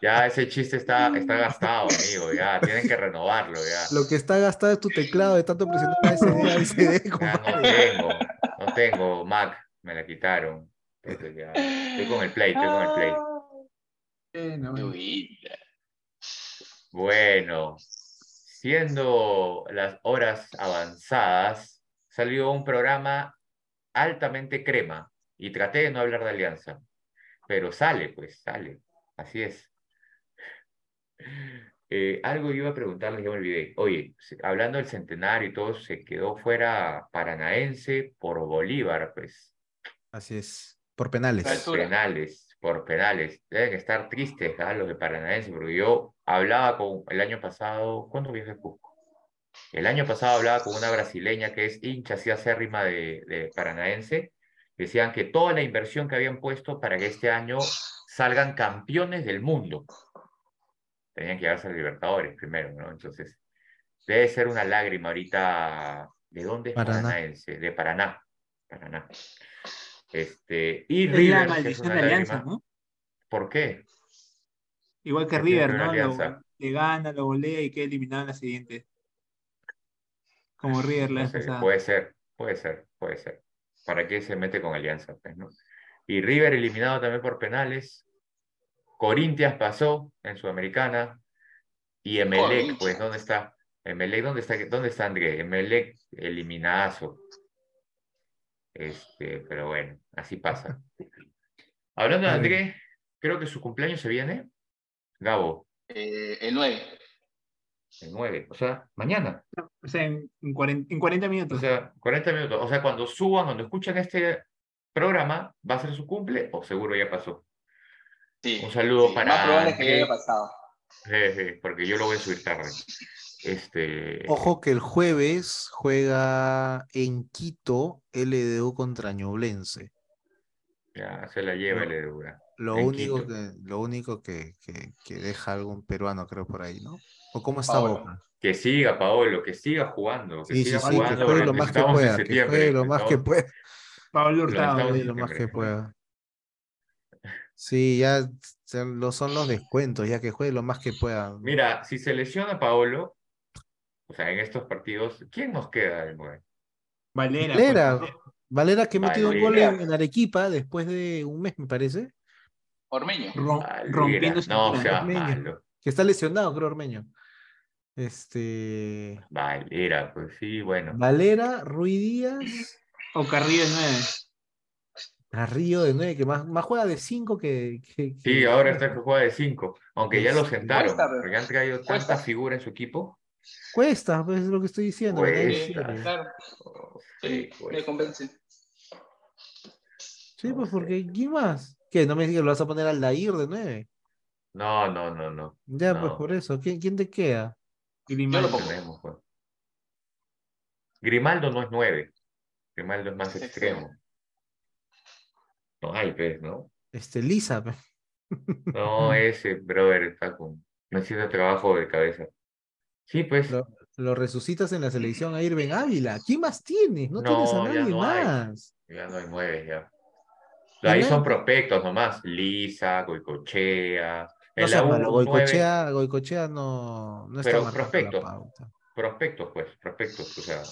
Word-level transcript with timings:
Ya 0.09 0.25
ese 0.25 0.47
chiste 0.47 0.77
está, 0.77 1.15
está 1.15 1.37
gastado, 1.37 1.87
amigo. 1.87 2.33
Ya 2.33 2.59
tienen 2.61 2.87
que 2.87 2.95
renovarlo. 2.95 3.59
Ya, 3.59 3.95
Lo 3.95 4.07
que 4.07 4.15
está 4.15 4.39
gastado 4.39 4.73
es 4.73 4.79
tu 4.79 4.89
teclado 4.89 5.35
de 5.35 5.43
tanto 5.43 5.67
presionar 5.67 5.97
a 6.01 6.13
SD, 6.17 6.49
a 6.49 6.59
SD, 6.65 7.09
ya 7.21 7.33
no 7.45 7.61
tengo. 7.61 8.09
No 8.57 8.73
tengo 8.73 9.23
Mac. 9.25 9.55
Me 9.83 9.93
la 9.93 10.03
quitaron. 10.03 10.67
Entonces 11.03 11.35
ya. 11.35 11.51
Estoy 11.51 12.07
con 12.07 12.23
el 12.23 12.31
Play, 12.31 12.53
estoy 12.53 12.67
con 12.67 12.81
el 12.81 12.93
Play. 12.95 13.13
Bueno, 16.91 17.75
siendo 17.77 19.65
las 19.69 19.99
horas 20.01 20.49
avanzadas, 20.57 21.83
salió 22.09 22.49
un 22.49 22.63
programa 22.63 23.37
altamente 23.93 24.63
crema 24.63 25.11
y 25.37 25.51
traté 25.51 25.83
de 25.83 25.91
no 25.91 25.99
hablar 25.99 26.23
de 26.23 26.31
alianza, 26.31 26.79
pero 27.47 27.71
sale, 27.71 28.09
pues 28.09 28.41
sale, 28.41 28.81
así 29.15 29.43
es. 29.43 29.69
Eh, 31.91 32.19
algo 32.23 32.51
iba 32.51 32.69
a 32.69 32.73
preguntarles, 32.75 33.23
ya 33.23 33.31
me 33.31 33.37
olvidé. 33.37 33.73
Oye, 33.77 34.13
hablando 34.43 34.77
del 34.77 34.85
centenario 34.85 35.49
y 35.49 35.53
todo, 35.53 35.73
se 35.73 36.05
quedó 36.05 36.37
fuera 36.37 37.07
Paranaense 37.11 38.13
por 38.19 38.37
Bolívar, 38.39 39.11
pues. 39.15 39.55
Así 40.11 40.37
es, 40.37 40.79
por 40.95 41.09
penales. 41.09 41.63
Por 41.65 41.77
penales, 41.77 42.55
por 42.59 42.85
penales. 42.85 43.41
Deben 43.49 43.73
estar 43.73 44.07
tristes 44.07 44.53
¿ah? 44.59 44.73
los 44.75 44.87
de 44.87 44.95
Paranaense, 44.95 45.51
porque 45.51 45.75
yo 45.75 46.13
hablaba 46.25 46.77
con 46.77 47.03
el 47.09 47.21
año 47.21 47.41
pasado, 47.41 48.07
¿cuándo 48.11 48.31
viajé 48.31 48.51
a 48.51 48.57
Cusco? 48.57 48.95
El 49.73 49.87
año 49.87 50.05
pasado 50.05 50.37
hablaba 50.37 50.63
con 50.63 50.75
una 50.75 50.91
brasileña 50.91 51.53
que 51.53 51.65
es 51.65 51.83
hincha 51.83 52.13
así 52.13 52.29
acérrima 52.29 52.83
de, 52.83 53.23
de 53.27 53.51
Paranaense. 53.55 54.31
Decían 54.77 55.11
que 55.11 55.23
toda 55.23 55.53
la 55.53 55.63
inversión 55.63 56.07
que 56.07 56.15
habían 56.15 56.39
puesto 56.39 56.79
para 56.79 56.97
que 56.97 57.07
este 57.07 57.31
año 57.31 57.57
salgan 58.07 58.53
campeones 58.53 59.25
del 59.25 59.41
mundo 59.41 59.85
tenían 61.19 61.37
que 61.37 61.43
llevarse 61.43 61.67
a 61.67 61.71
Libertadores 61.71 62.33
primero, 62.37 62.71
¿no? 62.71 62.89
Entonces, 62.89 63.37
debe 64.07 64.29
ser 64.29 64.47
una 64.47 64.63
lágrima 64.63 65.09
ahorita. 65.09 66.09
¿De 66.29 66.43
dónde 66.43 66.69
es 66.69 66.75
Paranaense? 66.77 67.59
De 67.59 67.73
Paraná. 67.73 68.23
Paraná. 68.69 69.05
Este, 70.13 70.85
y 70.87 71.07
es 71.07 71.11
River. 71.11 71.41
La 71.41 71.47
maldición 71.47 71.87
de 71.89 71.99
Alianza, 71.99 72.43
¿no? 72.45 72.63
¿Por 73.27 73.49
qué? 73.49 73.85
Igual 75.03 75.27
que 75.27 75.39
River, 75.39 75.73
¿no? 75.73 75.93
Lo, 75.93 76.41
le 76.57 76.71
gana, 76.71 77.11
lo 77.11 77.25
golea 77.25 77.59
y 77.59 77.69
queda 77.69 77.83
eliminado 77.83 78.21
en 78.21 78.27
la 78.27 78.33
siguiente. 78.33 78.87
Como 80.55 80.81
River 80.81 81.11
la 81.11 81.23
no 81.25 81.59
Puede 81.59 81.81
ser, 81.81 82.15
puede 82.37 82.55
ser, 82.55 82.87
puede 82.97 83.17
ser. 83.17 83.43
¿Para 83.85 84.07
qué 84.07 84.21
se 84.21 84.37
mete 84.37 84.61
con 84.61 84.73
Alianza? 84.73 85.17
Pues, 85.17 85.35
¿no? 85.35 85.49
Y 86.07 86.21
River 86.21 86.53
eliminado 86.53 87.01
también 87.01 87.21
por 87.21 87.39
penales. 87.39 88.05
Corintias 88.99 89.55
pasó 89.55 90.11
en 90.23 90.35
Sudamericana 90.35 91.21
y 92.03 92.19
Emelec, 92.19 92.77
pues, 92.77 92.99
¿dónde 92.99 93.15
está? 93.15 93.55
Emelec, 93.85 94.25
¿dónde 94.25 94.41
está, 94.41 94.57
dónde 94.65 94.89
está 94.89 95.05
André? 95.05 95.39
Emelec, 95.39 95.95
eliminazo. 96.11 97.17
Este, 98.73 99.39
pero 99.47 99.67
bueno, 99.67 99.97
así 100.17 100.35
pasa. 100.35 100.81
Hablando 101.95 102.27
de 102.27 102.33
André, 102.33 102.75
creo 103.19 103.39
que 103.39 103.47
su 103.47 103.61
cumpleaños 103.61 104.01
se 104.01 104.09
viene. 104.09 104.49
Gabo. 105.17 105.65
Eh, 105.87 106.37
el 106.41 106.55
9. 106.55 106.81
El 108.01 108.11
9, 108.11 108.47
o 108.49 108.53
sea, 108.53 108.85
mañana. 108.97 109.41
O 109.81 109.87
sea, 109.87 110.03
en, 110.03 110.29
40, 110.53 111.29
minutos. 111.29 111.57
O 111.57 111.61
sea, 111.61 111.93
40 112.01 112.33
minutos. 112.33 112.59
O 112.61 112.67
sea, 112.67 112.81
cuando 112.81 113.07
suban, 113.07 113.45
cuando 113.45 113.63
escuchan 113.63 113.97
este 113.97 114.43
programa, 114.91 115.55
¿va 115.69 115.75
a 115.75 115.79
ser 115.79 115.93
su 115.93 116.05
cumple 116.05 116.49
o 116.51 116.61
seguro 116.63 116.97
ya 116.97 117.09
pasó? 117.09 117.45
Un 118.63 118.71
saludo 118.71 119.13
para. 119.13 119.35
Más 119.35 119.45
probable 119.45 119.77
que 119.77 119.93
haya 119.95 120.07
pasado. 120.07 120.51
porque 121.61 121.85
yo 121.85 121.97
lo 121.97 122.05
voy 122.05 122.17
a 122.17 122.19
subir 122.19 122.43
tarde. 122.43 122.69
Este... 123.43 124.25
Ojo 124.27 124.59
que 124.59 124.71
el 124.71 124.79
jueves 124.79 125.69
juega 125.71 126.85
en 126.93 127.29
Quito 127.29 128.01
LDU 128.11 128.73
contra 128.73 129.13
Ñublense. 129.13 129.91
Ya, 130.93 131.27
se 131.33 131.41
la 131.41 131.55
lleva 131.55 131.85
no, 131.85 131.91
LDU. 131.91 132.23
Lo 132.57 132.75
único, 132.75 133.25
que, 133.25 133.51
lo 133.63 133.79
único 133.79 134.21
que, 134.21 134.53
que, 135.05 135.15
deja 135.15 135.53
algún 135.53 135.85
peruano, 135.85 136.27
creo, 136.27 136.45
por 136.45 136.61
ahí, 136.61 136.81
¿no? 136.81 136.97
¿O 137.33 137.41
cómo 137.41 137.61
está 137.61 137.79
Boca? 137.79 138.21
Que 138.41 138.53
siga, 138.53 138.99
Paolo, 138.99 139.41
que 139.41 139.53
siga 139.53 139.87
jugando. 139.87 140.43
Que 140.43 140.55
siga 140.55 140.79
sí, 140.79 140.95
jugando. 140.95 141.17
que 141.17 141.23
juegue 141.23 141.45
lo 141.45 141.53
más 141.53 141.71
que 141.71 141.83
pueda. 141.83 142.17
Que 142.17 142.43
juegue 142.45 142.71
lo 142.71 142.85
más 142.85 143.03
que 143.03 143.17
pueda. 143.17 143.45
Pablo 144.11 144.43
Hurtado. 144.43 144.89
Lo 144.91 145.15
más 145.15 145.31
que 145.31 145.47
pueda. 145.47 145.95
Sí, 147.59 147.97
ya 147.99 148.21
lo 148.73 149.11
son 149.11 149.33
los 149.33 149.49
descuentos, 149.49 150.07
ya 150.07 150.21
que 150.21 150.31
juegue 150.31 150.53
lo 150.53 150.63
más 150.63 150.79
que 150.79 150.93
pueda. 150.93 151.37
Mira, 151.39 151.83
si 151.83 151.99
se 151.99 152.13
lesiona 152.13 152.57
Paolo, 152.57 153.17
o 154.07 154.13
sea, 154.13 154.31
en 154.31 154.39
estos 154.39 154.63
partidos, 154.63 155.25
¿quién 155.29 155.51
nos 155.51 155.69
queda 155.69 156.05
Valera. 157.13 157.53
Valera, 157.53 157.99
Valera 158.47 158.85
que 158.85 159.01
metió 159.01 159.29
un 159.29 159.41
gol 159.41 159.57
en, 159.57 159.91
Arequipa 159.91 160.49
después 160.49 160.87
de 160.87 161.25
un 161.25 161.41
mes, 161.41 161.53
me 161.57 161.67
parece. 161.67 162.13
Ormeño. 162.87 163.33
rompiendo 163.89 164.39
no, 164.47 164.71
o 164.71 164.77
sea, 164.77 165.01
malo. 165.03 165.61
Que 165.81 165.89
está 165.89 166.05
lesionado, 166.05 166.55
creo, 166.55 166.67
Ormeño. 166.67 167.07
Este. 167.93 169.21
Valera, 169.29 170.13
pues 170.13 170.37
sí, 170.39 170.61
bueno. 170.61 170.93
Valera, 170.95 171.65
Ruiz 171.65 171.99
Díaz. 171.99 172.79
O 173.15 173.27
Carrillo 173.27 173.65
9. 173.69 173.97
Río 175.31 175.83
de 175.83 175.93
9, 175.93 176.17
que 176.17 176.25
más, 176.25 176.47
más 176.47 176.65
juega 176.65 176.85
de 176.85 176.97
5 176.97 177.37
que, 177.37 177.81
Sí, 178.23 178.45
ahora 178.45 178.71
está 178.71 178.93
que 178.93 178.99
juega 178.99 179.21
de 179.21 179.31
5, 179.31 179.77
aunque 179.95 180.23
ya 180.23 180.33
lo 180.33 180.43
sentaron, 180.45 180.95
porque 181.21 181.35
han 181.35 181.47
traído 181.47 181.81
tanta 181.81 182.17
figura 182.17 182.55
en 182.55 182.61
su 182.61 182.69
equipo. 182.69 183.19
Cuesta, 183.73 184.25
pues 184.25 184.41
es 184.41 184.47
lo 184.47 184.59
que 184.59 184.65
estoy 184.65 184.85
diciendo. 184.85 185.21
Cuesta, 185.21 186.35
Sí, 187.21 187.49
me 187.69 187.85
convence. 187.85 188.29
Sí, 190.37 190.53
pues 190.53 190.69
porque 190.69 191.05
¿quién 191.05 191.31
más? 191.31 191.77
¿Qué? 191.91 192.05
No 192.05 192.15
me 192.15 192.25
digas 192.25 192.39
que 192.39 192.45
lo 192.45 192.51
vas 192.51 192.61
a 192.61 192.67
poner 192.67 192.87
al 192.87 193.01
Dair 193.01 193.33
de 193.33 193.47
9. 193.47 193.89
No, 194.53 194.91
no, 194.91 195.13
no, 195.13 195.29
no. 195.29 195.59
Ya, 195.65 195.99
pues 195.99 196.13
por 196.13 196.31
eso. 196.31 196.59
¿Quién, 196.59 196.79
quién 196.79 196.95
te 196.95 197.09
queda? 197.09 197.57
Grimaldo. 198.07 198.57
Tenemos, 198.57 198.99
pues. 199.01 199.15
Grimaldo 201.01 201.51
no 201.51 201.63
es 201.63 201.67
9. 201.69 202.13
Grimaldo 202.75 203.09
es 203.09 203.15
más 203.15 203.35
extremo. 203.35 203.89
No 205.81 205.93
hay, 205.93 206.13
pues, 206.13 206.41
¿no? 206.41 206.71
Este, 206.91 207.21
Lisa. 207.21 207.63
No, 208.65 209.13
ese, 209.13 209.55
brother, 209.55 210.03
está 210.03 210.35
con. 210.35 210.63
Necesita 210.91 211.29
trabajo 211.29 211.75
de 211.75 211.87
cabeza. 211.87 212.27
Sí, 213.05 213.23
pues. 213.23 213.49
Lo, 213.97 214.15
resucitas 214.15 214.71
en 214.71 214.81
la 214.81 214.91
selección 214.91 215.35
a 215.35 215.41
Irving 215.41 215.71
Ávila. 215.71 216.19
¿Quién 216.25 216.39
más 216.39 216.63
tienes? 216.63 217.11
No, 217.11 217.21
tienes 217.21 217.53
a 217.53 217.63
nadie 217.63 217.93
más. 217.93 218.75
Ya 218.87 219.07
no 219.07 219.17
hay 219.17 219.25
nueve, 219.29 219.65
ya. 219.67 219.91
Ahí 220.89 221.03
son 221.03 221.23
prospectos 221.23 221.83
nomás. 221.83 222.21
Lisa, 222.23 223.03
Goicochea. 223.03 224.27
No 224.55 224.67
sea 224.67 224.81
Goicochea, 224.81 225.91
Goicochea 225.91 226.47
no, 226.47 227.27
no 227.27 227.39
está 227.39 227.59
Pero 227.59 227.71
prospectos. 227.71 228.23
Prospectos, 228.95 229.49
pues, 229.53 229.67
prospectos, 229.81 230.37
o 230.37 230.41
sea 230.41 230.63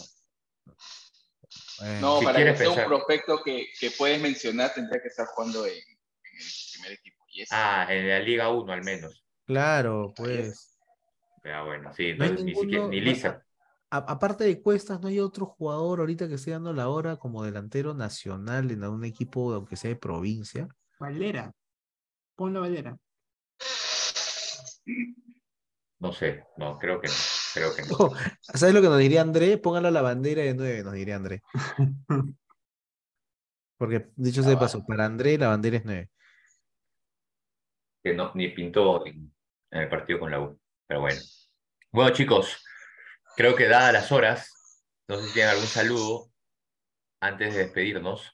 no, 2.01 2.21
para 2.21 2.43
que 2.43 2.55
sea 2.55 2.69
un 2.71 2.85
prospecto 2.85 3.41
que, 3.43 3.67
que, 3.79 3.91
puedes 3.91 4.21
mencionar, 4.21 4.73
tendría 4.73 5.01
que 5.01 5.09
estar 5.09 5.27
jugando 5.27 5.65
en, 5.65 5.73
el 5.73 6.45
primer 6.73 6.91
equipo. 6.93 7.25
ah, 7.51 7.87
en 7.89 8.09
la 8.09 8.19
Liga 8.19 8.49
1 8.49 8.73
al 8.73 8.83
menos. 8.83 9.23
Claro, 9.45 10.13
pues. 10.15 10.77
Ya, 11.43 11.63
bueno, 11.63 11.93
sí, 11.93 12.13
ni, 12.13 12.53
siquiera, 12.53 12.87
ni 12.87 12.99
Lisa. 12.99 13.41
aparte 13.89 14.43
de 14.43 14.61
Cuestas, 14.61 14.99
¿no 14.99 15.07
hay 15.07 15.19
otro 15.19 15.45
jugador 15.45 16.01
ahorita 16.01 16.27
que 16.27 16.33
esté 16.35 16.51
dando 16.51 16.73
la 16.73 16.89
hora 16.89 17.15
como 17.17 17.43
delantero 17.43 17.93
nacional 17.93 18.71
en 18.71 18.83
algún 18.83 19.05
equipo, 19.05 19.53
aunque 19.53 19.77
sea 19.77 19.89
de 19.89 19.95
provincia? 19.95 20.67
Valera. 20.99 21.53
Ponlo 22.35 22.61
Valera. 22.61 22.97
No 25.99 26.11
sé, 26.11 26.43
no, 26.57 26.77
creo 26.77 26.99
que 26.99 27.07
no. 27.07 27.36
Creo 27.57 27.75
que 27.75 27.81
no. 27.83 28.11
¿Sabes 28.41 28.73
lo 28.73 28.81
que 28.81 28.87
nos 28.87 28.99
diría 28.99 29.21
André? 29.21 29.57
Póngalo 29.57 29.87
a 29.87 29.91
la 29.91 30.01
bandera 30.01 30.43
de 30.43 30.53
nueve, 30.53 30.83
nos 30.83 30.93
diría 30.93 31.15
André. 31.15 31.41
Porque, 33.77 34.09
dicho 34.15 34.41
sea 34.41 34.51
de 34.51 34.57
paso, 34.57 34.85
para 34.85 35.05
André 35.05 35.37
la 35.37 35.49
bandera 35.49 35.77
es 35.77 35.85
nueve. 35.85 36.09
Que 38.03 38.13
no, 38.13 38.31
ni 38.33 38.49
pintó 38.49 39.05
en, 39.05 39.33
el 39.71 39.89
partido 39.89 40.19
con 40.19 40.31
la 40.31 40.39
U. 40.39 40.59
Pero 40.87 41.01
bueno. 41.01 41.19
Bueno, 41.91 42.11
chicos, 42.11 42.63
creo 43.35 43.55
que 43.55 43.67
dadas 43.67 43.93
las 43.93 44.11
horas, 44.11 44.51
no 45.07 45.17
sé 45.17 45.27
si 45.27 45.33
tienen 45.33 45.51
algún 45.51 45.67
saludo 45.67 46.31
antes 47.21 47.53
de 47.53 47.63
despedirnos. 47.65 48.33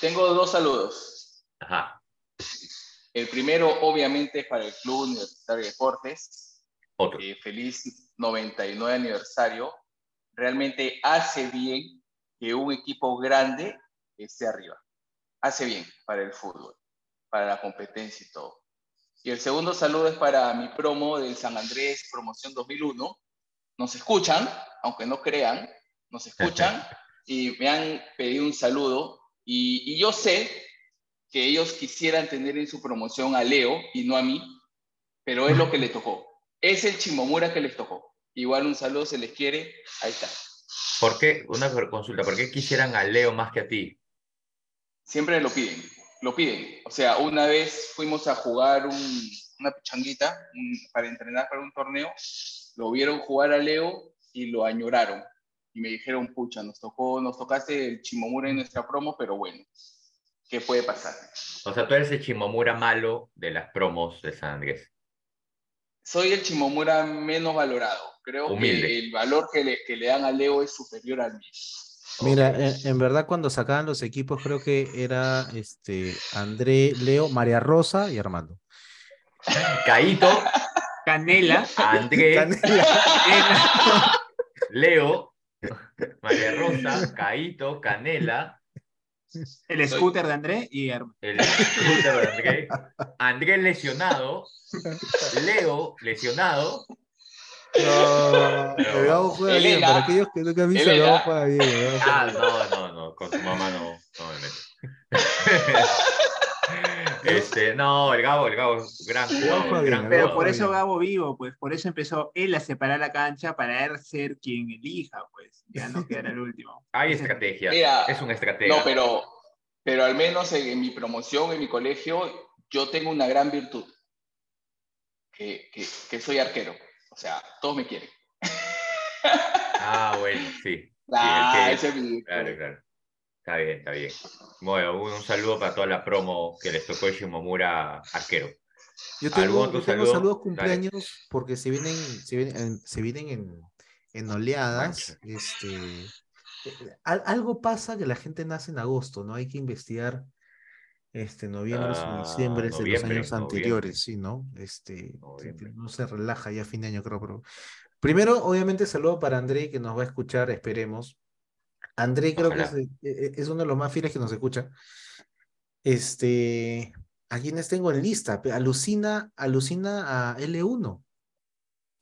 Tengo 0.00 0.34
dos 0.34 0.50
saludos. 0.50 1.46
Ajá. 1.60 2.02
El 3.14 3.28
primero, 3.28 3.80
obviamente, 3.82 4.40
es 4.40 4.46
para 4.46 4.64
el 4.64 4.74
Club 4.82 5.02
Universitario 5.02 5.64
de 5.64 5.70
Deportes. 5.70 6.51
Eh, 7.18 7.36
feliz 7.42 8.12
99 8.16 8.94
aniversario. 8.94 9.74
Realmente 10.32 11.00
hace 11.02 11.48
bien 11.48 12.02
que 12.38 12.54
un 12.54 12.72
equipo 12.72 13.16
grande 13.18 13.76
esté 14.16 14.46
arriba. 14.46 14.76
Hace 15.40 15.64
bien 15.64 15.86
para 16.04 16.22
el 16.22 16.32
fútbol, 16.32 16.76
para 17.28 17.46
la 17.46 17.60
competencia 17.60 18.26
y 18.26 18.30
todo. 18.30 18.62
Y 19.24 19.30
el 19.30 19.40
segundo 19.40 19.74
saludo 19.74 20.08
es 20.08 20.16
para 20.16 20.52
mi 20.54 20.68
promo 20.68 21.18
del 21.18 21.36
San 21.36 21.56
Andrés 21.56 22.08
Promoción 22.10 22.54
2001. 22.54 23.18
Nos 23.78 23.94
escuchan, 23.94 24.48
aunque 24.82 25.06
no 25.06 25.20
crean, 25.20 25.68
nos 26.10 26.26
escuchan 26.26 26.82
y 27.26 27.56
me 27.58 27.68
han 27.68 28.02
pedido 28.16 28.44
un 28.44 28.52
saludo. 28.52 29.20
Y, 29.44 29.92
y 29.92 29.98
yo 29.98 30.12
sé 30.12 30.50
que 31.30 31.44
ellos 31.44 31.72
quisieran 31.72 32.28
tener 32.28 32.58
en 32.58 32.66
su 32.66 32.82
promoción 32.82 33.34
a 33.34 33.42
Leo 33.42 33.80
y 33.94 34.04
no 34.04 34.16
a 34.16 34.22
mí, 34.22 34.42
pero 35.24 35.48
es 35.48 35.56
lo 35.56 35.70
que 35.70 35.78
le 35.78 35.88
tocó. 35.88 36.31
Es 36.62 36.84
el 36.84 36.96
Chimomura 36.96 37.52
que 37.52 37.60
les 37.60 37.76
tocó. 37.76 38.14
Igual 38.34 38.66
un 38.66 38.76
saludo 38.76 39.04
se 39.04 39.18
les 39.18 39.32
quiere. 39.32 39.74
Ahí 40.00 40.10
está. 40.10 40.28
¿Por 41.00 41.18
qué? 41.18 41.44
Una 41.48 41.68
consulta. 41.90 42.22
¿Por 42.22 42.36
qué 42.36 42.52
quisieran 42.52 42.94
a 42.94 43.02
Leo 43.02 43.32
más 43.32 43.50
que 43.50 43.60
a 43.60 43.68
ti? 43.68 43.98
Siempre 45.02 45.40
lo 45.40 45.50
piden. 45.50 45.82
Lo 46.22 46.36
piden. 46.36 46.80
O 46.84 46.90
sea, 46.90 47.18
una 47.18 47.46
vez 47.46 47.90
fuimos 47.96 48.28
a 48.28 48.36
jugar 48.36 48.86
un, 48.86 49.30
una 49.58 49.72
pichanguita 49.72 50.38
para 50.92 51.08
entrenar 51.08 51.48
para 51.50 51.60
un 51.60 51.72
torneo. 51.72 52.12
Lo 52.76 52.92
vieron 52.92 53.18
jugar 53.18 53.52
a 53.52 53.58
Leo 53.58 54.14
y 54.32 54.52
lo 54.52 54.64
añoraron. 54.64 55.20
Y 55.74 55.80
me 55.80 55.88
dijeron, 55.88 56.32
pucha, 56.32 56.62
nos 56.62 56.78
tocó, 56.78 57.20
nos 57.20 57.36
tocaste 57.36 57.86
el 57.88 58.02
Chimomura 58.02 58.48
en 58.48 58.56
nuestra 58.56 58.86
promo, 58.86 59.16
pero 59.18 59.36
bueno, 59.36 59.64
¿qué 60.48 60.60
puede 60.60 60.84
pasar? 60.84 61.14
O 61.64 61.74
sea, 61.74 61.88
tú 61.88 61.94
eres 61.94 62.12
el 62.12 62.22
Chimomura 62.22 62.74
malo 62.74 63.32
de 63.34 63.50
las 63.50 63.72
promos 63.72 64.22
de 64.22 64.32
San 64.32 64.50
Andrés. 64.50 64.91
Soy 66.02 66.32
el 66.32 66.42
Chimomura 66.42 67.04
menos 67.04 67.54
valorado. 67.54 68.02
Creo 68.22 68.56
que 68.58 68.98
el 68.98 69.10
valor 69.10 69.48
que 69.52 69.64
le, 69.64 69.78
que 69.86 69.96
le, 69.96 70.06
dan 70.06 70.24
a 70.24 70.30
Leo 70.30 70.62
es 70.62 70.74
superior 70.74 71.20
al 71.20 71.32
mío. 71.32 71.50
Mira, 72.20 72.54
en, 72.56 72.98
verdad 72.98 73.26
cuando 73.26 73.50
sacaban 73.50 73.86
los 73.86 74.02
equipos 74.02 74.42
creo 74.42 74.62
que 74.62 74.88
era 74.94 75.48
este 75.54 76.14
André, 76.34 76.92
Leo, 77.00 77.28
María 77.28 77.58
Rosa 77.58 78.10
y 78.12 78.18
Armando. 78.18 78.58
Caito. 79.86 80.28
Canela. 81.04 81.66
André. 81.76 82.34
Canela. 82.60 84.20
Leo. 84.70 85.34
María 86.22 86.52
Rosa. 86.52 87.14
Caito. 87.14 87.80
Canela. 87.80 88.61
El 89.68 89.88
scooter 89.88 90.26
de 90.26 90.32
André 90.32 90.68
y 90.70 90.90
El 90.90 91.04
scooter 91.40 92.20
de 92.20 92.30
André. 92.30 92.68
André 93.18 93.58
lesionado. 93.58 94.46
Leo 95.44 95.96
lesionado. 96.00 96.86
No, 97.74 98.76
el 98.76 99.06
Gabo 99.06 99.30
juega 99.30 99.58
bien. 99.58 99.80
Para 99.80 99.98
aquellos 99.98 100.28
que 100.34 100.40
nunca 100.42 100.62
han 100.64 100.70
visto, 100.70 100.90
el 100.90 101.00
Gabo 101.00 101.18
juega 101.20 101.44
bien. 101.46 102.00
Ah, 102.02 102.30
no, 102.32 102.68
no, 102.68 102.92
no. 102.92 103.14
Con 103.14 103.30
su 103.30 103.38
mamá 103.38 103.70
no, 103.70 103.80
no 103.80 104.28
me 104.28 104.38
meto. 104.40 104.54
Este, 107.24 107.74
no, 107.74 108.12
el 108.14 108.22
Gabo, 108.22 108.48
el 108.48 108.56
Gabo, 108.56 108.84
gran 109.06 109.28
jugador. 109.28 109.84
Gran 109.84 110.08
pero 110.08 110.34
por 110.34 110.48
eso 110.48 110.68
Gabo 110.68 110.98
vivo, 110.98 111.36
pues, 111.36 111.54
por 111.56 111.72
eso 111.72 111.88
empezó 111.88 112.32
él 112.34 112.54
a 112.54 112.60
separar 112.60 112.98
la 112.98 113.12
cancha 113.12 113.54
para 113.54 113.84
él 113.84 113.98
ser 113.98 114.38
quien 114.38 114.70
elija, 114.70 115.24
pues, 115.32 115.64
ya 115.68 115.88
no 115.88 116.06
quedar 116.06 116.26
el 116.26 116.38
último. 116.38 116.84
Hay 116.92 117.12
estrategia, 117.12 118.04
es 118.06 118.20
una 118.20 118.34
estrategia. 118.34 118.76
No, 118.76 118.82
pero, 118.84 119.22
pero 119.82 120.04
al 120.04 120.14
menos 120.14 120.52
en, 120.52 120.80
mi 120.80 120.90
promoción, 120.90 121.52
en 121.52 121.60
mi 121.60 121.68
colegio, 121.68 122.50
yo 122.70 122.88
tengo 122.90 123.10
una 123.10 123.28
gran 123.28 123.50
virtud, 123.50 123.84
que, 125.32 125.70
que, 125.72 125.86
que 126.10 126.20
soy 126.20 126.38
arquero, 126.38 126.74
o 127.10 127.16
sea, 127.16 127.42
todos 127.60 127.76
me 127.76 127.86
quieren. 127.86 128.08
Ah, 129.84 130.16
bueno, 130.20 130.40
sí. 130.62 130.88
Ah, 131.12 131.70
ese 131.72 131.88
es 131.88 131.96
mi... 131.96 132.22
Claro, 132.22 132.56
claro. 132.56 132.82
Está 133.44 133.56
bien, 133.56 133.78
está 133.78 133.90
bien. 133.90 134.12
Bueno, 134.60 135.02
un, 135.02 135.20
saludo 135.20 135.58
para 135.58 135.74
toda 135.74 135.88
la 135.88 136.04
promo 136.04 136.56
que 136.62 136.70
les 136.70 136.86
tocó 136.86 137.08
Shimomura 137.08 137.98
arquero. 138.12 138.48
Yo 139.20 139.32
tengo, 139.32 139.82
saludos 139.82 140.38
cumpleaños 140.38 141.26
porque 141.28 141.56
se 141.56 141.70
vienen, 141.70 141.92
se 141.92 142.36
vienen, 142.36 142.78
se 142.78 143.02
vienen 143.02 143.28
en, 143.30 143.60
en 144.12 144.30
oleadas. 144.30 145.18
Este, 145.22 145.74
eh, 145.74 146.96
algo 147.02 147.60
pasa 147.60 147.98
que 147.98 148.06
la 148.06 148.14
gente 148.14 148.44
nace 148.44 148.70
en 148.70 148.78
agosto, 148.78 149.24
¿no? 149.24 149.34
Hay 149.34 149.48
que 149.48 149.58
investigar 149.58 150.24
este 151.12 151.48
noviembre 151.48 151.90
o 151.90 152.18
diciembre 152.20 152.70
de 152.70 152.90
los 152.92 153.02
años 153.02 153.32
anteriores, 153.32 154.02
sí, 154.02 154.16
¿no? 154.16 154.46
Este, 154.54 155.18
no 155.74 155.88
se 155.88 156.06
relaja 156.06 156.52
ya 156.52 156.62
a 156.62 156.64
fin 156.64 156.82
de 156.82 156.86
año, 156.86 157.02
creo, 157.02 157.20
pero 157.20 157.42
primero, 157.98 158.44
obviamente, 158.44 158.86
saludo 158.86 159.18
para 159.18 159.38
André 159.38 159.68
que 159.68 159.80
nos 159.80 159.98
va 159.98 160.02
a 160.02 160.06
escuchar, 160.06 160.48
esperemos. 160.52 161.18
André 161.96 162.34
creo 162.34 162.50
que 162.50 162.62
e, 162.62 162.88
e, 163.02 163.32
es, 163.36 163.48
uno 163.48 163.60
de 163.60 163.66
los 163.66 163.76
más 163.76 163.92
fieles 163.92 164.12
que 164.12 164.18
nos 164.18 164.32
escucha. 164.32 164.70
Este, 165.84 166.92
¿a 167.28 167.38
quiénes 167.38 167.68
tengo 167.68 167.90
en 167.92 168.02
lista? 168.02 168.40
Alucina, 168.52 169.30
alucina 169.36 170.32
a 170.32 170.38
L1. 170.38 171.02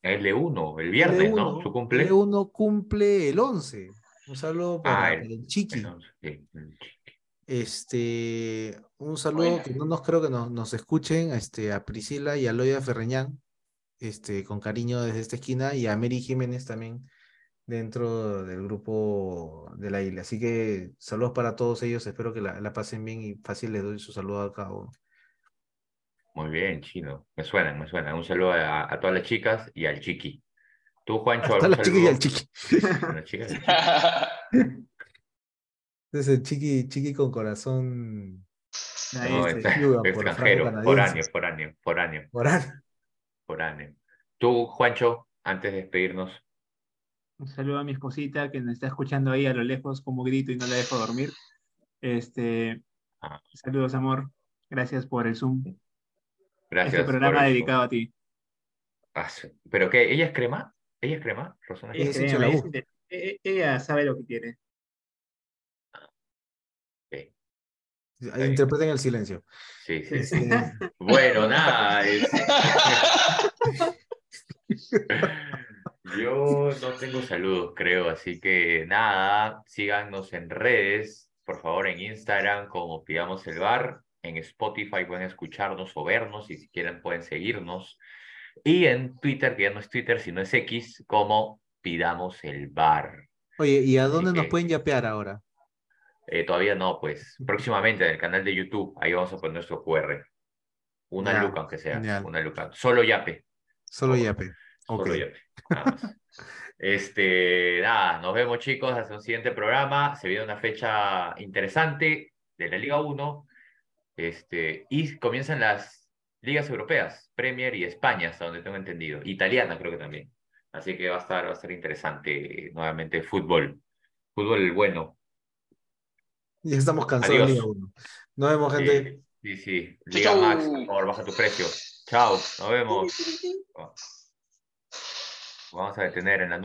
L1, 0.02 0.80
el 0.80 0.90
viernes, 0.90 1.32
¿no? 1.32 1.62
Su 1.62 1.72
cumple. 1.72 2.08
L1 2.08 2.52
cumple 2.52 3.28
el 3.28 3.38
11. 3.38 3.90
Un 4.28 4.36
saludo 4.36 4.82
para, 4.82 5.06
ah, 5.06 5.14
el, 5.14 5.46
Chiqui. 5.46 5.82
Este, 7.46 8.80
un 8.98 9.16
saludo 9.16 9.60
que 9.62 9.74
no 9.74 9.84
nos 9.84 10.02
creo 10.02 10.22
que 10.22 10.30
nos, 10.30 10.50
nos, 10.52 10.72
escuchen 10.72 11.32
este, 11.32 11.72
a 11.72 11.84
Priscila 11.84 12.36
y 12.36 12.46
a 12.46 12.52
Loya 12.52 12.80
Ferreñán, 12.80 13.42
este, 13.98 14.44
con 14.44 14.60
cariño 14.60 15.02
desde 15.02 15.20
esta 15.20 15.36
esquina, 15.36 15.74
y 15.74 15.88
a 15.88 15.96
Mary 15.96 16.20
Jiménez 16.20 16.64
también, 16.64 17.10
dentro 17.70 18.44
del 18.44 18.62
grupo 18.64 19.72
de 19.76 19.90
la 19.90 20.02
isla. 20.02 20.22
Así 20.22 20.38
que 20.38 20.90
saludos 20.98 21.32
para 21.32 21.56
todos 21.56 21.82
ellos, 21.82 22.06
espero 22.06 22.34
que 22.34 22.40
la, 22.40 22.72
pasen 22.72 23.04
bien 23.04 23.22
y 23.22 23.34
fácil 23.36 23.72
les 23.72 23.82
doy 23.82 23.98
su 23.98 24.12
saludo 24.12 24.42
a 24.42 24.52
cada 24.52 24.72
uno. 24.72 24.90
Muy 26.34 26.50
bien, 26.50 26.80
chino. 26.80 27.26
Me 27.36 27.44
suena, 27.44 27.72
me 27.74 27.88
suena. 27.88 28.14
Un 28.14 28.24
saludo 28.24 28.52
a, 28.52 28.98
todas 29.00 29.14
las 29.14 29.24
chicas 29.24 29.70
y 29.74 29.86
al 29.86 30.00
chiqui. 30.00 30.42
Tú, 31.04 31.18
Juancho. 31.18 31.54
A 31.54 31.68
las 31.68 31.80
chicas 31.80 32.00
y 32.00 32.06
al 32.08 32.18
chiqui. 32.18 32.48
Es 36.12 36.26
el 36.26 36.42
chiqui, 36.42 36.88
chiqui 36.88 37.14
con 37.14 37.30
corazón. 37.30 38.44
No, 39.12 39.46
extranjero, 39.46 40.02
por 40.02 40.28
año, 41.00 41.22
por 41.32 41.44
año, 41.44 41.72
por 41.84 42.00
año. 42.00 42.28
Por 42.32 42.48
año. 42.48 42.82
Por 43.46 43.62
año. 43.62 43.94
Tú, 44.38 44.66
Juancho, 44.66 45.28
antes 45.44 45.70
de 45.70 45.82
despedirnos, 45.82 46.32
un 47.40 47.48
saludo 47.48 47.78
a 47.78 47.84
mi 47.84 47.92
esposita 47.92 48.50
que 48.50 48.60
me 48.60 48.72
está 48.72 48.86
escuchando 48.86 49.30
ahí 49.30 49.46
a 49.46 49.54
lo 49.54 49.64
lejos 49.64 50.02
como 50.02 50.22
grito 50.22 50.52
y 50.52 50.56
no 50.56 50.66
la 50.66 50.74
dejo 50.74 50.98
dormir. 50.98 51.32
Este, 52.02 52.82
ah. 53.22 53.40
Saludos, 53.54 53.94
amor. 53.94 54.30
Gracias 54.68 55.06
por 55.06 55.26
el 55.26 55.34
Zoom. 55.34 55.64
Gracias. 56.70 56.94
Este 56.94 57.06
programa 57.06 57.44
dedicado 57.44 57.82
a 57.82 57.88
ti. 57.88 58.12
Ah, 59.14 59.28
¿Pero 59.70 59.88
qué? 59.88 60.12
¿Ella 60.12 60.26
es 60.26 60.32
crema? 60.32 60.74
¿Ella 61.00 61.16
es 61.16 61.22
crema? 61.22 61.56
Rosana 61.66 61.94
ella, 61.94 62.10
es 62.10 62.18
crema, 62.18 62.46
ella, 62.46 62.84
e, 63.08 63.40
ella, 63.42 63.80
sabe 63.80 64.04
lo 64.04 64.16
que 64.18 64.24
quiere. 64.26 64.58
Okay. 67.08 67.32
Interpreten 68.20 68.90
el 68.90 68.98
silencio. 68.98 69.44
Sí, 69.86 70.04
sí. 70.04 70.24
sí. 70.24 70.48
bueno, 70.98 71.48
nada. 71.48 72.02
Yo 76.18 76.70
no 76.80 76.92
tengo 76.98 77.22
saludos, 77.22 77.72
creo, 77.76 78.08
así 78.08 78.40
que 78.40 78.84
nada, 78.86 79.62
síganos 79.66 80.32
en 80.32 80.50
redes, 80.50 81.30
por 81.44 81.60
favor, 81.60 81.86
en 81.86 82.00
Instagram 82.00 82.68
como 82.68 83.04
Pidamos 83.04 83.46
el 83.46 83.58
Bar, 83.58 84.00
en 84.22 84.36
Spotify 84.38 85.04
pueden 85.06 85.24
escucharnos 85.24 85.92
o 85.94 86.04
vernos 86.04 86.50
y 86.50 86.56
si 86.56 86.68
quieren 86.68 87.00
pueden 87.00 87.22
seguirnos. 87.22 87.98
Y 88.64 88.86
en 88.86 89.16
Twitter, 89.16 89.56
que 89.56 89.64
ya 89.64 89.70
no 89.70 89.80
es 89.80 89.88
Twitter, 89.88 90.20
sino 90.20 90.40
es 90.40 90.52
X, 90.52 91.04
como 91.06 91.60
Pidamos 91.80 92.42
el 92.44 92.68
Bar. 92.68 93.28
Oye, 93.58 93.80
¿y 93.80 93.98
a 93.98 94.06
dónde 94.06 94.32
nos 94.32 94.46
pueden 94.46 94.68
yapear 94.68 95.06
ahora? 95.06 95.40
Eh, 96.26 96.44
todavía 96.44 96.74
no, 96.74 96.98
pues 97.00 97.36
próximamente 97.46 98.04
en 98.04 98.12
el 98.12 98.18
canal 98.18 98.44
de 98.44 98.54
YouTube, 98.54 98.96
ahí 99.00 99.12
vamos 99.12 99.32
a 99.32 99.36
poner 99.36 99.54
nuestro 99.54 99.82
QR. 99.82 100.24
Una 101.10 101.42
luca, 101.42 101.60
aunque 101.60 101.78
sea, 101.78 102.22
una 102.24 102.40
luca. 102.40 102.70
Solo 102.72 103.02
yape. 103.02 103.44
Solo 103.84 104.16
yape. 104.16 104.52
Este, 106.82 107.82
nada, 107.82 108.22
nos 108.22 108.32
vemos 108.32 108.58
chicos, 108.58 108.94
hasta 108.94 109.14
un 109.14 109.20
siguiente 109.20 109.52
programa. 109.52 110.16
Se 110.16 110.28
viene 110.28 110.44
una 110.44 110.56
fecha 110.56 111.34
interesante 111.36 112.32
de 112.56 112.68
la 112.70 112.78
Liga 112.78 113.00
1. 113.02 113.46
Este, 114.16 114.86
y 114.88 115.18
comienzan 115.18 115.60
las 115.60 116.08
ligas 116.40 116.70
europeas, 116.70 117.30
Premier 117.34 117.74
y 117.74 117.84
España, 117.84 118.30
hasta 118.30 118.46
donde 118.46 118.62
tengo 118.62 118.76
entendido. 118.76 119.20
Italiana 119.24 119.78
creo 119.78 119.92
que 119.92 119.98
también. 119.98 120.32
Así 120.72 120.96
que 120.96 121.10
va 121.10 121.16
a 121.16 121.20
estar, 121.20 121.44
va 121.44 121.50
a 121.50 121.52
estar 121.52 121.70
interesante 121.70 122.70
nuevamente 122.72 123.22
fútbol. 123.22 123.78
Fútbol 124.34 124.72
bueno. 124.72 125.18
Y 126.62 126.74
estamos 126.74 127.04
cansados 127.04 127.46
de 127.46 127.54
Liga 127.54 127.66
1. 127.66 127.92
Nos 128.36 128.50
vemos, 128.50 128.74
gente. 128.74 129.20
Sí, 129.42 129.56
sí. 129.56 129.98
Liga 130.06 130.34
Max, 130.34 130.64
por 130.64 130.86
favor, 130.86 131.06
baja 131.08 131.24
tu 131.24 131.34
precio. 131.34 131.66
Chao, 132.06 132.32
nos 132.32 132.70
vemos. 132.70 133.12
Vamos 135.72 135.96
a 135.98 136.02
detener 136.02 136.42
en 136.42 136.50
la. 136.50 136.58